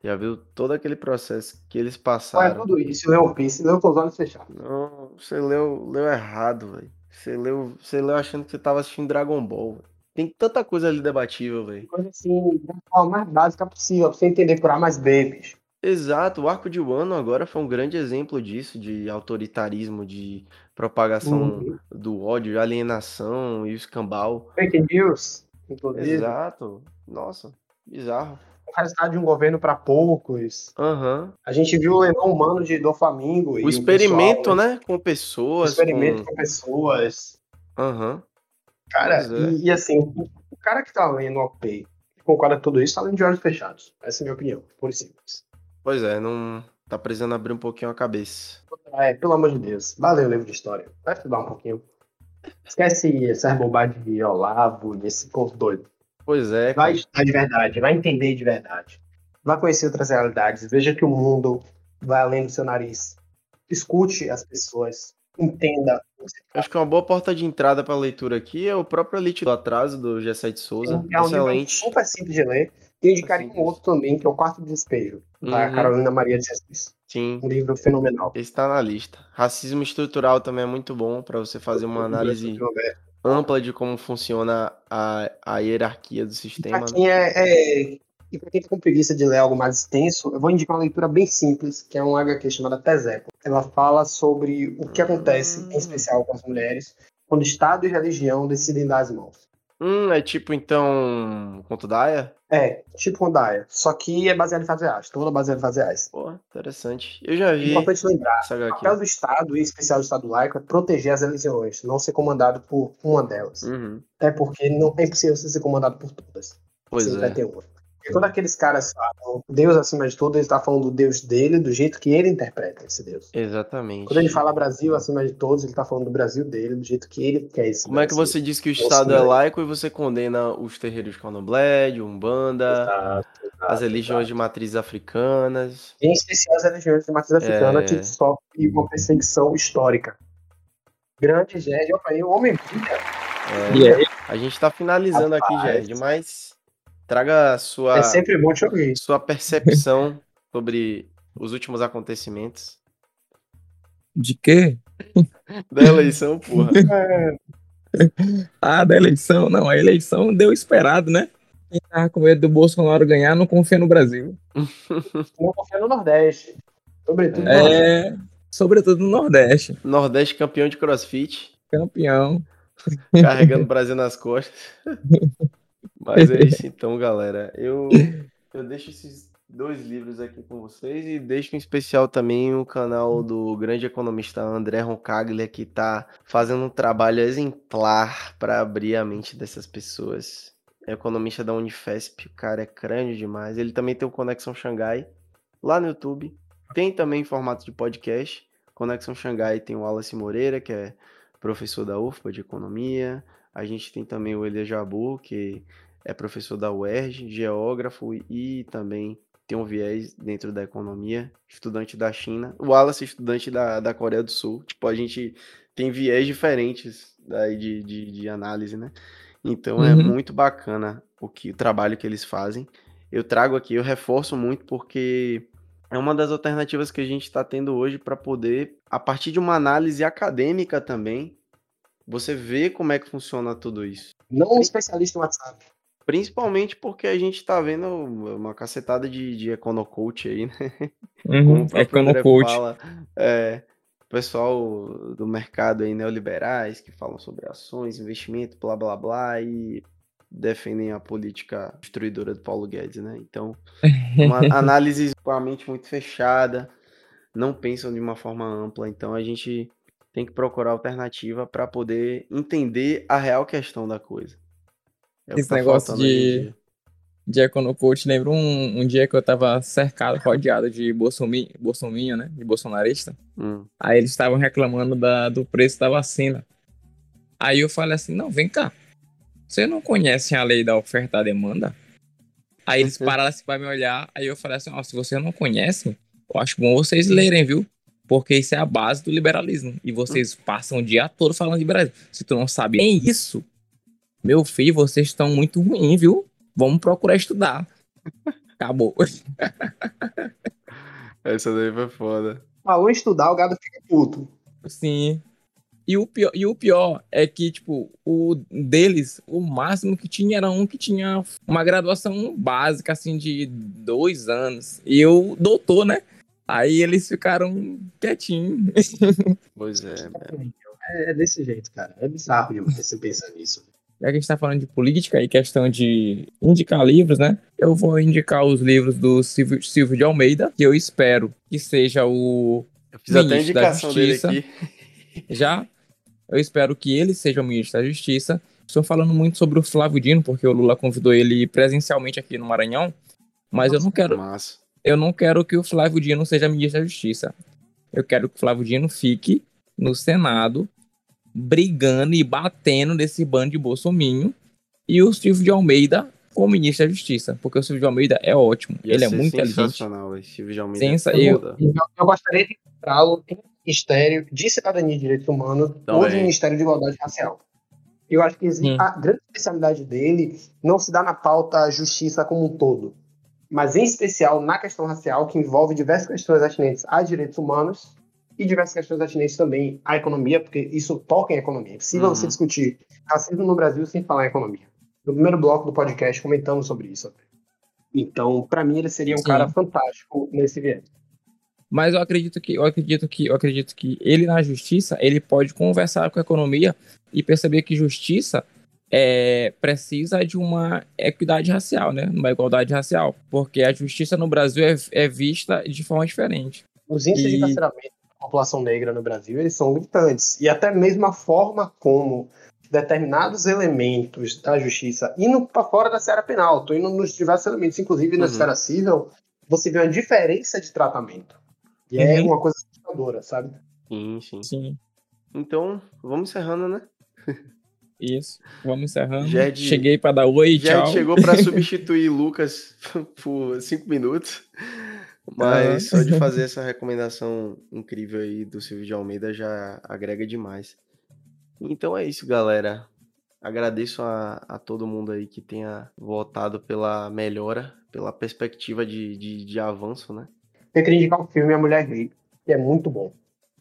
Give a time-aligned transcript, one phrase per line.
[0.04, 2.60] Já viu todo aquele processo que eles passaram.
[2.60, 4.54] tudo isso, leu One Piece, leu com os olhos fechados.
[4.54, 6.90] Não, você leu, leu errado, velho.
[7.10, 9.76] Você leu, você leu achando que você tava assistindo Dragon Ball.
[9.76, 9.84] velho.
[10.14, 11.86] Tem tanta coisa ali debatível, velho.
[11.88, 15.56] Coisa assim, da forma mais básica possível, pra você entender por A mais B, bicho.
[15.82, 20.44] Exato, o arco de Wano agora foi um grande exemplo disso, de autoritarismo, de
[20.74, 21.78] propagação Uhum.
[21.90, 24.50] do ódio, alienação e o escambau.
[24.54, 26.10] Fake news, inclusive.
[26.10, 26.82] Exato.
[27.08, 27.52] Nossa,
[27.86, 28.38] bizarro.
[28.66, 30.72] O resultado de um governo pra poucos.
[30.78, 31.32] Aham.
[31.44, 33.58] A gente viu o leilão humano de Doflamingo.
[33.58, 34.80] e O experimento, pessoal, né?
[34.86, 36.30] Com O pessoas, experimento com...
[36.30, 37.38] com pessoas.
[37.78, 38.22] Aham.
[38.90, 39.26] Cara, é.
[39.26, 41.86] e, e assim, o o cara que tá lendo o OP
[42.24, 43.92] concorda com tudo isso, tá lendo de olhos fechados.
[44.02, 45.44] Essa é a minha opinião, por simples.
[45.82, 48.60] Pois é, não tá precisando abrir um pouquinho a cabeça.
[48.94, 49.96] É, pelo amor de Deus.
[49.98, 50.88] Valeu o livro de história.
[51.04, 51.82] Vai estudar um pouquinho.
[52.64, 55.90] Esquece essas bobagens de Olavo e esse povo doido.
[56.24, 59.00] Pois é, Vai estudar de verdade, vai entender de verdade.
[59.42, 60.66] Vai conhecer outras realidades.
[60.70, 61.60] Veja que o mundo
[62.00, 63.16] vai além do seu nariz.
[63.70, 65.14] Escute as pessoas.
[65.38, 66.00] Entenda.
[66.54, 69.50] Acho que uma boa porta de entrada pra leitura aqui é o próprio Elite do
[69.50, 70.94] Atraso, do G7 Souza.
[70.94, 71.72] É um livro Excelente.
[71.74, 72.72] super simples de ler.
[73.02, 75.74] E eu indicaria um outro também, que é o Quarto Despejo, da Uhum.
[75.74, 76.94] Carolina Maria de Jesus.
[77.06, 77.38] Sim.
[77.42, 78.32] Um livro fenomenal.
[78.34, 79.18] Esse tá na lista.
[79.32, 82.56] Racismo estrutural também é muito bom pra você fazer uma análise
[83.24, 86.80] ampla de como funciona a, a hierarquia do sistema.
[86.80, 86.86] né?
[86.92, 87.32] quem é,
[87.94, 87.98] é-
[88.32, 90.82] e pra quem tá com preguiça de ler algo mais extenso, eu vou indicar uma
[90.82, 93.30] leitura bem simples, que é um HQ chamada Teseco.
[93.44, 95.68] Ela fala sobre o que acontece, Hum.
[95.72, 96.96] em especial com as mulheres,
[97.28, 99.36] quando Estado e religião decidem dar as mãos.
[99.80, 101.64] Hum, é tipo então.
[101.68, 102.34] Conto da Aya?
[102.50, 106.08] É, tipo Ondaia, só que é baseado em fatos reais, toda baseada em fatos reais.
[106.12, 107.20] Pô, interessante.
[107.26, 110.60] Eu já vi importante lembrar, o papel do Estado, e especial do Estado laico, é
[110.60, 113.62] proteger as religiões, não ser comandado por uma delas.
[113.64, 114.00] Uhum.
[114.20, 116.60] Até porque não é impossível você ser comandado por todas.
[116.88, 117.20] Pois Sempre é.
[117.22, 117.73] vai ter uma.
[118.04, 121.58] Porque quando aqueles caras falam Deus acima de tudo, ele está falando do Deus dele,
[121.58, 123.30] do jeito que ele interpreta esse Deus.
[123.32, 124.04] Exatamente.
[124.06, 127.08] Quando ele fala Brasil acima de todos, ele está falando do Brasil dele, do jeito
[127.08, 128.26] que ele quer esse Como é que Brasil.
[128.32, 129.24] você diz que o Nossa, Estado é né?
[129.24, 134.34] laico e você condena os terreiros de candomblé, de umbanda, Exato, exato, as religiões de
[134.34, 135.94] matrizes africanas?
[136.02, 137.84] Em especial as religiões de matriz africana É.
[137.84, 140.14] que sofrem uma perseguição histórica.
[141.18, 142.92] Grande Gerd, olha aí, o homem brilha.
[143.88, 145.86] É, aí, A gente tá finalizando aqui, Rapaz.
[145.86, 146.52] Gerd, mas
[147.06, 148.94] traga a sua, É sempre bom te ouvir.
[148.96, 150.18] sua percepção
[150.52, 152.78] sobre os últimos acontecimentos
[154.16, 154.78] de quê?
[155.70, 156.70] da eleição, porra.
[157.96, 158.10] É,
[158.60, 159.48] Ah, da eleição.
[159.48, 161.28] Não, a eleição deu esperado, né?
[161.70, 164.36] Quem tava com medo do Bolsonaro ganhar não confia no Brasil.
[165.38, 166.56] não confia no Nordeste.
[167.06, 167.82] Sobretudo no Nordeste.
[167.82, 168.16] É,
[168.50, 169.78] sobretudo no Nordeste.
[169.84, 172.42] Nordeste campeão de crossfit, Campeão.
[173.12, 174.52] carregando o Brasil nas costas.
[176.04, 177.52] Mas é isso então, galera.
[177.56, 177.88] Eu,
[178.52, 183.22] eu deixo esses dois livros aqui com vocês e deixo em especial também o canal
[183.22, 189.36] do grande economista André Roncaglia, que tá fazendo um trabalho exemplar para abrir a mente
[189.36, 190.52] dessas pessoas.
[190.86, 193.56] É economista da Unifesp, o cara é crânio demais.
[193.56, 195.06] Ele também tem o Conexão Xangai
[195.62, 196.36] lá no YouTube.
[196.74, 198.46] Tem também em formato de podcast.
[198.74, 200.94] Conexão Xangai tem o Wallace Moreira, que é
[201.40, 203.24] professor da UFPA de Economia.
[203.54, 205.62] A gente tem também o Elia Jabu, que
[206.04, 212.12] é professor da UERJ, geógrafo e também tem um viés dentro da economia, estudante da
[212.12, 212.54] China.
[212.58, 214.62] O Wallace, estudante da, da Coreia do Sul.
[214.64, 215.34] Tipo, a gente
[215.74, 218.90] tem viés diferentes daí de, de, de análise, né?
[219.44, 220.02] Então é Uhum.
[220.02, 222.66] muito bacana o, que, o trabalho que eles fazem.
[223.12, 225.48] Eu trago aqui, eu reforço muito porque
[225.90, 229.38] é uma das alternativas que a gente está tendo hoje para poder, a partir de
[229.38, 231.36] uma análise acadêmica também,
[232.06, 234.10] você ver como é que funciona tudo isso.
[234.30, 235.64] Não um especialista em WhatsApp.
[236.06, 240.90] Principalmente porque a gente tá vendo uma cacetada de, de econocoach aí, né?
[241.26, 241.66] Uhum.
[241.74, 242.52] Econocoach.
[242.52, 242.78] fala,
[243.16, 243.62] é,
[244.02, 249.82] o pessoal do mercado aí neoliberais que falam sobre ações, investimento, blá blá blá, e
[250.30, 253.16] defendem a política destruidora do Paulo Guedes, né?
[253.18, 253.56] Então,
[254.18, 256.68] uma análise com a mente muito fechada,
[257.34, 259.70] não pensam de uma forma ampla, então a gente
[260.12, 264.36] tem que procurar alternativa para poder entender a real questão da coisa.
[265.26, 266.52] É Esse tá negócio de-
[267.26, 272.30] de Econocoach, lembra um, um dia que eu tava cercado, rodeado de bolsomi, bolsominho, né?
[272.36, 273.16] De bolsonarista.
[273.36, 276.44] Hum, Aí eles estavam reclamando da, do preço da vacina.
[277.40, 278.70] Aí eu falei assim, não, vem cá.
[279.48, 281.74] Você não conhece a lei da oferta e demanda?
[282.66, 283.06] Aí eles Uhum.
[283.06, 284.08] pararam assim pra me olhar.
[284.14, 285.96] Aí eu falei assim, ó, se você não conhece,
[286.32, 287.64] eu acho bom vocês lerem, viu?
[288.06, 289.76] Porque isso é a base do liberalismo.
[289.82, 291.94] E vocês passam o dia todo falando de liberalismo.
[292.12, 293.42] Se tu não sabe nem isso,
[294.24, 296.24] meu filho, vocês estão muito ruins, viu?
[296.56, 297.68] Vamos procurar estudar.
[298.54, 298.94] Acabou.
[301.22, 302.42] essa daí foi foda.
[302.64, 304.26] Falou em estudar, o gado fica puto.
[304.66, 305.22] Sim.
[305.86, 310.38] E o, pior, e o pior é que, tipo, o deles, o máximo que tinha
[310.38, 314.80] era um que tinha uma graduação básica, assim, de dois anos.
[314.86, 316.00] E eu, doutor, né?
[316.48, 318.72] Aí eles ficaram quietinhos.
[319.54, 319.94] Pois é,
[320.90, 321.94] É, é desse jeito, cara.
[321.98, 323.73] É bizarro demais você pensar nisso.
[324.00, 327.38] Já que a gente tá falando de política e questão de indicar livros, né?
[327.58, 332.04] Eu vou indicar os livros do Silvio, Silvio de Almeida, que eu espero que seja
[332.04, 334.30] o eu fiz até a Ministro da indicação dele Justiça.
[334.30, 334.44] aqui.
[335.34, 335.66] Já.
[336.28, 338.40] Eu espero que ele seja o ministro da Justiça.
[338.66, 342.46] Estou falando muito sobre o Flávio Dino, porque o Lula convidou ele presencialmente aqui no
[342.46, 342.94] Maranhão.
[343.50, 344.58] Mas eu não quero, Massa.
[344.82, 347.34] eu não quero que o Flávio Dino seja ministro da Justiça.
[347.92, 349.44] Eu quero que o Flávio Dino fique
[349.76, 350.68] no Senado
[351.34, 354.32] brigando e batendo nesse bando de bolsominho
[354.88, 358.34] e o Silvio de Almeida como ministro da Justiça, porque o Silvio de Almeida é
[358.34, 359.54] ótimo, Ia ele é muito inteligente.
[359.54, 360.86] sensacional, esse Silvio de Almeida.
[360.86, 361.40] Sensa- é eu-.
[361.40, 361.56] Eu,
[361.98, 366.20] eu gostaria de encontrá-lo em Ministério de Cidadania e Direitos Humanos ou de Também.
[366.20, 367.40] Ministério de Igualdade Racial.
[368.10, 368.46] Eu acho que
[368.78, 372.94] a grande especialidade dele não se dá na pauta justiça como um todo,
[373.50, 377.96] mas em especial na questão racial, que envolve diversas questões atinentes a direitos humanos
[378.38, 381.72] e diversas questões atinentes também à economia, porque isso toca em economia.
[381.72, 382.14] É impossível Uhum.
[382.14, 384.66] você discutir racismo no Brasil sem falar em economia.
[385.06, 387.12] No primeiro bloco do podcast comentamos sobre isso.
[387.94, 389.24] Então, para mim, ele seria um Sim.
[389.24, 390.84] cara fantástico nesse viés.
[391.70, 395.52] Mas eu acredito que eu acredito que eu acredito que ele na justiça ele pode
[395.54, 396.74] conversar com a economia
[397.12, 398.44] e perceber que justiça
[398.90, 402.04] é, precisa de uma equidade racial, né?
[402.12, 406.64] Uma igualdade racial, porque a justiça no Brasil é, é vista de forma diferente.
[406.88, 410.40] Os índices de E- carceramento da população negra no Brasil, eles são gritantes.
[410.40, 412.28] E até mesmo a forma como
[412.70, 417.78] determinados elementos da justiça, indo para fora da esfera penal, estou indo nos diversos elementos,
[417.78, 418.30] inclusive na Uhum.
[418.30, 419.08] esfera civil,
[419.48, 421.36] você vê uma diferença de tratamento.
[421.90, 422.26] E é Uhum.
[422.28, 423.54] uma coisa assustadora, sabe?
[423.88, 424.42] Sim, sim.
[424.42, 424.78] Sim,
[425.34, 426.82] Então, vamos encerrando, né?
[428.00, 428.38] isso.
[428.64, 429.28] Vamos encerrando.
[429.28, 430.92] Jed- Cheguei para dar oi, Já tchau.
[430.92, 432.74] chegou para substituir Lucas
[433.22, 434.42] por cinco minutos.
[435.36, 440.76] Mas só de fazer essa recomendação incrível aí do Silvio de Almeida já agrega demais.
[441.60, 442.86] Então é isso, galera.
[443.40, 449.44] Agradeço a, a todo mundo aí que tenha votado pela melhora, pela perspectiva de, de,
[449.44, 450.28] de avanço, né?
[450.74, 452.10] Eu queria indicar o filme A Mulher Rei,
[452.44, 453.12] que é muito bom.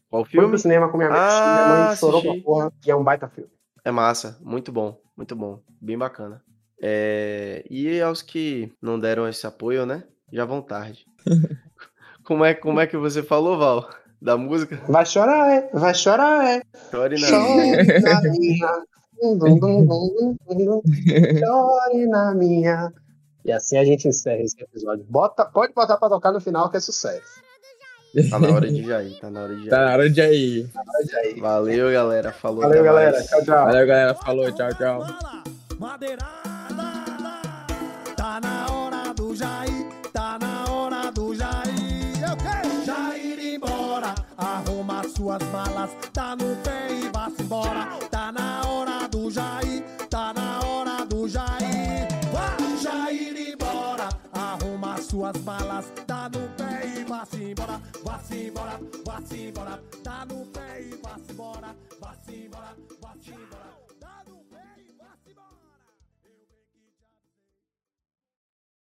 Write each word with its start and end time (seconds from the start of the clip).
Qual 0.09 0.23
Fui 0.23 0.31
filme? 0.31 0.49
pro 0.49 0.57
cinema 0.57 0.89
com 0.89 0.97
minha 0.97 1.09
mãe, 1.09 1.19
Ah, 1.19 1.41
minha 1.45 1.65
mãe 1.85 1.95
chorou 1.97 2.21
pra 2.21 2.33
porra, 2.43 2.73
e 2.85 2.91
é 2.91 2.95
um 2.95 3.03
baita 3.03 3.27
filme. 3.27 3.49
É 3.83 3.91
massa, 3.91 4.37
muito 4.41 4.71
bom, 4.71 4.97
muito 5.17 5.35
bom, 5.35 5.59
bem 5.81 5.97
bacana. 5.97 6.41
É, 6.81 7.63
E 7.69 8.01
aos 8.01 8.21
que 8.21 8.71
não 8.81 8.99
deram 8.99 9.27
esse 9.27 9.45
apoio, 9.45 9.85
né? 9.85 10.03
Já 10.31 10.45
vão 10.45 10.61
tarde. 10.61 11.05
Como 12.25 12.45
é, 12.45 12.53
como 12.53 12.79
é 12.79 12.87
que 12.87 12.95
você 12.95 13.21
falou, 13.21 13.57
Val? 13.57 13.89
Da 14.21 14.37
música? 14.37 14.79
Vai 14.87 15.05
chorar, 15.05 15.51
é, 15.51 15.69
vai 15.73 15.93
chorar, 15.93 16.47
é. 16.49 16.61
Chore 16.89 17.19
na 17.19 17.27
Chore 17.27 18.01
na 18.01 18.21
minha. 18.21 18.83
Chore 21.39 22.07
na 22.07 22.33
minha. 22.33 22.93
E 23.43 23.51
assim 23.51 23.77
a 23.77 23.83
gente 23.83 24.07
encerra 24.07 24.41
esse 24.41 24.55
episódio. 24.61 25.05
Bota, 25.09 25.43
pode 25.43 25.73
botar 25.73 25.97
pra 25.97 26.07
tocar 26.07 26.31
no 26.31 26.39
final 26.39 26.69
que 26.69 26.77
é 26.77 26.79
sucesso. 26.79 27.41
Tá 28.29 28.39
na 28.39 28.53
hora 28.53 28.71
de 28.71 28.83
já 28.83 29.03
ir, 29.03 29.19
tá 29.19 29.29
na 29.29 29.41
hora 29.41 29.55
de 29.55 29.65
já 29.65 29.71
Tá 29.71 29.81
ir. 29.81 29.85
na 29.85 29.93
hora 29.93 30.09
de 30.09 30.21
aí. 30.21 30.69
Valeu, 31.41 31.91
galera. 31.91 32.31
Falou. 32.31 32.61
Valeu, 32.61 32.83
galera. 32.83 33.11
mais. 33.17 33.27
Tchau, 33.27 33.43
tchau. 33.43 33.65
Valeu, 33.65 33.87
galera. 33.87 34.13
Falou, 34.13 34.51
tchau, 34.51 34.69
tchau. 34.75 35.05
Suas 45.23 45.43
malas, 45.43 45.91
tá 46.11 46.35
no 46.35 46.53
pé 46.57 46.91
e 46.91 47.09
vá-se 47.09 47.43
embora. 47.43 47.97
Tá 48.11 48.29
na 48.29 48.61
hora 48.67 49.07
do 49.07 49.31
Jair, 49.31 49.81
tá 50.09 50.33
na 50.33 50.59
hora 50.67 51.05
do 51.05 51.29
Jair. 51.29 52.09
Vá, 52.33 52.57
Jair 52.81 53.53
embora, 53.53 54.09
arruma 54.33 55.01
suas 55.01 55.37
malas, 55.43 55.85
tá 56.05 56.29
no 56.29 56.49
pé 56.57 56.99
e 56.99 57.03
vá-se 57.05 57.41
embora. 57.41 57.79
Vá-se 58.03 58.47
embora, 58.47 58.79
vá-se 59.05 59.47
embora, 59.47 59.83
tá 60.03 60.25
no 60.25 60.45
pé 60.47 60.81
e 60.81 60.99
vá-se 61.01 61.31
embora. 61.31 61.75
Vá-se 62.01 62.35
embora, 62.45 62.75
vá-se 63.01 63.31
embora. 63.31 63.82